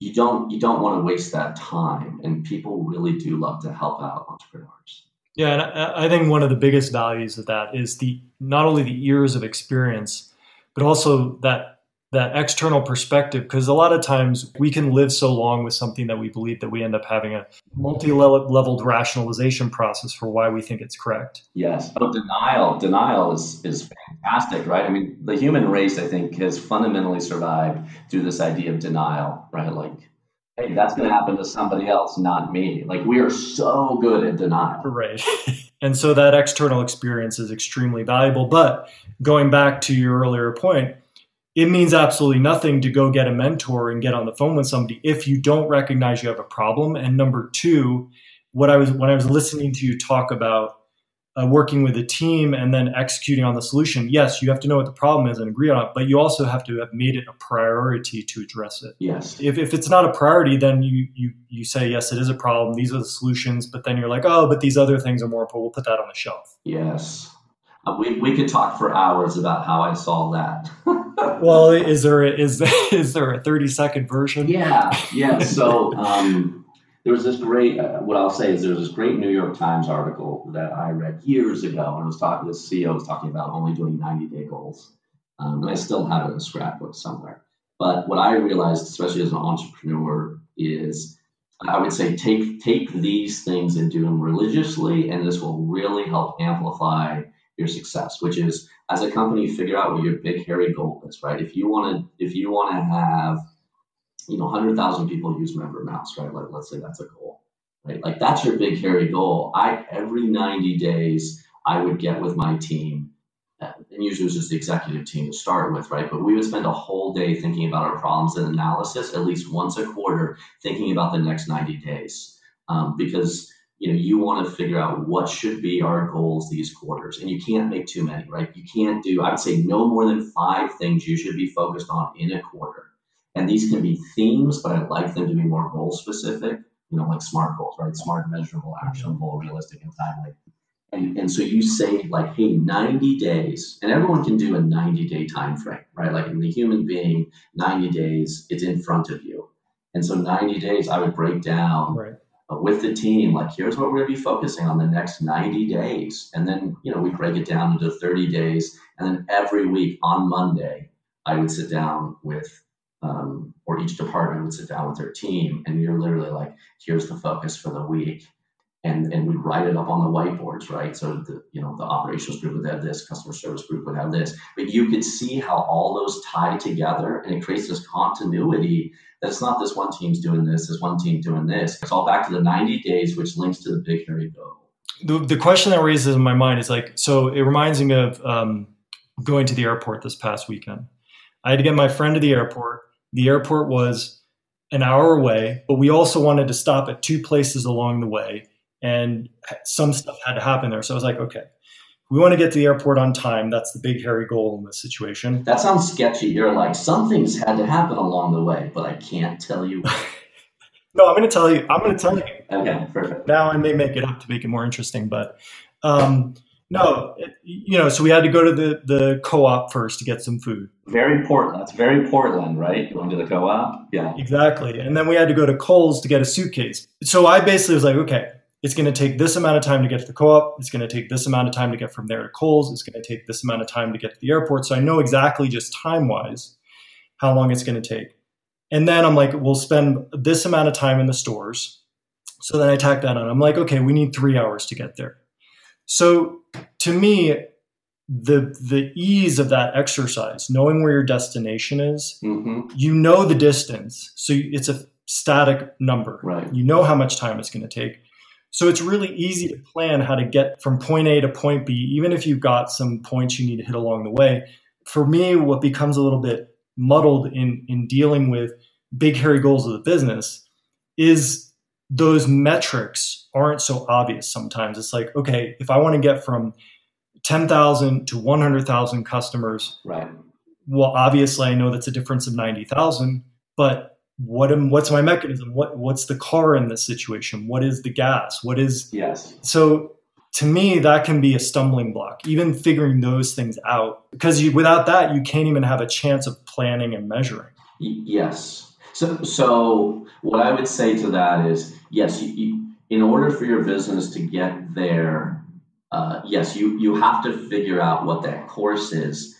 you 0.00 0.12
don't 0.12 0.50
you 0.50 0.60
don't 0.60 0.82
want 0.82 0.98
to 0.98 1.02
waste 1.02 1.32
that 1.32 1.56
time. 1.56 2.20
And 2.24 2.44
people 2.44 2.84
really 2.84 3.18
do 3.18 3.38
love 3.38 3.62
to 3.62 3.72
help 3.72 4.02
out 4.02 4.26
entrepreneurs. 4.28 5.06
Yeah, 5.36 5.52
and 5.52 5.62
I, 5.62 6.08
think 6.08 6.28
one 6.28 6.44
of 6.44 6.50
the 6.50 6.56
biggest 6.56 6.92
values 6.92 7.38
of 7.38 7.46
that 7.46 7.74
is 7.74 7.98
the 7.98 8.22
not 8.38 8.66
only 8.66 8.84
the 8.84 8.92
years 8.92 9.34
of 9.34 9.42
experience, 9.42 10.32
but 10.74 10.84
also 10.84 11.38
that 11.38 11.74
that 12.14 12.36
external 12.36 12.80
perspective 12.80 13.42
because 13.42 13.66
a 13.66 13.74
lot 13.74 13.92
of 13.92 14.00
times 14.00 14.52
we 14.60 14.70
can 14.70 14.92
live 14.92 15.12
so 15.12 15.34
long 15.34 15.64
with 15.64 15.74
something 15.74 16.06
that 16.06 16.16
we 16.16 16.28
believe 16.28 16.60
that 16.60 16.68
we 16.68 16.82
end 16.82 16.94
up 16.94 17.04
having 17.04 17.34
a 17.34 17.44
multi-leveled 17.74 18.86
rationalization 18.86 19.68
process 19.68 20.12
for 20.12 20.28
why 20.28 20.48
we 20.48 20.62
think 20.62 20.80
it's 20.80 20.96
correct. 20.96 21.42
Yes 21.54 21.90
but 21.90 22.12
denial 22.12 22.78
denial 22.78 23.32
is 23.32 23.64
is 23.64 23.90
fantastic 24.06 24.64
right? 24.64 24.84
I 24.84 24.90
mean 24.90 25.18
the 25.24 25.36
human 25.36 25.68
race 25.68 25.98
i 25.98 26.06
think 26.06 26.36
has 26.38 26.56
fundamentally 26.56 27.20
survived 27.20 27.80
through 28.10 28.22
this 28.22 28.40
idea 28.40 28.72
of 28.72 28.78
denial 28.78 29.48
right? 29.52 29.72
Like 29.72 30.08
hey, 30.56 30.72
that's 30.74 30.94
going 30.94 31.08
to 31.08 31.14
happen 31.14 31.36
to 31.36 31.44
somebody 31.44 31.88
else, 31.88 32.16
not 32.18 32.52
me. 32.52 32.84
Like 32.84 33.04
we 33.04 33.18
are 33.18 33.30
so 33.30 33.98
good 34.00 34.24
at 34.24 34.36
denial. 34.36 34.82
Right. 34.84 35.20
and 35.82 35.96
so 35.96 36.14
that 36.14 36.34
external 36.34 36.80
experience 36.80 37.38
is 37.38 37.50
extremely 37.50 38.02
valuable. 38.02 38.46
But 38.46 38.88
going 39.22 39.50
back 39.50 39.80
to 39.82 39.94
your 39.94 40.18
earlier 40.18 40.52
point, 40.52 40.96
it 41.54 41.66
means 41.66 41.94
absolutely 41.94 42.40
nothing 42.40 42.80
to 42.80 42.90
go 42.90 43.10
get 43.10 43.28
a 43.28 43.32
mentor 43.32 43.90
and 43.90 44.02
get 44.02 44.14
on 44.14 44.26
the 44.26 44.34
phone 44.34 44.56
with 44.56 44.66
somebody 44.66 45.00
if 45.04 45.28
you 45.28 45.40
don't 45.40 45.68
recognize 45.68 46.22
you 46.22 46.28
have 46.28 46.40
a 46.40 46.44
problem. 46.44 46.96
And 46.96 47.16
number 47.16 47.50
two, 47.52 48.10
what 48.52 48.70
I 48.70 48.76
was 48.76 48.90
when 48.90 49.10
I 49.10 49.14
was 49.14 49.28
listening 49.28 49.72
to 49.74 49.86
you 49.86 49.98
talk 49.98 50.30
about 50.30 50.78
uh, 51.36 51.46
working 51.46 51.82
with 51.82 51.96
a 51.96 52.04
team 52.04 52.54
and 52.54 52.72
then 52.72 52.94
executing 52.94 53.44
on 53.44 53.54
the 53.54 53.62
solution, 53.62 54.08
yes, 54.08 54.40
you 54.40 54.48
have 54.48 54.60
to 54.60 54.68
know 54.68 54.76
what 54.76 54.86
the 54.86 54.92
problem 54.92 55.26
is 55.26 55.38
and 55.38 55.48
agree 55.48 55.68
on 55.68 55.84
it, 55.84 55.90
but 55.94 56.06
you 56.06 56.18
also 56.18 56.44
have 56.44 56.62
to 56.64 56.78
have 56.78 56.92
made 56.92 57.16
it 57.16 57.24
a 57.28 57.32
priority 57.34 58.22
to 58.22 58.40
address 58.40 58.82
it. 58.82 58.94
Yes. 59.00 59.40
If, 59.40 59.58
if 59.58 59.74
it's 59.74 59.88
not 59.88 60.04
a 60.04 60.12
priority, 60.12 60.56
then 60.56 60.82
you, 60.82 61.08
you, 61.14 61.32
you 61.48 61.64
say, 61.64 61.88
yes, 61.88 62.12
it 62.12 62.18
is 62.18 62.28
a 62.28 62.34
problem. 62.34 62.74
These 62.74 62.92
are 62.92 62.98
the 62.98 63.04
solutions. 63.04 63.66
But 63.66 63.84
then 63.84 63.96
you're 63.96 64.08
like, 64.08 64.24
oh, 64.24 64.48
but 64.48 64.60
these 64.60 64.76
other 64.76 64.98
things 64.98 65.22
are 65.22 65.28
more 65.28 65.42
important. 65.42 65.64
We'll 65.64 65.70
put 65.70 65.84
that 65.86 65.98
on 65.98 66.06
the 66.08 66.14
shelf. 66.14 66.56
Yes. 66.64 67.30
Uh, 67.86 67.96
we, 67.98 68.18
we 68.20 68.36
could 68.36 68.48
talk 68.48 68.78
for 68.78 68.94
hours 68.94 69.36
about 69.36 69.66
how 69.66 69.82
I 69.82 69.94
solved 69.94 70.36
that. 70.36 70.70
well, 71.42 71.70
is 71.70 72.02
there, 72.02 72.22
a, 72.22 72.30
is, 72.30 72.60
is 72.92 73.12
there 73.12 73.32
a 73.32 73.42
30 73.42 73.66
second 73.68 74.08
version? 74.08 74.48
Yeah. 74.48 74.96
Yeah. 75.12 75.40
So, 75.40 75.92
um, 75.96 76.63
there 77.04 77.12
was 77.12 77.22
this 77.22 77.36
great, 77.36 77.78
uh, 77.78 77.98
what 77.98 78.16
I'll 78.16 78.30
say 78.30 78.52
is 78.52 78.62
there 78.62 78.74
was 78.74 78.86
this 78.86 78.94
great 78.94 79.18
New 79.18 79.28
York 79.28 79.58
Times 79.58 79.88
article 79.88 80.50
that 80.54 80.72
I 80.72 80.90
read 80.90 81.22
years 81.22 81.62
ago, 81.62 81.96
and 81.96 82.04
it 82.04 82.06
was 82.06 82.18
talking, 82.18 82.48
the 82.48 82.54
CEO 82.54 82.94
was 82.94 83.06
talking 83.06 83.28
about 83.28 83.50
only 83.50 83.74
doing 83.74 83.98
90 83.98 84.34
day 84.34 84.44
goals. 84.44 84.90
Um, 85.38 85.62
and 85.62 85.70
I 85.70 85.74
still 85.74 86.06
have 86.06 86.28
it 86.28 86.32
in 86.32 86.38
a 86.38 86.40
scrapbook 86.40 86.94
somewhere. 86.94 87.42
But 87.78 88.08
what 88.08 88.18
I 88.18 88.36
realized, 88.36 88.84
especially 88.84 89.22
as 89.22 89.32
an 89.32 89.38
entrepreneur, 89.38 90.40
is 90.56 91.18
I 91.68 91.78
would 91.78 91.92
say 91.92 92.16
take 92.16 92.62
take 92.62 92.92
these 92.92 93.44
things 93.44 93.76
and 93.76 93.90
do 93.90 94.02
them 94.02 94.20
religiously, 94.20 95.10
and 95.10 95.26
this 95.26 95.40
will 95.40 95.58
really 95.66 96.04
help 96.04 96.40
amplify 96.40 97.22
your 97.56 97.66
success. 97.66 98.22
Which 98.22 98.38
is, 98.38 98.68
as 98.90 99.02
a 99.02 99.10
company, 99.10 99.48
figure 99.48 99.76
out 99.76 99.92
what 99.92 100.04
your 100.04 100.18
big 100.18 100.46
hairy 100.46 100.72
goal 100.72 101.02
is. 101.06 101.20
Right? 101.22 101.40
If 101.40 101.56
you 101.56 101.68
want 101.68 101.96
to, 101.96 102.24
if 102.24 102.34
you 102.34 102.50
want 102.52 102.76
to 102.76 102.82
have 102.94 103.40
you 104.28 104.38
know, 104.38 104.46
100,000 104.46 105.08
people 105.08 105.38
use 105.38 105.56
MemberMouse, 105.56 106.18
right? 106.18 106.32
Like, 106.32 106.46
let's 106.50 106.70
say 106.70 106.78
that's 106.78 107.00
a 107.00 107.06
goal, 107.06 107.42
right? 107.84 108.02
Like, 108.02 108.18
that's 108.18 108.44
your 108.44 108.58
big, 108.58 108.80
hairy 108.80 109.08
goal. 109.08 109.52
I, 109.54 109.86
every 109.90 110.26
90 110.26 110.78
days, 110.78 111.44
I 111.66 111.82
would 111.82 111.98
get 111.98 112.20
with 112.20 112.36
my 112.36 112.56
team, 112.56 113.10
uh, 113.60 113.72
and 113.90 114.02
usually 114.04 114.24
it 114.24 114.26
was 114.26 114.34
just 114.34 114.50
the 114.50 114.56
executive 114.56 115.06
team 115.06 115.26
to 115.32 115.36
start 115.36 115.72
with, 115.72 115.90
right? 115.90 116.10
But 116.10 116.24
we 116.24 116.34
would 116.34 116.44
spend 116.44 116.66
a 116.66 116.72
whole 116.72 117.12
day 117.14 117.40
thinking 117.40 117.68
about 117.68 117.84
our 117.84 117.98
problems 117.98 118.36
and 118.36 118.48
analysis, 118.48 119.14
at 119.14 119.24
least 119.24 119.52
once 119.52 119.78
a 119.78 119.86
quarter, 119.86 120.38
thinking 120.62 120.92
about 120.92 121.12
the 121.12 121.18
next 121.18 121.48
90 121.48 121.78
days. 121.78 122.38
Um, 122.68 122.96
because 122.96 123.52
you 123.78 123.92
know 123.92 123.98
you 123.98 124.18
want 124.18 124.46
to 124.46 124.52
figure 124.54 124.80
out 124.80 125.06
what 125.08 125.28
should 125.28 125.60
be 125.60 125.82
our 125.82 126.08
goals 126.08 126.48
these 126.50 126.72
quarters 126.72 127.18
and 127.18 127.30
you 127.30 127.40
can't 127.40 127.70
make 127.70 127.86
too 127.86 128.04
many 128.04 128.24
right 128.28 128.56
you 128.56 128.64
can't 128.74 129.04
do 129.04 129.22
i 129.22 129.30
would 129.30 129.38
say 129.40 129.58
no 129.58 129.88
more 129.88 130.06
than 130.06 130.30
five 130.32 130.74
things 130.78 131.06
you 131.06 131.16
should 131.16 131.36
be 131.36 131.48
focused 131.48 131.88
on 131.90 132.12
in 132.16 132.32
a 132.32 132.42
quarter 132.42 132.84
and 133.34 133.48
these 133.48 133.70
can 133.70 133.82
be 133.82 134.00
themes, 134.14 134.62
but 134.62 134.72
I'd 134.72 134.88
like 134.88 135.14
them 135.14 135.28
to 135.28 135.34
be 135.34 135.42
more 135.42 135.70
goal 135.70 135.90
specific, 135.92 136.58
you 136.90 136.98
know, 136.98 137.08
like 137.08 137.22
SMART 137.22 137.58
goals, 137.58 137.74
right? 137.78 137.94
Smart, 137.96 138.30
measurable, 138.30 138.76
actionable, 138.86 139.38
realistic, 139.38 139.82
and 139.82 139.92
timely. 139.98 140.34
And, 140.92 141.18
and 141.18 141.30
so 141.30 141.42
you 141.42 141.60
say 141.60 142.04
like, 142.04 142.34
hey, 142.34 142.52
90 142.52 143.18
days, 143.18 143.78
and 143.82 143.90
everyone 143.90 144.24
can 144.24 144.36
do 144.36 144.54
a 144.54 144.60
90 144.60 145.08
day 145.08 145.26
time 145.26 145.56
frame, 145.56 145.84
right? 145.94 146.12
Like 146.12 146.28
in 146.28 146.38
the 146.38 146.50
human 146.50 146.86
being, 146.86 147.32
90 147.56 147.88
days, 147.90 148.46
it's 148.48 148.62
in 148.62 148.80
front 148.80 149.10
of 149.10 149.24
you. 149.24 149.48
And 149.94 150.04
so 150.04 150.14
90 150.14 150.60
days, 150.60 150.88
I 150.88 150.98
would 150.98 151.14
break 151.16 151.42
down 151.42 151.96
right. 151.96 152.14
uh, 152.50 152.58
with 152.58 152.82
the 152.82 152.94
team, 152.94 153.32
like, 153.32 153.50
here's 153.56 153.76
what 153.76 153.90
we're 153.90 153.98
going 153.98 154.12
to 154.12 154.16
be 154.16 154.22
focusing 154.22 154.66
on 154.66 154.78
the 154.78 154.86
next 154.86 155.20
90 155.20 155.66
days. 155.66 156.30
And 156.34 156.46
then, 156.46 156.76
you 156.84 156.92
know, 156.92 157.00
we 157.00 157.10
break 157.10 157.36
it 157.36 157.46
down 157.46 157.72
into 157.72 157.90
30 157.90 158.28
days. 158.28 158.78
And 158.98 159.08
then 159.08 159.26
every 159.28 159.66
week 159.66 159.98
on 160.02 160.28
Monday, 160.28 160.90
I 161.26 161.36
would 161.36 161.50
sit 161.50 161.70
down 161.70 162.16
with 162.22 162.63
um, 163.04 163.54
or 163.66 163.80
each 163.80 163.96
department 163.96 164.44
would 164.44 164.54
sit 164.54 164.68
down 164.68 164.88
with 164.88 164.98
their 164.98 165.12
team 165.12 165.62
and 165.66 165.80
you're 165.80 166.00
literally 166.00 166.30
like, 166.30 166.56
here's 166.84 167.08
the 167.08 167.16
focus 167.16 167.56
for 167.56 167.70
the 167.70 167.82
week. 167.82 168.26
And, 168.82 169.12
and 169.12 169.26
we 169.26 169.36
write 169.36 169.66
it 169.66 169.76
up 169.76 169.88
on 169.88 170.04
the 170.04 170.10
whiteboards, 170.10 170.70
right? 170.70 170.94
So 170.94 171.14
the 171.14 171.42
you 171.52 171.62
know 171.62 171.74
the 171.74 171.84
operations 171.84 172.40
group 172.40 172.54
would 172.54 172.70
have 172.70 172.82
this, 172.82 173.08
customer 173.08 173.32
service 173.32 173.66
group 173.66 173.86
would 173.86 173.96
have 173.96 174.12
this, 174.12 174.36
but 174.58 174.68
you 174.68 174.90
could 174.90 175.02
see 175.02 175.40
how 175.40 175.56
all 175.56 175.94
those 175.94 176.22
tie 176.26 176.58
together, 176.58 177.20
and 177.20 177.34
it 177.34 177.42
creates 177.42 177.66
this 177.66 177.86
continuity 177.86 178.92
that 179.22 179.28
it's 179.28 179.40
not 179.40 179.58
this 179.58 179.74
one 179.74 179.90
team's 179.90 180.20
doing 180.20 180.44
this, 180.44 180.68
this 180.68 180.82
one 180.82 180.98
team 180.98 181.22
doing 181.22 181.46
this. 181.46 181.82
It's 181.82 181.92
all 181.92 182.04
back 182.04 182.26
to 182.28 182.34
the 182.34 182.42
90 182.42 182.80
days, 182.80 183.16
which 183.16 183.38
links 183.38 183.62
to 183.62 183.70
the 183.70 183.82
big 183.82 184.06
hairy 184.06 184.28
goal. 184.28 184.68
The, 185.02 185.18
the 185.18 185.38
question 185.38 185.70
that 185.70 185.82
raises 185.82 186.14
in 186.14 186.20
my 186.20 186.34
mind 186.34 186.60
is 186.60 186.68
like, 186.68 186.92
so 186.96 187.28
it 187.28 187.40
reminds 187.40 187.82
me 187.82 187.94
of 187.94 188.20
um, 188.22 188.66
going 189.22 189.46
to 189.46 189.54
the 189.54 189.64
airport 189.64 190.02
this 190.02 190.14
past 190.14 190.46
weekend. 190.46 190.88
I 191.42 191.50
had 191.50 191.56
to 191.56 191.62
get 191.62 191.74
my 191.74 191.88
friend 191.88 192.14
to 192.16 192.20
the 192.20 192.32
airport. 192.32 192.82
The 193.14 193.28
airport 193.28 193.68
was 193.68 194.20
an 194.70 194.82
hour 194.82 195.16
away, 195.16 195.62
but 195.66 195.76
we 195.76 195.88
also 195.88 196.20
wanted 196.20 196.48
to 196.48 196.54
stop 196.54 196.88
at 196.88 197.00
two 197.00 197.22
places 197.22 197.64
along 197.64 198.00
the 198.00 198.06
way, 198.06 198.48
and 198.82 199.28
some 199.64 199.92
stuff 199.92 200.18
had 200.26 200.34
to 200.34 200.40
happen 200.40 200.70
there. 200.70 200.82
So 200.82 200.94
I 200.94 200.96
was 200.96 201.04
like, 201.04 201.16
okay, 201.16 201.44
we 202.10 202.18
want 202.18 202.32
to 202.32 202.36
get 202.36 202.52
to 202.52 202.58
the 202.58 202.66
airport 202.66 202.98
on 202.98 203.12
time. 203.12 203.50
That's 203.50 203.72
the 203.72 203.78
big 203.78 204.02
hairy 204.02 204.26
goal 204.26 204.58
in 204.58 204.64
this 204.64 204.80
situation. 204.80 205.42
That 205.44 205.60
sounds 205.60 205.90
sketchy. 205.90 206.26
You're 206.26 206.52
like, 206.52 206.74
some 206.74 207.08
things 207.08 207.38
had 207.38 207.56
to 207.56 207.66
happen 207.66 207.96
along 207.96 208.32
the 208.34 208.42
way, 208.42 208.70
but 208.74 208.86
I 208.86 208.94
can't 208.94 209.40
tell 209.40 209.64
you. 209.64 209.82
no, 210.94 211.06
I'm 211.06 211.16
going 211.16 211.22
to 211.22 211.32
tell 211.32 211.50
you. 211.50 211.66
I'm 211.70 211.80
going 211.80 211.96
to 211.96 212.02
tell 212.02 212.16
you. 212.16 212.24
Okay, 212.50 212.86
perfect. 212.92 213.26
Now 213.26 213.50
I 213.50 213.56
may 213.56 213.72
make 213.72 213.96
it 213.96 214.04
up 214.04 214.20
to 214.20 214.30
make 214.30 214.44
it 214.44 214.48
more 214.48 214.64
interesting, 214.64 215.08
but 215.08 215.38
um, 215.82 216.34
no, 216.70 217.14
it, 217.18 217.34
you 217.42 217.78
know, 217.78 217.88
so 217.88 218.02
we 218.02 218.10
had 218.10 218.22
to 218.22 218.28
go 218.28 218.42
to 218.42 218.52
the, 218.52 218.82
the 218.84 219.20
co-op 219.22 219.72
first 219.72 219.98
to 219.98 220.04
get 220.04 220.22
some 220.22 220.38
food. 220.38 220.68
Very 220.86 221.24
Portland. 221.26 221.60
That's 221.60 221.72
very 221.72 222.08
Portland, 222.08 222.58
right? 222.58 222.92
Going 222.92 223.10
to 223.10 223.16
the 223.16 223.26
co-op. 223.26 223.88
Yeah. 223.92 224.14
Exactly. 224.16 224.78
And 224.80 224.96
then 224.96 225.06
we 225.06 225.14
had 225.14 225.28
to 225.28 225.34
go 225.34 225.46
to 225.46 225.56
Kohl's 225.56 226.00
to 226.00 226.08
get 226.08 226.20
a 226.20 226.24
suitcase. 226.24 226.88
So 227.02 227.26
I 227.26 227.40
basically 227.40 227.74
was 227.74 227.84
like, 227.84 227.96
okay, 227.96 228.32
it's 228.62 228.74
going 228.74 228.86
to 228.86 228.92
take 228.92 229.18
this 229.18 229.36
amount 229.36 229.58
of 229.58 229.62
time 229.62 229.82
to 229.82 229.88
get 229.88 230.00
to 230.00 230.06
the 230.06 230.14
co-op. 230.14 230.56
It's 230.58 230.70
going 230.70 230.86
to 230.86 230.88
take 230.88 231.10
this 231.10 231.26
amount 231.26 231.48
of 231.48 231.54
time 231.54 231.70
to 231.70 231.76
get 231.76 231.92
from 231.92 232.06
there 232.06 232.22
to 232.22 232.28
Kohl's. 232.30 232.72
It's 232.72 232.82
going 232.82 233.00
to 233.00 233.06
take 233.06 233.26
this 233.26 233.44
amount 233.44 233.60
of 233.60 233.68
time 233.68 233.92
to 233.92 233.98
get 233.98 234.14
to 234.14 234.20
the 234.20 234.30
airport. 234.30 234.64
So 234.64 234.74
I 234.74 234.80
know 234.80 235.00
exactly 235.00 235.48
just 235.48 235.76
time-wise 235.82 236.56
how 237.18 237.34
long 237.34 237.50
it's 237.50 237.62
going 237.62 237.80
to 237.80 237.86
take. 237.86 238.16
And 238.70 238.88
then 238.88 239.04
I'm 239.04 239.14
like, 239.14 239.34
we'll 239.34 239.54
spend 239.54 240.06
this 240.12 240.46
amount 240.46 240.68
of 240.68 240.74
time 240.74 240.98
in 240.98 241.06
the 241.06 241.14
stores. 241.14 241.82
So 242.40 242.58
then 242.58 242.70
I 242.70 242.76
tack 242.76 243.02
that 243.02 243.16
on. 243.16 243.28
I'm 243.28 243.38
like, 243.38 243.56
okay, 243.56 243.80
we 243.80 243.92
need 243.92 244.14
three 244.14 244.36
hours 244.36 244.66
to 244.66 244.74
get 244.74 244.96
there. 244.96 245.18
So 245.86 246.40
to 246.80 246.98
me, 246.98 247.36
the 248.08 248.54
the 248.60 248.92
ease 248.94 249.38
of 249.38 249.48
that 249.48 249.76
exercise, 249.76 250.50
knowing 250.50 250.82
where 250.82 250.92
your 250.92 251.04
destination 251.04 251.80
is, 251.80 252.18
mm-hmm. 252.22 252.68
you 252.74 252.94
know 252.94 253.24
the 253.24 253.34
distance, 253.34 254.12
so 254.14 254.34
it's 254.36 254.68
a 254.68 254.84
static 255.06 255.74
number. 255.80 256.20
Right. 256.22 256.52
You 256.52 256.64
know 256.64 256.82
how 256.82 256.94
much 256.94 257.16
time 257.16 257.38
it's 257.38 257.50
going 257.50 257.66
to 257.66 257.68
take. 257.68 258.00
So 258.50 258.68
it's 258.68 258.80
really 258.80 259.12
easy 259.16 259.48
to 259.48 259.56
plan 259.56 260.00
how 260.00 260.14
to 260.14 260.24
get 260.24 260.62
from 260.62 260.78
point 260.78 261.08
A 261.08 261.20
to 261.20 261.28
point 261.28 261.66
B, 261.66 261.72
even 261.96 262.12
if 262.12 262.26
you've 262.26 262.40
got 262.40 262.70
some 262.70 263.00
points 263.00 263.38
you 263.38 263.46
need 263.48 263.56
to 263.56 263.64
hit 263.64 263.74
along 263.74 264.04
the 264.04 264.10
way. 264.10 264.44
For 264.86 265.06
me, 265.06 265.34
what 265.34 265.60
becomes 265.60 265.96
a 265.96 266.02
little 266.02 266.20
bit 266.20 266.54
muddled 266.76 267.26
in 267.32 267.64
in 267.68 267.86
dealing 267.86 268.30
with 268.30 268.52
big 268.96 269.16
hairy 269.16 269.40
goals 269.40 269.66
of 269.66 269.72
the 269.72 269.78
business 269.78 270.48
is 270.96 271.52
those 271.90 272.26
metrics 272.26 273.28
aren't 273.34 273.60
so 273.60 273.86
obvious 273.88 274.30
sometimes. 274.30 274.78
It's 274.78 274.92
like, 274.92 275.14
okay, 275.14 275.56
if 275.60 275.70
I 275.70 275.78
want 275.78 275.94
to 275.94 276.00
get 276.00 276.24
from 276.24 276.54
10,000 277.24 278.06
to 278.08 278.18
100,000 278.18 279.04
customers, 279.04 279.80
right. 279.84 280.08
Well, 280.66 280.92
obviously 280.92 281.48
I 281.48 281.54
know 281.54 281.70
that's 281.70 281.88
a 281.88 281.90
difference 281.90 282.26
of 282.26 282.34
90,000, 282.34 283.22
but 283.56 283.98
what 284.16 284.50
am, 284.50 284.70
what's 284.70 284.90
my 284.90 285.02
mechanism? 285.02 285.52
What 285.52 285.76
what's 285.76 286.06
the 286.06 286.16
car 286.16 286.54
in 286.54 286.68
this 286.68 286.86
situation? 286.86 287.48
What 287.48 287.64
is 287.64 287.82
the 287.82 287.90
gas? 287.90 288.44
What 288.44 288.58
is 288.58 288.88
Yes. 288.92 289.34
So 289.42 289.94
to 290.34 290.44
me 290.44 290.78
that 290.80 291.04
can 291.04 291.20
be 291.20 291.34
a 291.34 291.38
stumbling 291.38 291.92
block 291.92 292.26
even 292.26 292.52
figuring 292.52 293.00
those 293.00 293.34
things 293.34 293.58
out 293.66 294.10
because 294.10 294.42
you, 294.42 294.52
without 294.52 294.86
that 294.86 295.14
you 295.14 295.22
can't 295.22 295.46
even 295.46 295.62
have 295.62 295.80
a 295.80 295.86
chance 295.86 296.26
of 296.26 296.44
planning 296.44 296.94
and 296.94 297.08
measuring 297.08 297.52
yes 297.78 298.63
so, 298.94 299.22
so 299.22 300.06
what 300.22 300.40
I 300.40 300.52
would 300.52 300.68
say 300.68 300.96
to 300.98 301.10
that 301.10 301.46
is, 301.46 301.74
yes, 301.90 302.22
you, 302.22 302.28
you, 302.28 302.74
in 302.90 303.02
order 303.02 303.30
for 303.30 303.44
your 303.44 303.64
business 303.64 304.10
to 304.10 304.20
get 304.20 304.74
there, 304.74 305.44
uh, 305.90 306.22
yes, 306.24 306.56
you 306.56 306.78
you 306.78 306.96
have 306.96 307.22
to 307.24 307.48
figure 307.48 307.80
out 307.80 308.04
what 308.04 308.22
that 308.22 308.48
course 308.48 308.92
is, 308.92 309.36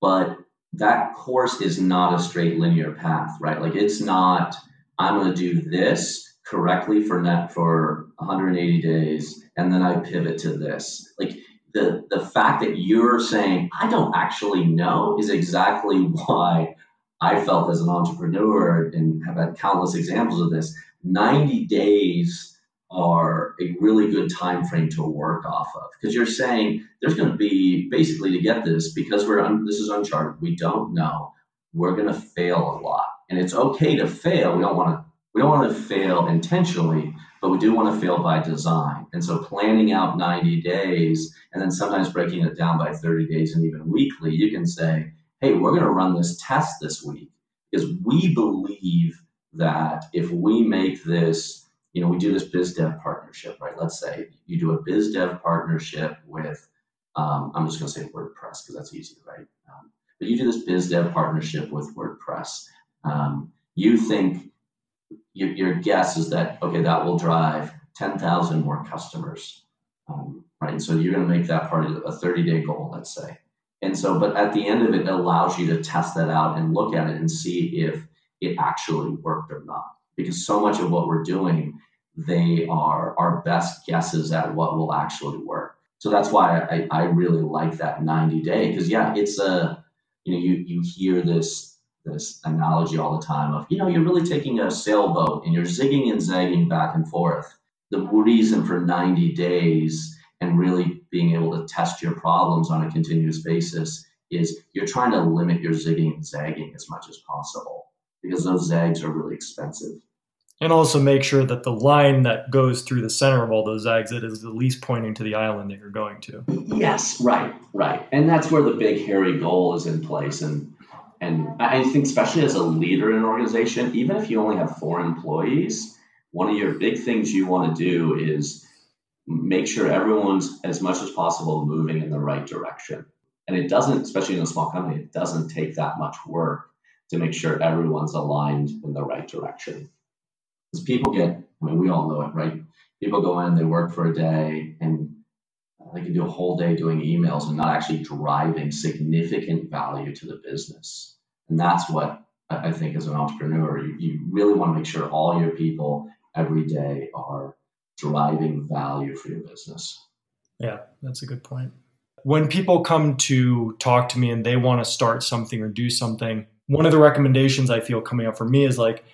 but 0.00 0.38
that 0.74 1.14
course 1.14 1.60
is 1.60 1.80
not 1.80 2.14
a 2.18 2.22
straight 2.22 2.58
linear 2.58 2.92
path, 2.92 3.36
right? 3.40 3.60
Like 3.60 3.74
it's 3.74 4.00
not. 4.00 4.54
I'm 4.98 5.20
going 5.20 5.34
to 5.34 5.36
do 5.36 5.70
this 5.70 6.34
correctly 6.44 7.04
for 7.04 7.20
net 7.22 7.52
for 7.52 8.08
180 8.16 8.82
days, 8.82 9.44
and 9.56 9.72
then 9.72 9.82
I 9.82 10.00
pivot 10.00 10.38
to 10.38 10.56
this. 10.56 11.12
Like 11.18 11.36
the 11.74 12.04
the 12.10 12.20
fact 12.20 12.62
that 12.62 12.78
you're 12.78 13.20
saying 13.20 13.70
I 13.78 13.88
don't 13.88 14.14
actually 14.14 14.64
know 14.64 15.16
is 15.18 15.30
exactly 15.30 15.98
why 16.26 16.74
I 17.20 17.44
felt 17.44 17.70
as 17.70 17.80
an 17.80 17.88
entrepreneur 17.88 18.90
and 18.94 19.24
have 19.26 19.36
had 19.36 19.58
countless 19.58 19.94
examples 19.94 20.40
of 20.40 20.50
this, 20.50 20.74
90 21.02 21.66
days 21.66 22.58
are 22.90 23.54
a 23.60 23.76
really 23.80 24.10
good 24.10 24.30
time 24.32 24.64
frame 24.64 24.88
to 24.88 25.02
work 25.02 25.44
off 25.44 25.68
of. 25.74 25.88
Because 26.00 26.14
you're 26.14 26.26
saying 26.26 26.86
there's 27.00 27.14
going 27.14 27.30
to 27.30 27.36
be 27.36 27.88
basically 27.90 28.32
to 28.32 28.40
get 28.40 28.64
this 28.64 28.92
because 28.92 29.26
we're 29.26 29.40
un, 29.40 29.64
this 29.66 29.76
is 29.76 29.88
uncharted 29.88 30.40
we 30.40 30.56
don't 30.56 30.94
know 30.94 31.32
we're 31.74 31.94
going 31.94 32.08
to 32.08 32.14
fail 32.14 32.56
a 32.56 32.80
lot. 32.80 33.06
And 33.28 33.38
it's 33.38 33.54
okay 33.54 33.96
to 33.96 34.06
fail 34.06 34.56
we 34.56 34.62
don't 34.62 34.76
want 34.76 34.96
to 34.96 35.04
we 35.34 35.42
don't 35.42 35.50
want 35.50 35.68
to 35.68 35.74
fail 35.74 36.26
intentionally 36.28 37.14
but 37.42 37.50
we 37.50 37.58
do 37.58 37.72
want 37.72 37.94
to 37.94 38.00
fail 38.00 38.20
by 38.20 38.40
design. 38.40 39.06
And 39.12 39.24
so 39.24 39.38
planning 39.38 39.92
out 39.92 40.18
90 40.18 40.62
days 40.62 41.34
and 41.52 41.62
then 41.62 41.70
sometimes 41.70 42.12
breaking 42.12 42.44
it 42.44 42.56
down 42.56 42.78
by 42.78 42.92
30 42.92 43.26
days 43.28 43.54
and 43.54 43.64
even 43.64 43.90
weekly 43.90 44.34
you 44.34 44.50
can 44.50 44.66
say 44.66 45.12
hey, 45.40 45.54
we're 45.54 45.70
going 45.70 45.82
to 45.82 45.90
run 45.90 46.14
this 46.14 46.40
test 46.44 46.76
this 46.80 47.02
week 47.02 47.30
because 47.70 47.88
we 48.04 48.34
believe 48.34 49.20
that 49.52 50.04
if 50.12 50.30
we 50.30 50.62
make 50.62 51.04
this, 51.04 51.66
you 51.92 52.02
know, 52.02 52.08
we 52.08 52.18
do 52.18 52.32
this 52.32 52.44
biz 52.44 52.74
dev 52.74 52.98
partnership, 53.00 53.58
right? 53.60 53.78
Let's 53.78 54.00
say 54.00 54.28
you 54.46 54.58
do 54.58 54.72
a 54.72 54.82
biz 54.82 55.12
dev 55.12 55.42
partnership 55.42 56.18
with, 56.26 56.68
um, 57.16 57.52
I'm 57.54 57.66
just 57.66 57.78
going 57.78 57.90
to 57.92 58.00
say 58.00 58.08
WordPress 58.08 58.62
because 58.62 58.74
that's 58.76 58.94
easy, 58.94 59.16
right? 59.26 59.46
Um, 59.68 59.90
but 60.18 60.28
you 60.28 60.36
do 60.36 60.50
this 60.50 60.64
biz 60.64 60.90
dev 60.90 61.12
partnership 61.12 61.70
with 61.70 61.94
WordPress. 61.94 62.64
Um, 63.04 63.52
you 63.74 63.96
think 63.96 64.50
your, 65.34 65.50
your, 65.50 65.74
guess 65.74 66.16
is 66.16 66.30
that, 66.30 66.58
okay, 66.62 66.82
that 66.82 67.04
will 67.04 67.16
drive 67.16 67.72
10,000 67.96 68.64
more 68.64 68.84
customers, 68.84 69.64
um, 70.08 70.44
right? 70.60 70.82
So 70.82 70.94
you're 70.94 71.14
going 71.14 71.26
to 71.26 71.34
make 71.34 71.46
that 71.46 71.70
part 71.70 71.86
of 71.86 72.02
a 72.04 72.12
30 72.12 72.42
day 72.42 72.64
goal, 72.64 72.90
let's 72.92 73.14
say. 73.14 73.38
And 73.82 73.96
so, 73.96 74.18
but 74.18 74.36
at 74.36 74.52
the 74.52 74.66
end 74.66 74.86
of 74.86 74.94
it, 74.94 75.02
it 75.02 75.08
allows 75.08 75.58
you 75.58 75.66
to 75.68 75.82
test 75.82 76.14
that 76.16 76.28
out 76.28 76.58
and 76.58 76.74
look 76.74 76.94
at 76.94 77.08
it 77.08 77.16
and 77.16 77.30
see 77.30 77.80
if 77.80 78.02
it 78.40 78.56
actually 78.58 79.10
worked 79.10 79.52
or 79.52 79.62
not. 79.64 79.86
Because 80.16 80.44
so 80.44 80.60
much 80.60 80.80
of 80.80 80.90
what 80.90 81.06
we're 81.06 81.22
doing, 81.22 81.78
they 82.16 82.66
are 82.68 83.16
our 83.18 83.42
best 83.42 83.86
guesses 83.86 84.32
at 84.32 84.54
what 84.54 84.76
will 84.76 84.92
actually 84.92 85.38
work. 85.38 85.76
So 85.98 86.10
that's 86.10 86.30
why 86.30 86.60
I, 86.60 86.88
I 86.90 87.02
really 87.04 87.42
like 87.42 87.76
that 87.78 88.02
90 88.02 88.42
day. 88.42 88.68
Because 88.68 88.88
yeah, 88.88 89.14
it's 89.16 89.38
a 89.38 89.84
you 90.24 90.34
know, 90.34 90.40
you 90.40 90.52
you 90.66 90.82
hear 90.84 91.22
this 91.22 91.78
this 92.04 92.40
analogy 92.44 92.98
all 92.98 93.18
the 93.18 93.26
time 93.26 93.54
of, 93.54 93.66
you 93.68 93.76
know, 93.76 93.88
you're 93.88 94.04
really 94.04 94.26
taking 94.26 94.60
a 94.60 94.70
sailboat 94.70 95.44
and 95.44 95.52
you're 95.52 95.64
zigging 95.64 96.10
and 96.10 96.22
zagging 96.22 96.68
back 96.68 96.94
and 96.94 97.08
forth. 97.08 97.58
The 97.90 98.00
reason 98.00 98.64
for 98.64 98.80
90 98.80 99.34
days 99.34 100.16
and 100.40 100.58
really 100.58 100.97
being 101.10 101.34
able 101.34 101.58
to 101.58 101.72
test 101.72 102.02
your 102.02 102.14
problems 102.14 102.70
on 102.70 102.84
a 102.84 102.90
continuous 102.90 103.42
basis 103.42 104.04
is 104.30 104.60
you're 104.72 104.86
trying 104.86 105.12
to 105.12 105.22
limit 105.22 105.60
your 105.60 105.72
zigging 105.72 106.14
and 106.14 106.26
zagging 106.26 106.72
as 106.74 106.88
much 106.90 107.06
as 107.08 107.18
possible 107.18 107.86
because 108.22 108.44
those 108.44 108.66
zags 108.66 109.02
are 109.02 109.10
really 109.10 109.34
expensive. 109.34 110.00
And 110.60 110.72
also 110.72 111.00
make 111.00 111.22
sure 111.22 111.44
that 111.44 111.62
the 111.62 111.72
line 111.72 112.24
that 112.24 112.50
goes 112.50 112.82
through 112.82 113.02
the 113.02 113.10
center 113.10 113.44
of 113.44 113.52
all 113.52 113.64
those 113.64 113.84
zags 113.84 114.10
it 114.10 114.24
is 114.24 114.44
at 114.44 114.54
least 114.54 114.82
pointing 114.82 115.14
to 115.14 115.22
the 115.22 115.36
island 115.36 115.70
that 115.70 115.78
you're 115.78 115.90
going 115.90 116.20
to. 116.22 116.44
Yes, 116.48 117.20
right, 117.20 117.54
right. 117.72 118.06
And 118.10 118.28
that's 118.28 118.50
where 118.50 118.62
the 118.62 118.72
big 118.72 119.06
hairy 119.06 119.38
goal 119.38 119.76
is 119.76 119.86
in 119.86 120.04
place. 120.04 120.42
And 120.42 120.74
and 121.20 121.48
I 121.60 121.82
think 121.84 122.06
especially 122.06 122.44
as 122.44 122.54
a 122.54 122.62
leader 122.62 123.10
in 123.10 123.18
an 123.18 123.24
organization, 123.24 123.94
even 123.94 124.16
if 124.16 124.30
you 124.30 124.40
only 124.40 124.56
have 124.56 124.76
four 124.78 125.00
employees, 125.00 125.96
one 126.32 126.48
of 126.48 126.56
your 126.56 126.74
big 126.74 126.98
things 127.00 127.32
you 127.32 127.46
want 127.46 127.76
to 127.76 127.82
do 127.82 128.16
is 128.16 128.64
make 129.28 129.66
sure 129.66 129.90
everyone's 129.90 130.58
as 130.64 130.80
much 130.80 131.02
as 131.02 131.10
possible 131.10 131.66
moving 131.66 132.02
in 132.02 132.10
the 132.10 132.18
right 132.18 132.46
direction. 132.46 133.04
And 133.46 133.56
it 133.56 133.68
doesn't, 133.68 134.02
especially 134.02 134.36
in 134.36 134.42
a 134.42 134.46
small 134.46 134.70
company, 134.70 135.02
it 135.02 135.12
doesn't 135.12 135.48
take 135.48 135.74
that 135.76 135.98
much 135.98 136.16
work 136.26 136.70
to 137.10 137.18
make 137.18 137.34
sure 137.34 137.62
everyone's 137.62 138.14
aligned 138.14 138.70
in 138.84 138.92
the 138.92 139.02
right 139.02 139.28
direction. 139.28 139.90
Because 140.72 140.84
people 140.84 141.12
get, 141.12 141.28
I 141.28 141.64
mean, 141.64 141.78
we 141.78 141.90
all 141.90 142.08
know 142.08 142.22
it, 142.22 142.34
right? 142.34 142.62
People 143.02 143.22
go 143.22 143.40
in, 143.40 143.54
they 143.54 143.64
work 143.64 143.94
for 143.94 144.06
a 144.06 144.14
day, 144.14 144.76
and 144.80 145.16
they 145.94 146.02
can 146.02 146.12
do 146.12 146.24
a 146.24 146.30
whole 146.30 146.56
day 146.56 146.74
doing 146.74 147.00
emails 147.00 147.48
and 147.48 147.56
not 147.56 147.74
actually 147.74 148.02
driving 148.02 148.70
significant 148.70 149.70
value 149.70 150.14
to 150.14 150.26
the 150.26 150.40
business. 150.42 151.16
And 151.48 151.58
that's 151.58 151.88
what 151.88 152.22
I 152.50 152.72
think 152.72 152.96
as 152.96 153.06
an 153.06 153.14
entrepreneur, 153.14 153.78
you, 153.78 153.96
you 153.98 154.26
really 154.30 154.54
want 154.54 154.72
to 154.72 154.76
make 154.76 154.86
sure 154.86 155.08
all 155.08 155.40
your 155.40 155.50
people 155.50 156.10
every 156.34 156.66
day 156.66 157.08
are 157.14 157.56
driving 157.98 158.66
value 158.70 159.16
for 159.16 159.28
your 159.28 159.40
business. 159.40 159.98
Yeah, 160.58 160.78
that's 161.02 161.22
a 161.22 161.26
good 161.26 161.44
point. 161.44 161.72
When 162.24 162.48
people 162.48 162.80
come 162.80 163.16
to 163.16 163.76
talk 163.78 164.08
to 164.10 164.18
me 164.18 164.30
and 164.30 164.44
they 164.44 164.56
want 164.56 164.84
to 164.84 164.90
start 164.90 165.22
something 165.22 165.62
or 165.62 165.68
do 165.68 165.88
something, 165.90 166.46
one 166.66 166.84
of 166.84 166.92
the 166.92 166.98
recommendations 166.98 167.70
I 167.70 167.80
feel 167.80 168.00
coming 168.00 168.26
up 168.26 168.36
for 168.36 168.48
me 168.48 168.64
is 168.64 168.76
like, 168.78 169.04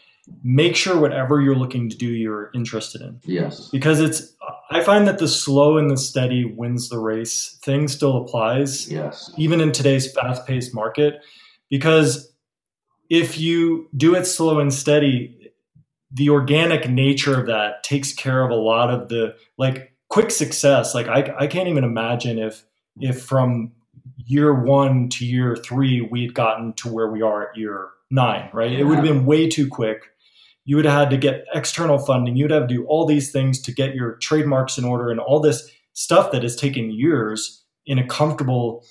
make 0.43 0.75
sure 0.75 0.99
whatever 0.99 1.41
you're 1.41 1.55
looking 1.55 1.91
to 1.91 1.97
do, 1.97 2.07
you're 2.07 2.51
interested 2.55 3.03
in. 3.03 3.21
Yes. 3.25 3.69
Because 3.69 4.01
it's, 4.01 4.35
I 4.71 4.83
find 4.83 5.07
that 5.07 5.19
the 5.19 5.29
slow 5.29 5.77
and 5.77 5.91
the 5.91 5.99
steady 5.99 6.45
wins 6.45 6.89
the 6.89 6.99
race 6.99 7.59
thing 7.63 7.89
still 7.89 8.17
applies. 8.17 8.91
Yes. 8.91 9.31
Even 9.37 9.61
in 9.61 9.71
today's 9.71 10.11
fast 10.13 10.47
paced 10.47 10.75
market. 10.75 11.21
Because 11.69 12.33
if 13.11 13.39
you 13.39 13.89
do 13.97 14.15
it 14.15 14.25
slow 14.25 14.61
and 14.61 14.73
steady, 14.73 15.44
the 16.15 16.31
organic 16.31 16.89
nature 16.89 17.39
of 17.39 17.47
that 17.47 17.83
takes 17.83 18.13
care 18.13 18.45
of 18.45 18.51
a 18.51 18.55
lot 18.55 18.89
of 18.89 19.09
the 19.09 19.35
like 19.59 19.93
quick 20.09 20.31
success. 20.31 20.95
Like 20.95 21.09
I, 21.09 21.35
I 21.41 21.47
can't 21.49 21.69
even 21.69 21.85
imagine 21.85 22.39
if 22.39 22.65
if 23.01 23.23
from 23.23 23.73
year 24.17 24.55
one 24.55 25.09
to 25.11 25.27
year 25.27 25.57
three 25.57 26.01
we 26.01 26.23
had 26.23 26.35
gotten 26.35 26.73
to 26.75 26.89
where 26.89 27.11
we 27.11 27.21
are 27.21 27.49
at 27.49 27.57
year 27.57 27.89
nine, 28.11 28.49
right? 28.53 28.71
Yeah. 28.71 28.79
It 28.79 28.85
would 28.85 28.97
have 28.97 29.05
been 29.05 29.27
way 29.27 29.49
too 29.49 29.69
quick. 29.69 30.05
You 30.65 30.77
would 30.77 30.85
have 30.85 30.99
had 30.99 31.11
to 31.11 31.17
get 31.17 31.45
external 31.53 31.99
funding. 31.99 32.37
You'd 32.37 32.53
have 32.53 32.69
to 32.69 32.75
do 32.75 32.87
all 32.87 33.07
these 33.07 33.33
things 33.33 33.61
to 33.63 33.73
get 33.73 33.95
your 33.95 34.15
trademarks 34.17 34.79
in 34.79 34.85
order 34.85 35.11
and 35.11 35.21
all 35.21 35.41
this 35.41 35.69
stuff 35.95 36.31
that 36.31 36.43
has 36.43 36.57
taken 36.57 36.91
years 36.91 37.65
in 37.85 37.99
a 37.99 38.07
comfortable 38.07 38.85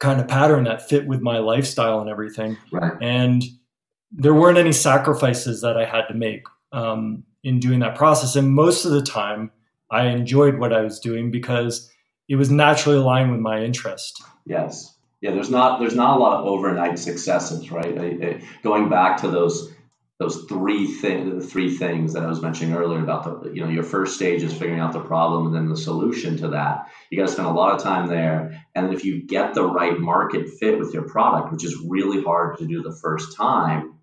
kind 0.00 0.20
of 0.20 0.26
pattern 0.26 0.64
that 0.64 0.88
fit 0.88 1.06
with 1.06 1.20
my 1.20 1.38
lifestyle 1.38 2.00
and 2.00 2.10
everything. 2.10 2.56
Right. 2.72 2.92
And 3.00 3.44
there 4.16 4.34
weren't 4.34 4.58
any 4.58 4.72
sacrifices 4.72 5.60
that 5.60 5.76
I 5.76 5.84
had 5.84 6.06
to 6.08 6.14
make 6.14 6.44
um, 6.72 7.24
in 7.44 7.60
doing 7.60 7.80
that 7.80 7.94
process. 7.94 8.34
And 8.34 8.50
most 8.50 8.84
of 8.84 8.90
the 8.90 9.02
time, 9.02 9.50
I 9.90 10.06
enjoyed 10.06 10.58
what 10.58 10.72
I 10.72 10.80
was 10.80 10.98
doing 10.98 11.30
because 11.30 11.92
it 12.28 12.36
was 12.36 12.50
naturally 12.50 12.98
aligned 12.98 13.30
with 13.30 13.40
my 13.40 13.62
interest. 13.62 14.22
Yes. 14.46 14.94
Yeah. 15.20 15.32
There's 15.32 15.50
not 15.50 15.78
there's 15.78 15.94
not 15.94 16.16
a 16.16 16.20
lot 16.20 16.40
of 16.40 16.46
overnight 16.46 16.98
successes, 16.98 17.70
right? 17.70 17.96
I, 17.98 18.06
I, 18.06 18.42
going 18.62 18.88
back 18.88 19.18
to 19.20 19.28
those 19.28 19.72
those 20.18 20.46
three 20.48 20.86
things, 20.86 21.44
the 21.44 21.46
three 21.46 21.76
things 21.76 22.14
that 22.14 22.22
I 22.22 22.26
was 22.26 22.40
mentioning 22.40 22.74
earlier 22.74 23.02
about 23.02 23.42
the, 23.42 23.50
you 23.52 23.60
know, 23.60 23.68
your 23.68 23.82
first 23.82 24.14
stage 24.14 24.42
is 24.42 24.52
figuring 24.52 24.80
out 24.80 24.94
the 24.94 25.00
problem 25.00 25.46
and 25.46 25.54
then 25.54 25.68
the 25.68 25.76
solution 25.76 26.38
to 26.38 26.48
that. 26.48 26.90
You 27.10 27.18
got 27.18 27.26
to 27.26 27.32
spend 27.32 27.48
a 27.48 27.52
lot 27.52 27.74
of 27.74 27.82
time 27.82 28.08
there. 28.08 28.64
And 28.74 28.86
then 28.86 28.94
if 28.94 29.04
you 29.04 29.22
get 29.22 29.52
the 29.52 29.66
right 29.66 29.98
market 29.98 30.48
fit 30.58 30.78
with 30.78 30.94
your 30.94 31.02
product, 31.02 31.52
which 31.52 31.64
is 31.64 31.76
really 31.86 32.22
hard 32.22 32.56
to 32.58 32.66
do 32.66 32.82
the 32.82 32.96
first 32.96 33.36
time, 33.36 33.95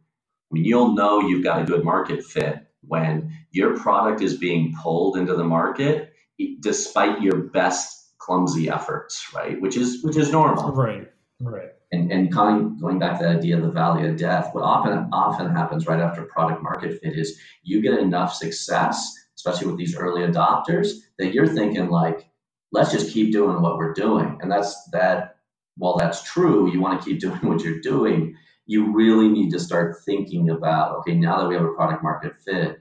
mean, 0.53 0.65
you'll 0.65 0.93
know 0.93 1.19
you've 1.19 1.43
got 1.43 1.61
a 1.61 1.65
good 1.65 1.83
market 1.83 2.23
fit 2.23 2.67
when 2.81 3.33
your 3.51 3.77
product 3.77 4.21
is 4.21 4.37
being 4.37 4.75
pulled 4.81 5.17
into 5.17 5.35
the 5.35 5.43
market, 5.43 6.13
despite 6.59 7.21
your 7.21 7.37
best 7.37 8.17
clumsy 8.17 8.69
efforts, 8.69 9.33
right? 9.33 9.59
Which 9.61 9.77
is, 9.77 10.03
which 10.03 10.17
is 10.17 10.31
normal. 10.31 10.71
Right. 10.71 11.07
Right 11.39 11.69
and, 11.93 12.11
and 12.11 12.31
going, 12.31 12.79
going 12.79 12.97
back 12.97 13.19
to 13.19 13.25
the 13.25 13.29
idea 13.29 13.55
of 13.55 13.61
the 13.61 13.71
valley 13.71 14.09
of 14.09 14.17
death, 14.17 14.49
what 14.51 14.63
often 14.63 15.09
often 15.13 15.55
happens 15.55 15.85
right 15.85 15.99
after 15.99 16.23
product 16.23 16.63
market 16.63 16.99
fit 16.99 17.15
is 17.15 17.39
you 17.61 17.81
get 17.81 17.99
enough 17.99 18.33
success, 18.33 19.13
especially 19.35 19.67
with 19.67 19.77
these 19.77 19.95
early 19.95 20.21
adopters, 20.21 20.93
that 21.19 21.33
you're 21.33 21.47
thinking 21.47 21.89
like, 21.89 22.27
let's 22.71 22.91
just 22.91 23.13
keep 23.13 23.31
doing 23.31 23.61
what 23.61 23.77
we're 23.77 23.93
doing. 23.93 24.39
And 24.41 24.51
that's 24.51 24.89
that 24.89 25.35
while 25.77 25.95
that's 25.95 26.23
true, 26.23 26.71
you 26.71 26.81
want 26.81 26.99
to 26.99 27.07
keep 27.07 27.19
doing 27.19 27.39
what 27.43 27.61
you're 27.61 27.79
doing, 27.79 28.35
you 28.65 28.93
really 28.93 29.27
need 29.27 29.51
to 29.51 29.59
start 29.59 29.97
thinking 30.05 30.49
about, 30.49 30.97
okay, 30.97 31.15
now 31.15 31.39
that 31.39 31.47
we 31.47 31.55
have 31.55 31.65
a 31.65 31.73
product 31.73 32.03
market 32.03 32.33
fit, 32.45 32.79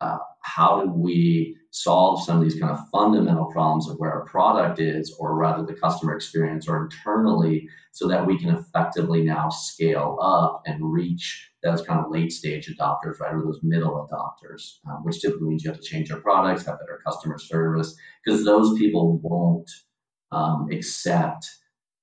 uh, 0.00 0.18
how 0.42 0.82
do 0.82 0.90
we 0.90 1.56
solve 1.70 2.22
some 2.22 2.38
of 2.38 2.42
these 2.42 2.58
kind 2.60 2.72
of 2.72 2.88
fundamental 2.90 3.46
problems 3.46 3.88
of 3.88 3.96
where 3.98 4.12
our 4.12 4.24
product 4.26 4.78
is, 4.78 5.14
or 5.18 5.34
rather 5.34 5.64
the 5.64 5.74
customer 5.74 6.14
experience, 6.14 6.68
or 6.68 6.84
internally, 6.84 7.68
so 7.92 8.06
that 8.08 8.26
we 8.26 8.38
can 8.38 8.50
effectively 8.50 9.22
now 9.22 9.48
scale 9.48 10.18
up 10.20 10.62
and 10.66 10.92
reach 10.92 11.50
those 11.62 11.82
kind 11.82 11.98
of 11.98 12.10
late 12.10 12.30
stage 12.30 12.68
adopters, 12.68 13.18
right, 13.20 13.34
or 13.34 13.42
those 13.42 13.60
middle 13.62 14.06
adopters, 14.06 14.78
um, 14.88 15.02
which 15.02 15.20
typically 15.20 15.48
means 15.48 15.64
you 15.64 15.70
have 15.70 15.80
to 15.80 15.86
change 15.86 16.10
your 16.10 16.20
products, 16.20 16.66
have 16.66 16.78
better 16.78 17.00
customer 17.04 17.38
service, 17.38 17.96
because 18.24 18.44
those 18.44 18.78
people 18.78 19.18
won't 19.18 19.70
um, 20.30 20.68
accept 20.70 21.50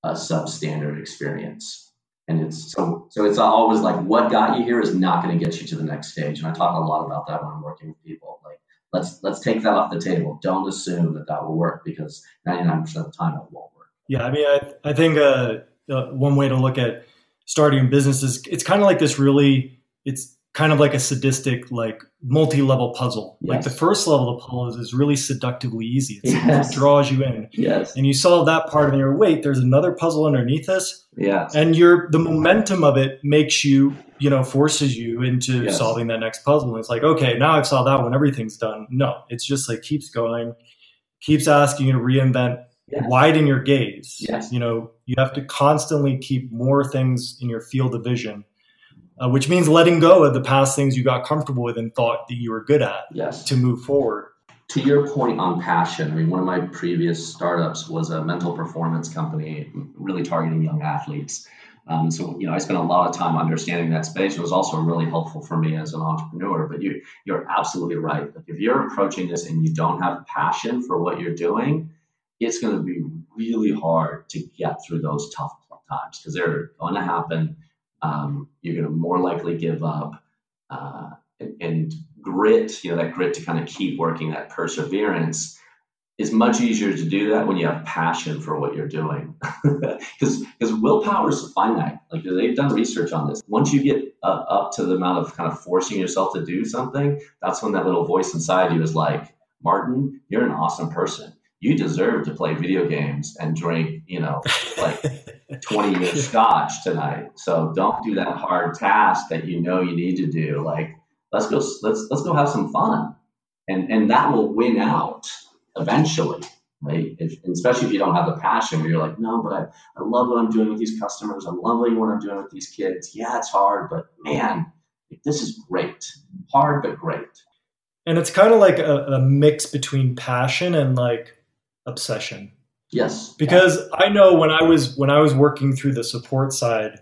a 0.03 0.14
substandard 0.14 0.99
experience. 0.99 1.92
And 2.28 2.41
it's 2.41 2.71
so 2.71 3.07
so 3.09 3.26
it's 3.26 3.38
always 3.38 3.82
like 3.82 3.99
what 4.01 4.32
got 4.32 4.57
you 4.57 4.63
here 4.63 4.80
is 4.80 4.95
not 4.95 5.24
going 5.24 5.38
to 5.38 5.43
get 5.43 5.59
you 5.59 5.67
to 5.67 5.76
the 5.76 5.84
next 5.84 6.13
stage. 6.13 6.39
And 6.39 6.47
I 6.47 6.53
talk 6.53 6.76
a 6.76 6.80
lot 6.80 7.05
about 7.05 7.28
that 7.28 7.43
when 7.43 7.51
I'm 7.51 7.61
working 7.61 7.89
with 7.89 8.03
people. 8.03 8.39
Like 8.45 8.59
let's 8.93 9.21
let's 9.24 9.41
take 9.41 9.61
that 9.63 9.74
off 9.74 9.91
the 9.91 9.99
table. 9.99 10.39
Don't 10.41 10.67
assume 10.67 11.13
that 11.15 11.28
that 11.28 11.43
will 11.43 11.57
work 11.57 11.84
because 11.84 12.24
99% 12.47 12.95
of 12.95 13.05
the 13.05 13.11
time 13.11 13.34
it 13.34 13.43
won't 13.51 13.76
work. 13.76 13.89
Yeah, 14.07 14.24
I 14.24 14.32
mean, 14.32 14.45
I 14.47 14.71
I 14.84 14.93
think 14.93 15.17
uh, 15.17 15.59
uh, 15.89 16.05
one 16.11 16.36
way 16.36 16.47
to 16.47 16.55
look 16.55 16.78
at 16.78 17.05
starting 17.45 17.88
a 17.88 17.89
business 17.89 18.24
is 18.24 18.45
it's 18.47 18.63
kind 18.63 18.82
of 18.82 18.86
like 18.86 18.99
this 18.99 19.19
really 19.19 19.80
it's 20.05 20.38
kind 20.54 20.72
of 20.72 20.80
like 20.80 20.93
a 20.93 20.99
sadistic 20.99 21.72
like 21.72 22.04
multi-level 22.22 22.93
puzzle. 22.93 23.38
Yes. 23.41 23.49
like 23.49 23.64
the 23.64 23.70
first 23.72 24.08
level 24.08 24.38
of 24.38 24.41
puzzle 24.41 24.80
is, 24.80 24.93
really 24.93 25.16
seductively 25.16 25.86
easy. 25.86 26.22
Yes. 26.24 26.72
it 26.72 26.78
draws 26.78 27.12
you 27.12 27.24
in. 27.24 27.49
Yes. 27.51 27.95
And 27.95 28.06
you 28.06 28.14
solve 28.14 28.45
that 28.45 28.68
part 28.68 28.89
and 28.89 28.99
you're 28.99 29.16
wait 29.16 29.43
there's 29.43 29.60
another 29.60 29.91
puzzle 29.91 30.26
underneath 30.26 30.68
this 30.68 31.06
yes. 31.18 31.56
And 31.56 31.76
you're 31.76 32.10
the 32.12 32.20
momentum 32.20 32.84
of 32.84 32.97
it 32.97 33.20
makes 33.24 33.66
you 33.66 33.95
you 34.20 34.30
know 34.30 34.43
forces 34.43 34.95
you 34.95 35.24
into 35.24 35.64
yes. 35.64 35.78
solving 35.78 36.08
that 36.08 36.20
next 36.20 36.43
puzzle. 36.43 36.70
And 36.70 36.80
it's 36.80 36.89
like 36.89 37.04
okay 37.04 37.38
now 37.38 37.54
i've 37.54 37.68
solved 37.68 37.88
that 37.88 38.01
one. 38.01 38.14
Everything's 38.14 38.58
done. 38.58 38.88
No. 38.89 39.24
It's 39.30 39.45
just 39.45 39.68
like 39.68 39.82
keeps 39.82 40.10
going 40.10 40.54
keeps 41.22 41.47
asking 41.47 41.88
you 41.88 41.93
to 41.93 41.99
reinvent 41.99 42.64
yes. 42.88 43.04
widen 43.08 43.47
your 43.47 43.62
gaze. 43.62 44.18
Yes. 44.20 44.51
you 44.51 44.60
know 44.60 44.91
you 45.06 45.16
have 45.18 45.34
to 45.34 45.43
constantly 45.45 46.20
keep 46.20 46.51
more 46.51 46.84
things 46.84 47.38
in 47.41 47.49
your 47.49 47.62
field 47.62 47.95
of 47.95 48.04
vision 48.04 48.45
uh, 49.22 49.30
which 49.30 49.49
means 49.49 49.68
letting 49.68 49.99
go 49.99 50.24
of 50.24 50.34
the 50.34 50.41
past 50.41 50.76
things 50.76 50.97
you 50.97 51.03
got 51.03 51.26
comfortable 51.26 51.64
with 51.64 51.78
and 51.78 51.93
thought 51.93 52.28
that 52.28 52.36
you 52.36 52.51
were 52.51 52.64
good 52.64 52.82
at 52.82 53.05
yes. 53.11 53.43
to 53.45 53.55
move 53.55 53.82
forward. 53.82 54.30
To 54.70 54.82
your 54.82 55.07
point 55.07 55.39
on 55.39 55.61
passion, 55.61 56.11
I 56.11 56.16
mean, 56.16 56.30
one 56.30 56.39
of 56.39 56.45
my 56.45 56.61
previous 56.61 57.32
startups 57.32 57.88
was 57.88 58.09
a 58.09 58.24
mental 58.24 58.53
performance 58.53 59.14
company, 59.14 59.72
really 59.95 60.24
targeting 60.24 60.64
young 60.64 60.82
athletes. 60.82 61.47
Um, 61.86 62.09
so, 62.09 62.39
you 62.39 62.47
know, 62.47 62.53
I 62.53 62.59
spent 62.59 62.80
a 62.80 62.82
lot 62.82 63.09
of 63.09 63.16
time 63.16 63.38
understanding 63.38 63.91
that 63.91 64.05
space. 64.05 64.36
It 64.36 64.41
was 64.41 64.53
also 64.53 64.78
really 64.78 65.05
helpful 65.05 65.41
for 65.41 65.57
me 65.57 65.76
as 65.76 65.93
an 65.93 66.01
entrepreneur. 66.01 66.68
But 66.68 66.82
you, 66.82 67.01
you're 67.26 67.45
absolutely 67.51 67.97
right. 67.97 68.30
If 68.47 68.57
you're 68.57 68.88
approaching 68.88 69.28
this 69.28 69.45
and 69.47 69.64
you 69.68 69.74
don't 69.74 70.01
have 70.01 70.26
passion 70.26 70.82
for 70.82 70.99
what 70.99 71.20
you're 71.20 71.36
doing, 71.36 71.91
it's 72.39 72.59
going 72.59 72.78
to 72.78 72.82
be 72.82 73.03
really 73.36 73.78
hard 73.78 74.30
to 74.30 74.39
get 74.57 74.78
through 74.88 75.01
those 75.01 75.34
tough 75.36 75.51
times 75.89 76.20
because 76.20 76.34
they're 76.34 76.72
going 76.80 76.95
to 76.95 77.01
happen 77.01 77.57
um, 78.04 78.49
you're 78.62 78.76
going 78.76 78.86
to 78.86 78.91
more 78.91 79.20
likely 79.20 79.58
give 79.58 79.84
up. 79.84 80.24
Uh, 80.70 81.12
and, 81.39 81.56
and, 81.62 81.93
grit, 82.22 82.84
you 82.86 82.91
know, 82.91 82.97
that 82.97 83.14
grit 83.14 83.34
to 83.34 83.43
kind 83.43 83.60
of 83.60 83.68
keep 83.68 83.99
working, 83.99 84.32
that 84.32 84.49
perseverance 84.49 85.60
is 86.18 86.32
much 86.32 86.62
easier 86.62 86.95
to 86.95 87.04
do 87.04 87.32
that 87.32 87.45
when 87.47 87.58
you 87.58 87.68
have 87.68 87.84
passion 87.86 88.39
for 88.39 88.60
what 88.60 88.76
you're 88.76 88.88
doing. 88.88 89.36
Because 90.20 90.43
because 90.58 90.74
willpower 90.74 91.30
is 91.30 91.51
finite. 91.54 91.97
Like 92.12 92.24
they've 92.24 92.56
done 92.56 92.74
research 92.74 93.12
on 93.12 93.28
this. 93.28 93.41
Once 93.47 93.74
you 93.74 93.84
get 93.84 94.16
uh, 94.24 94.45
up 94.47 94.72
to 94.74 94.86
the 94.86 94.95
amount 94.95 95.26
of 95.26 95.36
kind 95.36 95.51
of 95.51 95.60
forcing 95.60 95.99
yourself 95.99 96.34
to 96.34 96.45
do 96.45 96.64
something, 96.64 97.20
that's 97.41 97.62
when 97.62 97.74
that 97.74 97.86
little 97.86 98.06
voice 98.06 98.34
inside 98.34 98.74
you 98.74 98.82
is 98.82 98.95
like, 98.95 99.36
Martin, 99.64 100.22
you're 100.30 100.45
an 100.45 100.51
awesome 100.51 100.89
person 100.89 101.34
you 101.64 101.78
deserve 101.78 102.26
to 102.26 102.34
play 102.34 102.53
video 102.53 102.86
games 102.89 103.38
and 103.39 103.55
drink, 103.55 104.03
you 104.05 104.20
know, 104.20 104.41
like 104.78 105.01
20 105.61 105.97
year 105.97 106.14
scotch 106.14 106.84
tonight. 106.84 107.30
So 107.36 107.72
don't 107.74 108.03
do 108.03 108.16
that 108.16 108.36
hard 108.36 108.76
task 108.76 109.28
that 109.30 109.45
you 109.45 109.61
know 109.61 109.82
you 109.82 109.95
need 109.95 110.18
to 110.18 110.28
do. 110.28 110.61
Like, 110.61 110.89
let's 111.32 111.47
go, 111.47 111.64
let's, 111.82 112.07
let's 112.11 112.24
go 112.24 112.34
have 112.34 112.49
some 112.49 112.74
fun. 112.74 113.16
And, 113.70 113.89
and 113.89 114.09
that 114.11 114.34
will 114.34 114.53
win 114.53 114.78
out 114.78 115.32
eventually. 115.78 116.41
Right? 116.82 117.16
If, 117.18 117.41
especially 117.49 117.88
if 117.88 117.93
you 117.93 117.99
don't 117.99 118.14
have 118.14 118.26
the 118.26 118.41
passion 118.41 118.82
where 118.82 118.89
you're 118.89 118.99
like, 118.99 119.18
no, 119.18 119.41
but 119.41 119.53
I, 119.53 119.61
I 119.95 120.03
love 120.03 120.28
what 120.28 120.39
I'm 120.39 120.51
doing 120.51 120.68
with 120.68 120.80
these 120.80 120.99
customers. 120.99 121.45
I 121.47 121.51
love 121.51 121.80
what 121.80 122.09
I'm 122.09 122.20
doing 122.20 122.36
with 122.36 122.51
these 122.51 122.68
kids. 122.68 123.11
Yeah, 123.16 123.38
it's 123.38 123.49
hard, 123.49 123.89
but 123.89 124.07
man, 124.20 124.66
this 125.24 125.41
is 125.41 125.64
great. 125.70 126.11
Hard, 126.51 126.84
but 126.84 126.97
great. 126.97 127.30
And 128.05 128.18
it's 128.18 128.32
kind 128.32 128.53
of 128.53 128.59
like 128.59 128.80
a, 128.80 129.05
a 129.05 129.20
mix 129.20 129.66
between 129.66 130.18
passion 130.18 130.76
and 130.76 130.97
like 130.97 131.38
obsession. 131.86 132.51
Yes. 132.91 133.34
Because 133.34 133.79
I 133.93 134.09
know 134.09 134.36
when 134.36 134.51
I 134.51 134.63
was 134.63 134.95
when 134.97 135.09
I 135.09 135.19
was 135.19 135.34
working 135.34 135.75
through 135.75 135.93
the 135.93 136.03
support 136.03 136.53
side 136.53 136.99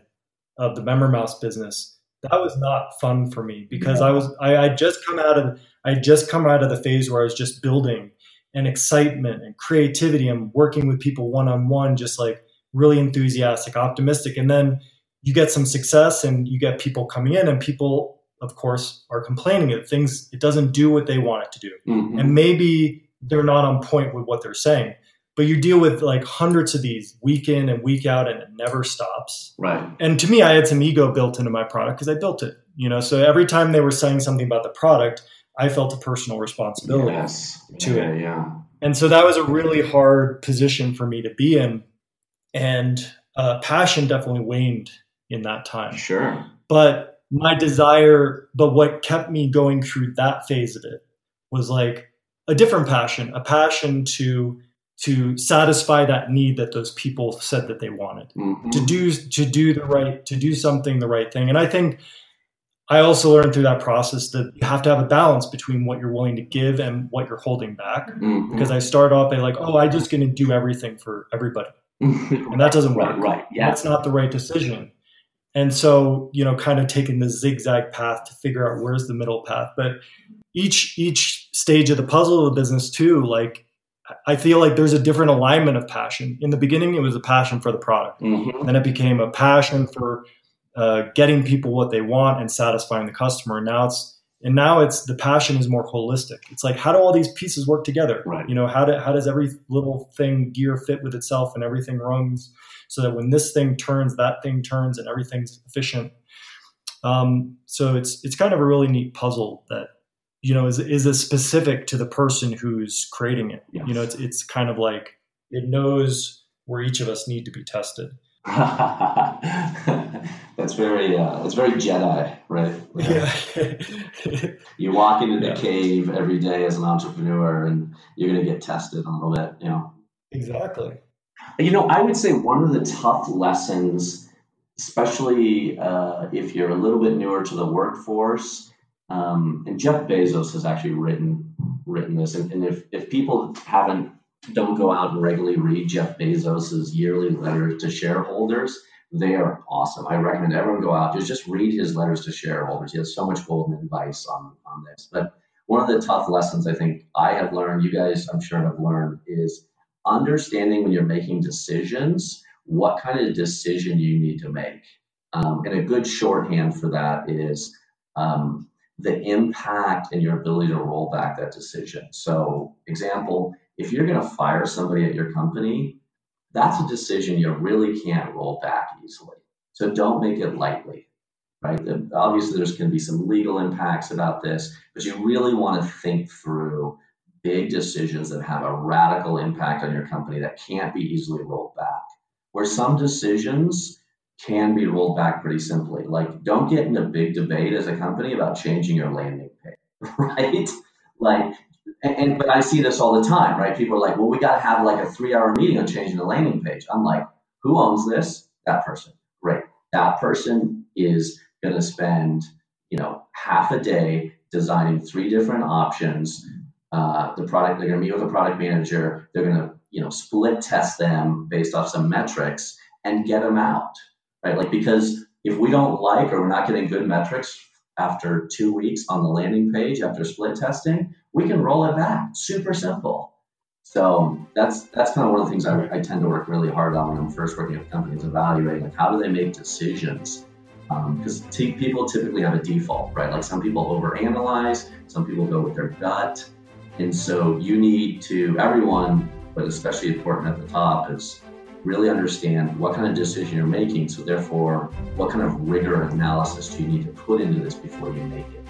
of 0.57 0.75
the 0.75 0.81
MemberMouse 0.81 1.39
business, 1.41 1.97
that 2.23 2.39
was 2.39 2.57
not 2.57 2.99
fun 2.99 3.29
for 3.29 3.43
me 3.43 3.67
because 3.69 3.99
yeah. 3.99 4.07
I 4.07 4.11
was 4.11 4.33
I 4.39 4.57
I 4.57 4.69
just 4.69 5.05
come 5.05 5.19
out 5.19 5.37
of 5.37 5.59
I 5.83 5.95
just 5.95 6.29
come 6.29 6.45
out 6.45 6.63
of 6.63 6.69
the 6.69 6.81
phase 6.81 7.09
where 7.09 7.21
I 7.21 7.25
was 7.25 7.33
just 7.33 7.61
building 7.61 8.11
and 8.53 8.67
excitement 8.67 9.43
and 9.43 9.57
creativity 9.57 10.27
and 10.27 10.51
working 10.53 10.87
with 10.87 10.99
people 10.99 11.31
one 11.31 11.47
on 11.47 11.67
one, 11.67 11.95
just 11.95 12.19
like 12.19 12.43
really 12.73 12.99
enthusiastic, 12.99 13.75
optimistic. 13.75 14.37
And 14.37 14.49
then 14.49 14.79
you 15.23 15.33
get 15.33 15.51
some 15.51 15.65
success 15.65 16.23
and 16.23 16.47
you 16.47 16.59
get 16.59 16.79
people 16.79 17.05
coming 17.05 17.33
in 17.33 17.47
and 17.47 17.59
people 17.59 18.21
of 18.41 18.55
course 18.55 19.05
are 19.11 19.23
complaining 19.23 19.69
that 19.69 19.87
things 19.87 20.27
it 20.31 20.39
doesn't 20.39 20.71
do 20.71 20.89
what 20.89 21.05
they 21.05 21.17
want 21.17 21.43
it 21.43 21.51
to 21.51 21.59
do 21.59 21.71
mm-hmm. 21.87 22.17
and 22.17 22.33
maybe 22.33 23.07
they're 23.21 23.43
not 23.43 23.65
on 23.65 23.81
point 23.81 24.13
with 24.13 24.25
what 24.25 24.41
they're 24.41 24.53
saying. 24.53 24.95
But 25.35 25.45
you 25.45 25.59
deal 25.59 25.79
with 25.79 26.01
like 26.01 26.23
hundreds 26.23 26.75
of 26.75 26.81
these 26.81 27.17
week 27.21 27.47
in 27.47 27.69
and 27.69 27.81
week 27.83 28.05
out 28.05 28.29
and 28.29 28.41
it 28.41 28.49
never 28.57 28.83
stops. 28.83 29.53
Right. 29.57 29.89
And 29.99 30.19
to 30.19 30.29
me 30.29 30.41
i 30.41 30.53
had 30.53 30.67
some 30.67 30.81
ego 30.81 31.11
built 31.11 31.39
into 31.39 31.51
my 31.51 31.63
product 31.63 31.97
because 31.97 32.09
i 32.09 32.19
built 32.19 32.43
it 32.43 32.55
you 32.75 32.89
know? 32.89 32.99
So 32.99 33.23
every 33.23 33.45
time 33.45 33.71
they 33.71 33.81
were 33.81 33.91
saying 33.91 34.21
something 34.21 34.45
about 34.45 34.63
the 34.63 34.69
product 34.69 35.23
i 35.57 35.69
felt 35.69 35.93
a 35.93 35.97
personal 35.97 36.39
responsibility 36.39 37.11
yes. 37.11 37.61
to 37.79 37.95
yeah, 37.95 38.11
it 38.11 38.21
yeah. 38.21 38.51
And 38.81 38.97
so 38.97 39.07
that 39.09 39.25
was 39.25 39.37
a 39.37 39.43
really 39.43 39.81
hard 39.81 40.41
position 40.41 40.95
for 40.95 41.05
me 41.05 41.21
to 41.21 41.29
be 41.35 41.57
in 41.57 41.83
and 42.53 42.99
uh, 43.37 43.59
passion 43.59 44.07
definitely 44.07 44.41
waned 44.41 44.91
in 45.29 45.43
that 45.43 45.65
time. 45.65 45.95
Sure. 45.95 46.45
But 46.67 47.21
my 47.31 47.55
desire 47.55 48.49
but 48.55 48.73
what 48.73 49.03
kept 49.03 49.29
me 49.29 49.49
going 49.49 49.81
through 49.81 50.13
that 50.15 50.47
phase 50.47 50.75
of 50.75 50.83
it 50.83 51.05
was 51.51 51.69
like 51.69 52.10
a 52.47 52.55
different 52.55 52.87
passion 52.87 53.31
a 53.33 53.41
passion 53.41 54.03
to 54.03 54.59
to 55.01 55.35
satisfy 55.35 56.05
that 56.05 56.29
need 56.29 56.57
that 56.57 56.73
those 56.73 56.91
people 56.91 57.31
said 57.33 57.67
that 57.67 57.79
they 57.79 57.89
wanted. 57.89 58.31
Mm-hmm. 58.37 58.69
to 58.69 58.85
do 58.85 59.11
to 59.11 59.45
do 59.45 59.73
the 59.73 59.85
right 59.85 60.25
to 60.25 60.35
do 60.35 60.53
something 60.53 60.99
the 60.99 61.07
right 61.07 61.31
thing. 61.31 61.49
And 61.49 61.57
i 61.57 61.65
think 61.65 61.99
i 62.89 62.99
also 62.99 63.33
learned 63.33 63.53
through 63.53 63.63
that 63.63 63.79
process 63.79 64.29
that 64.31 64.51
you 64.55 64.67
have 64.67 64.81
to 64.83 64.89
have 64.89 65.03
a 65.03 65.07
balance 65.07 65.45
between 65.45 65.85
what 65.85 65.99
you're 65.99 66.11
willing 66.11 66.35
to 66.35 66.41
give 66.41 66.79
and 66.79 67.07
what 67.09 67.27
you're 67.29 67.37
holding 67.37 67.75
back. 67.75 68.09
Mm-hmm. 68.09 68.51
because 68.53 68.71
i 68.71 68.79
start 68.79 69.11
off 69.11 69.31
by 69.31 69.37
like 69.37 69.55
oh 69.59 69.77
i'm 69.77 69.91
just 69.91 70.11
going 70.11 70.21
to 70.21 70.27
do 70.27 70.51
everything 70.51 70.97
for 70.97 71.27
everybody. 71.33 71.69
And 72.01 72.59
that 72.59 72.71
doesn't 72.71 72.95
work. 72.95 73.09
Right, 73.09 73.19
right. 73.37 73.45
yeah. 73.51 73.69
That's 73.69 73.83
not 73.83 74.03
the 74.03 74.09
right 74.09 74.31
decision. 74.31 74.91
And 75.53 75.73
so 75.73 76.29
you 76.33 76.43
know 76.43 76.55
kind 76.55 76.79
of 76.79 76.87
taking 76.87 77.19
the 77.19 77.29
zigzag 77.29 77.91
path 77.91 78.23
to 78.25 78.33
figure 78.33 78.71
out 78.71 78.83
where's 78.83 79.07
the 79.07 79.13
middle 79.13 79.43
path. 79.43 79.71
But 79.75 79.99
each 80.53 80.97
each 80.97 81.40
stage 81.51 81.89
of 81.89 81.97
the 81.97 82.03
puzzle 82.03 82.45
of 82.45 82.53
the 82.53 82.59
business 82.59 82.89
too 82.89 83.23
like 83.25 83.65
I 84.27 84.35
feel 84.35 84.59
like 84.59 84.75
there's 84.75 84.93
a 84.93 84.99
different 84.99 85.31
alignment 85.31 85.77
of 85.77 85.87
passion. 85.87 86.37
In 86.41 86.49
the 86.49 86.57
beginning, 86.57 86.95
it 86.95 87.01
was 87.01 87.15
a 87.15 87.19
passion 87.19 87.61
for 87.61 87.71
the 87.71 87.77
product. 87.77 88.21
Mm-hmm. 88.21 88.65
Then 88.65 88.75
it 88.75 88.83
became 88.83 89.19
a 89.19 89.31
passion 89.31 89.87
for 89.87 90.25
uh, 90.75 91.03
getting 91.15 91.43
people 91.43 91.73
what 91.73 91.91
they 91.91 92.01
want 92.01 92.39
and 92.39 92.51
satisfying 92.51 93.05
the 93.05 93.13
customer. 93.13 93.57
And 93.57 93.65
now 93.65 93.85
it's 93.85 94.19
and 94.43 94.55
now 94.55 94.79
it's 94.79 95.05
the 95.05 95.15
passion 95.15 95.57
is 95.57 95.69
more 95.69 95.87
holistic. 95.87 96.39
It's 96.49 96.63
like 96.63 96.77
how 96.77 96.91
do 96.91 96.97
all 96.97 97.13
these 97.13 97.31
pieces 97.33 97.67
work 97.67 97.83
together? 97.83 98.23
Right. 98.25 98.47
You 98.49 98.55
know, 98.55 98.67
how 98.67 98.85
do, 98.85 98.97
how 98.97 99.11
does 99.11 99.27
every 99.27 99.49
little 99.69 100.11
thing 100.17 100.51
gear 100.51 100.77
fit 100.77 101.03
with 101.03 101.13
itself 101.13 101.51
and 101.53 101.63
everything 101.63 101.97
runs 101.97 102.51
so 102.87 103.01
that 103.01 103.15
when 103.15 103.29
this 103.29 103.53
thing 103.53 103.77
turns, 103.77 104.15
that 104.17 104.41
thing 104.43 104.63
turns 104.63 104.97
and 104.97 105.07
everything's 105.07 105.61
efficient. 105.67 106.11
Um, 107.03 107.57
so 107.65 107.95
it's 107.95 108.19
it's 108.23 108.35
kind 108.35 108.53
of 108.53 108.59
a 108.59 108.65
really 108.65 108.87
neat 108.87 109.13
puzzle 109.13 109.63
that 109.69 109.87
you 110.41 110.53
know 110.53 110.67
is 110.67 110.79
is 110.79 111.05
a 111.05 111.13
specific 111.13 111.87
to 111.87 111.97
the 111.97 112.05
person 112.05 112.51
who's 112.51 113.07
creating 113.11 113.51
it 113.51 113.63
yes. 113.71 113.87
you 113.87 113.93
know 113.93 114.01
it's 114.01 114.15
it's 114.15 114.43
kind 114.43 114.69
of 114.69 114.77
like 114.77 115.17
it 115.51 115.67
knows 115.67 116.43
where 116.65 116.81
each 116.81 116.99
of 116.99 117.07
us 117.07 117.27
need 117.27 117.45
to 117.45 117.51
be 117.51 117.63
tested 117.63 118.09
that's 118.45 119.43
very 120.73 121.15
uh, 121.15 121.45
it's 121.45 121.53
very 121.53 121.73
jedi 121.73 122.35
right 122.49 122.73
yeah. 122.97 123.31
you 124.77 124.91
walk 124.91 125.21
into 125.21 125.39
the 125.39 125.47
yeah. 125.47 125.55
cave 125.55 126.09
every 126.09 126.39
day 126.39 126.65
as 126.65 126.77
an 126.77 126.83
entrepreneur 126.83 127.67
and 127.67 127.93
you're 128.15 128.29
going 128.29 128.43
to 128.43 128.51
get 128.51 128.61
tested 128.61 129.05
a 129.05 129.09
little 129.09 129.31
bit 129.31 129.53
you 129.61 129.69
know 129.69 129.93
exactly 130.31 130.97
you 131.59 131.69
know 131.69 131.87
i 131.87 132.01
would 132.01 132.17
say 132.17 132.33
one 132.33 132.63
of 132.63 132.73
the 132.73 132.83
tough 132.83 133.29
lessons 133.29 134.27
especially 134.79 135.77
uh, 135.77 136.27
if 136.31 136.55
you're 136.55 136.71
a 136.71 136.75
little 136.75 136.99
bit 136.99 137.15
newer 137.15 137.43
to 137.43 137.53
the 137.53 137.65
workforce 137.65 138.70
um, 139.11 139.65
and 139.67 139.79
Jeff 139.79 140.07
Bezos 140.07 140.53
has 140.53 140.65
actually 140.65 140.93
written 140.93 141.53
written 141.85 142.15
this. 142.15 142.35
And, 142.35 142.51
and, 142.53 142.63
if, 142.63 142.83
if 142.91 143.09
people 143.09 143.53
haven't 143.65 144.13
don't 144.53 144.77
go 144.77 144.91
out 144.91 145.11
and 145.11 145.21
regularly 145.21 145.57
read 145.57 145.89
Jeff 145.89 146.17
Bezos's 146.17 146.95
yearly 146.95 147.29
letters 147.29 147.81
to 147.83 147.91
shareholders, 147.91 148.79
they 149.11 149.35
are 149.35 149.63
awesome. 149.69 150.07
I 150.07 150.15
recommend 150.15 150.53
everyone 150.53 150.81
go 150.81 150.93
out 150.93 151.13
just 151.13 151.27
just 151.27 151.47
read 151.47 151.73
his 151.73 151.95
letters 151.95 152.23
to 152.25 152.31
shareholders. 152.31 152.93
He 152.93 152.99
has 152.99 153.13
so 153.13 153.25
much 153.25 153.45
golden 153.45 153.77
advice 153.77 154.25
on 154.25 154.53
on 154.65 154.85
this. 154.85 155.09
But 155.11 155.33
one 155.65 155.81
of 155.81 155.87
the 155.87 156.05
tough 156.05 156.29
lessons 156.29 156.65
I 156.65 156.73
think 156.73 157.03
I 157.15 157.33
have 157.33 157.53
learned, 157.53 157.83
you 157.83 157.91
guys 157.91 158.29
I'm 158.29 158.41
sure 158.41 158.59
have 158.59 158.79
learned, 158.79 159.19
is 159.27 159.67
understanding 160.05 160.83
when 160.83 160.93
you're 160.93 161.03
making 161.03 161.41
decisions 161.41 162.41
what 162.63 163.01
kind 163.01 163.19
of 163.19 163.35
decision 163.35 163.99
you 163.99 164.19
need 164.19 164.39
to 164.39 164.49
make. 164.49 164.83
Um, 165.33 165.63
and 165.65 165.77
a 165.77 165.83
good 165.83 166.07
shorthand 166.07 166.79
for 166.79 166.89
that 166.91 167.29
is 167.29 167.75
um, 168.15 168.67
the 169.01 169.21
impact 169.21 170.09
and 170.11 170.21
your 170.21 170.39
ability 170.39 170.67
to 170.69 170.77
roll 170.77 171.09
back 171.09 171.37
that 171.37 171.51
decision. 171.51 172.07
So, 172.11 172.75
example, 172.87 173.53
if 173.77 173.91
you're 173.91 174.05
going 174.05 174.21
to 174.21 174.35
fire 174.35 174.65
somebody 174.65 175.05
at 175.05 175.15
your 175.15 175.31
company, 175.31 175.97
that's 176.53 176.81
a 176.81 176.87
decision 176.87 177.39
you 177.39 177.51
really 177.51 177.99
can't 178.01 178.33
roll 178.33 178.59
back 178.61 178.89
easily. 179.03 179.37
So, 179.73 179.93
don't 179.93 180.21
make 180.21 180.39
it 180.39 180.55
lightly, 180.55 181.07
right? 181.61 181.79
Obviously, 182.13 182.57
there's 182.57 182.77
going 182.77 182.89
to 182.89 182.93
be 182.93 182.99
some 182.99 183.27
legal 183.27 183.59
impacts 183.59 184.11
about 184.11 184.41
this, 184.41 184.75
but 184.93 185.03
you 185.03 185.25
really 185.25 185.53
want 185.53 185.81
to 185.81 185.89
think 185.99 186.29
through 186.29 186.97
big 187.43 187.69
decisions 187.69 188.29
that 188.29 188.43
have 188.43 188.63
a 188.63 188.73
radical 188.73 189.39
impact 189.39 189.83
on 189.83 189.93
your 189.93 190.07
company 190.07 190.39
that 190.39 190.59
can't 190.59 190.93
be 190.93 191.01
easily 191.01 191.43
rolled 191.43 191.75
back. 191.75 191.87
Where 192.51 192.65
some 192.65 192.97
decisions, 192.97 194.00
can 194.45 194.75
be 194.75 194.87
rolled 194.87 195.17
back 195.17 195.41
pretty 195.41 195.59
simply. 195.59 196.03
Like, 196.03 196.43
don't 196.43 196.69
get 196.69 196.87
in 196.87 196.97
a 196.97 197.03
big 197.03 197.33
debate 197.33 197.73
as 197.73 197.87
a 197.87 197.95
company 197.95 198.33
about 198.33 198.57
changing 198.57 198.95
your 198.95 199.11
landing 199.11 199.51
page, 199.63 200.09
right? 200.17 200.69
Like, 201.19 201.53
and, 202.03 202.37
but 202.37 202.49
I 202.49 202.61
see 202.61 202.81
this 202.81 202.99
all 202.99 203.21
the 203.21 203.27
time, 203.27 203.59
right? 203.59 203.77
People 203.77 203.97
are 203.97 204.09
like, 204.09 204.17
well, 204.17 204.29
we 204.29 204.39
got 204.39 204.55
to 204.55 204.61
have 204.61 204.85
like 204.85 205.03
a 205.03 205.11
three 205.11 205.35
hour 205.35 205.53
meeting 205.53 205.77
on 205.77 205.87
changing 205.87 206.17
the 206.17 206.23
landing 206.23 206.61
page. 206.61 206.85
I'm 206.91 207.03
like, 207.03 207.27
who 207.61 207.79
owns 207.79 208.09
this? 208.09 208.47
That 208.65 208.85
person. 208.85 209.13
Great. 209.43 209.63
That 209.93 210.19
person 210.19 210.85
is 210.95 211.39
going 211.63 211.75
to 211.75 211.81
spend, 211.81 212.43
you 212.89 212.97
know, 212.97 213.23
half 213.33 213.71
a 213.71 213.79
day 213.79 214.33
designing 214.51 215.01
three 215.01 215.29
different 215.29 215.63
options. 215.63 216.45
Uh, 216.91 217.35
the 217.35 217.43
product, 217.43 217.79
they're 217.79 217.87
going 217.87 217.99
to 218.01 218.05
meet 218.05 218.13
with 218.13 218.23
a 218.23 218.31
product 218.31 218.59
manager. 218.59 219.29
They're 219.33 219.43
going 219.43 219.57
to, 219.57 219.73
you 219.91 220.01
know, 220.01 220.09
split 220.09 220.61
test 220.61 220.97
them 220.97 221.47
based 221.49 221.75
off 221.75 221.89
some 221.89 222.09
metrics 222.09 222.77
and 223.03 223.25
get 223.25 223.41
them 223.41 223.57
out 223.57 223.93
right? 224.43 224.57
Like 224.57 224.71
because 224.71 225.25
if 225.43 225.57
we 225.57 225.71
don't 225.71 226.01
like 226.01 226.31
or 226.31 226.41
we're 226.41 226.47
not 226.47 226.67
getting 226.67 226.87
good 226.87 227.07
metrics 227.07 227.59
after 227.97 228.47
two 228.51 228.73
weeks 228.73 229.05
on 229.09 229.23
the 229.23 229.29
landing 229.29 229.71
page 229.71 230.01
after 230.01 230.23
split 230.23 230.55
testing, 230.55 231.13
we 231.33 231.47
can 231.47 231.61
roll 231.61 231.85
it 231.85 231.95
back. 231.95 232.29
Super 232.33 232.73
simple. 232.73 233.33
So 233.83 234.39
that's 234.55 234.83
that's 234.83 235.13
kind 235.13 235.27
of 235.27 235.33
one 235.33 235.41
of 235.41 235.47
the 235.47 235.51
things 235.51 235.65
I, 235.65 235.85
I 235.95 235.99
tend 235.99 236.21
to 236.21 236.29
work 236.29 236.47
really 236.47 236.69
hard 236.69 236.95
on 236.95 237.09
when 237.09 237.17
I'm 237.17 237.29
first 237.29 237.57
working 237.57 237.77
with 237.77 237.89
companies, 237.89 238.23
evaluating 238.23 238.83
like 238.83 238.95
how 238.95 239.11
do 239.11 239.21
they 239.21 239.27
make 239.27 239.53
decisions 239.53 240.45
because 241.17 241.41
um, 241.41 241.49
t- 241.49 241.71
people 241.73 242.05
typically 242.05 242.41
have 242.41 242.53
a 242.53 242.61
default, 242.61 243.13
right? 243.13 243.31
Like 243.31 243.43
some 243.43 243.61
people 243.61 243.85
overanalyze, 243.85 244.89
some 245.07 245.25
people 245.25 245.45
go 245.45 245.61
with 245.61 245.75
their 245.75 245.89
gut, 245.89 246.47
and 246.99 247.15
so 247.15 247.57
you 247.57 247.79
need 247.79 248.21
to 248.23 248.57
everyone, 248.59 249.31
but 249.55 249.65
especially 249.65 250.09
important 250.09 250.47
at 250.47 250.59
the 250.59 250.67
top, 250.67 251.09
is 251.11 251.41
really 251.83 252.09
understand 252.09 252.77
what 252.77 252.95
kind 252.95 253.07
of 253.07 253.15
decision 253.15 253.57
you're 253.57 253.65
making. 253.65 254.09
So, 254.09 254.23
therefore, 254.23 254.91
what 255.15 255.31
kind 255.31 255.43
of 255.43 255.69
rigor 255.69 256.01
and 256.03 256.13
analysis 256.13 256.69
do 256.69 256.83
you 256.83 256.89
need 256.89 257.05
to 257.05 257.11
put 257.11 257.41
into 257.41 257.59
this 257.59 257.75
before 257.75 258.09
you 258.09 258.23
make 258.23 258.47
it? 258.47 258.60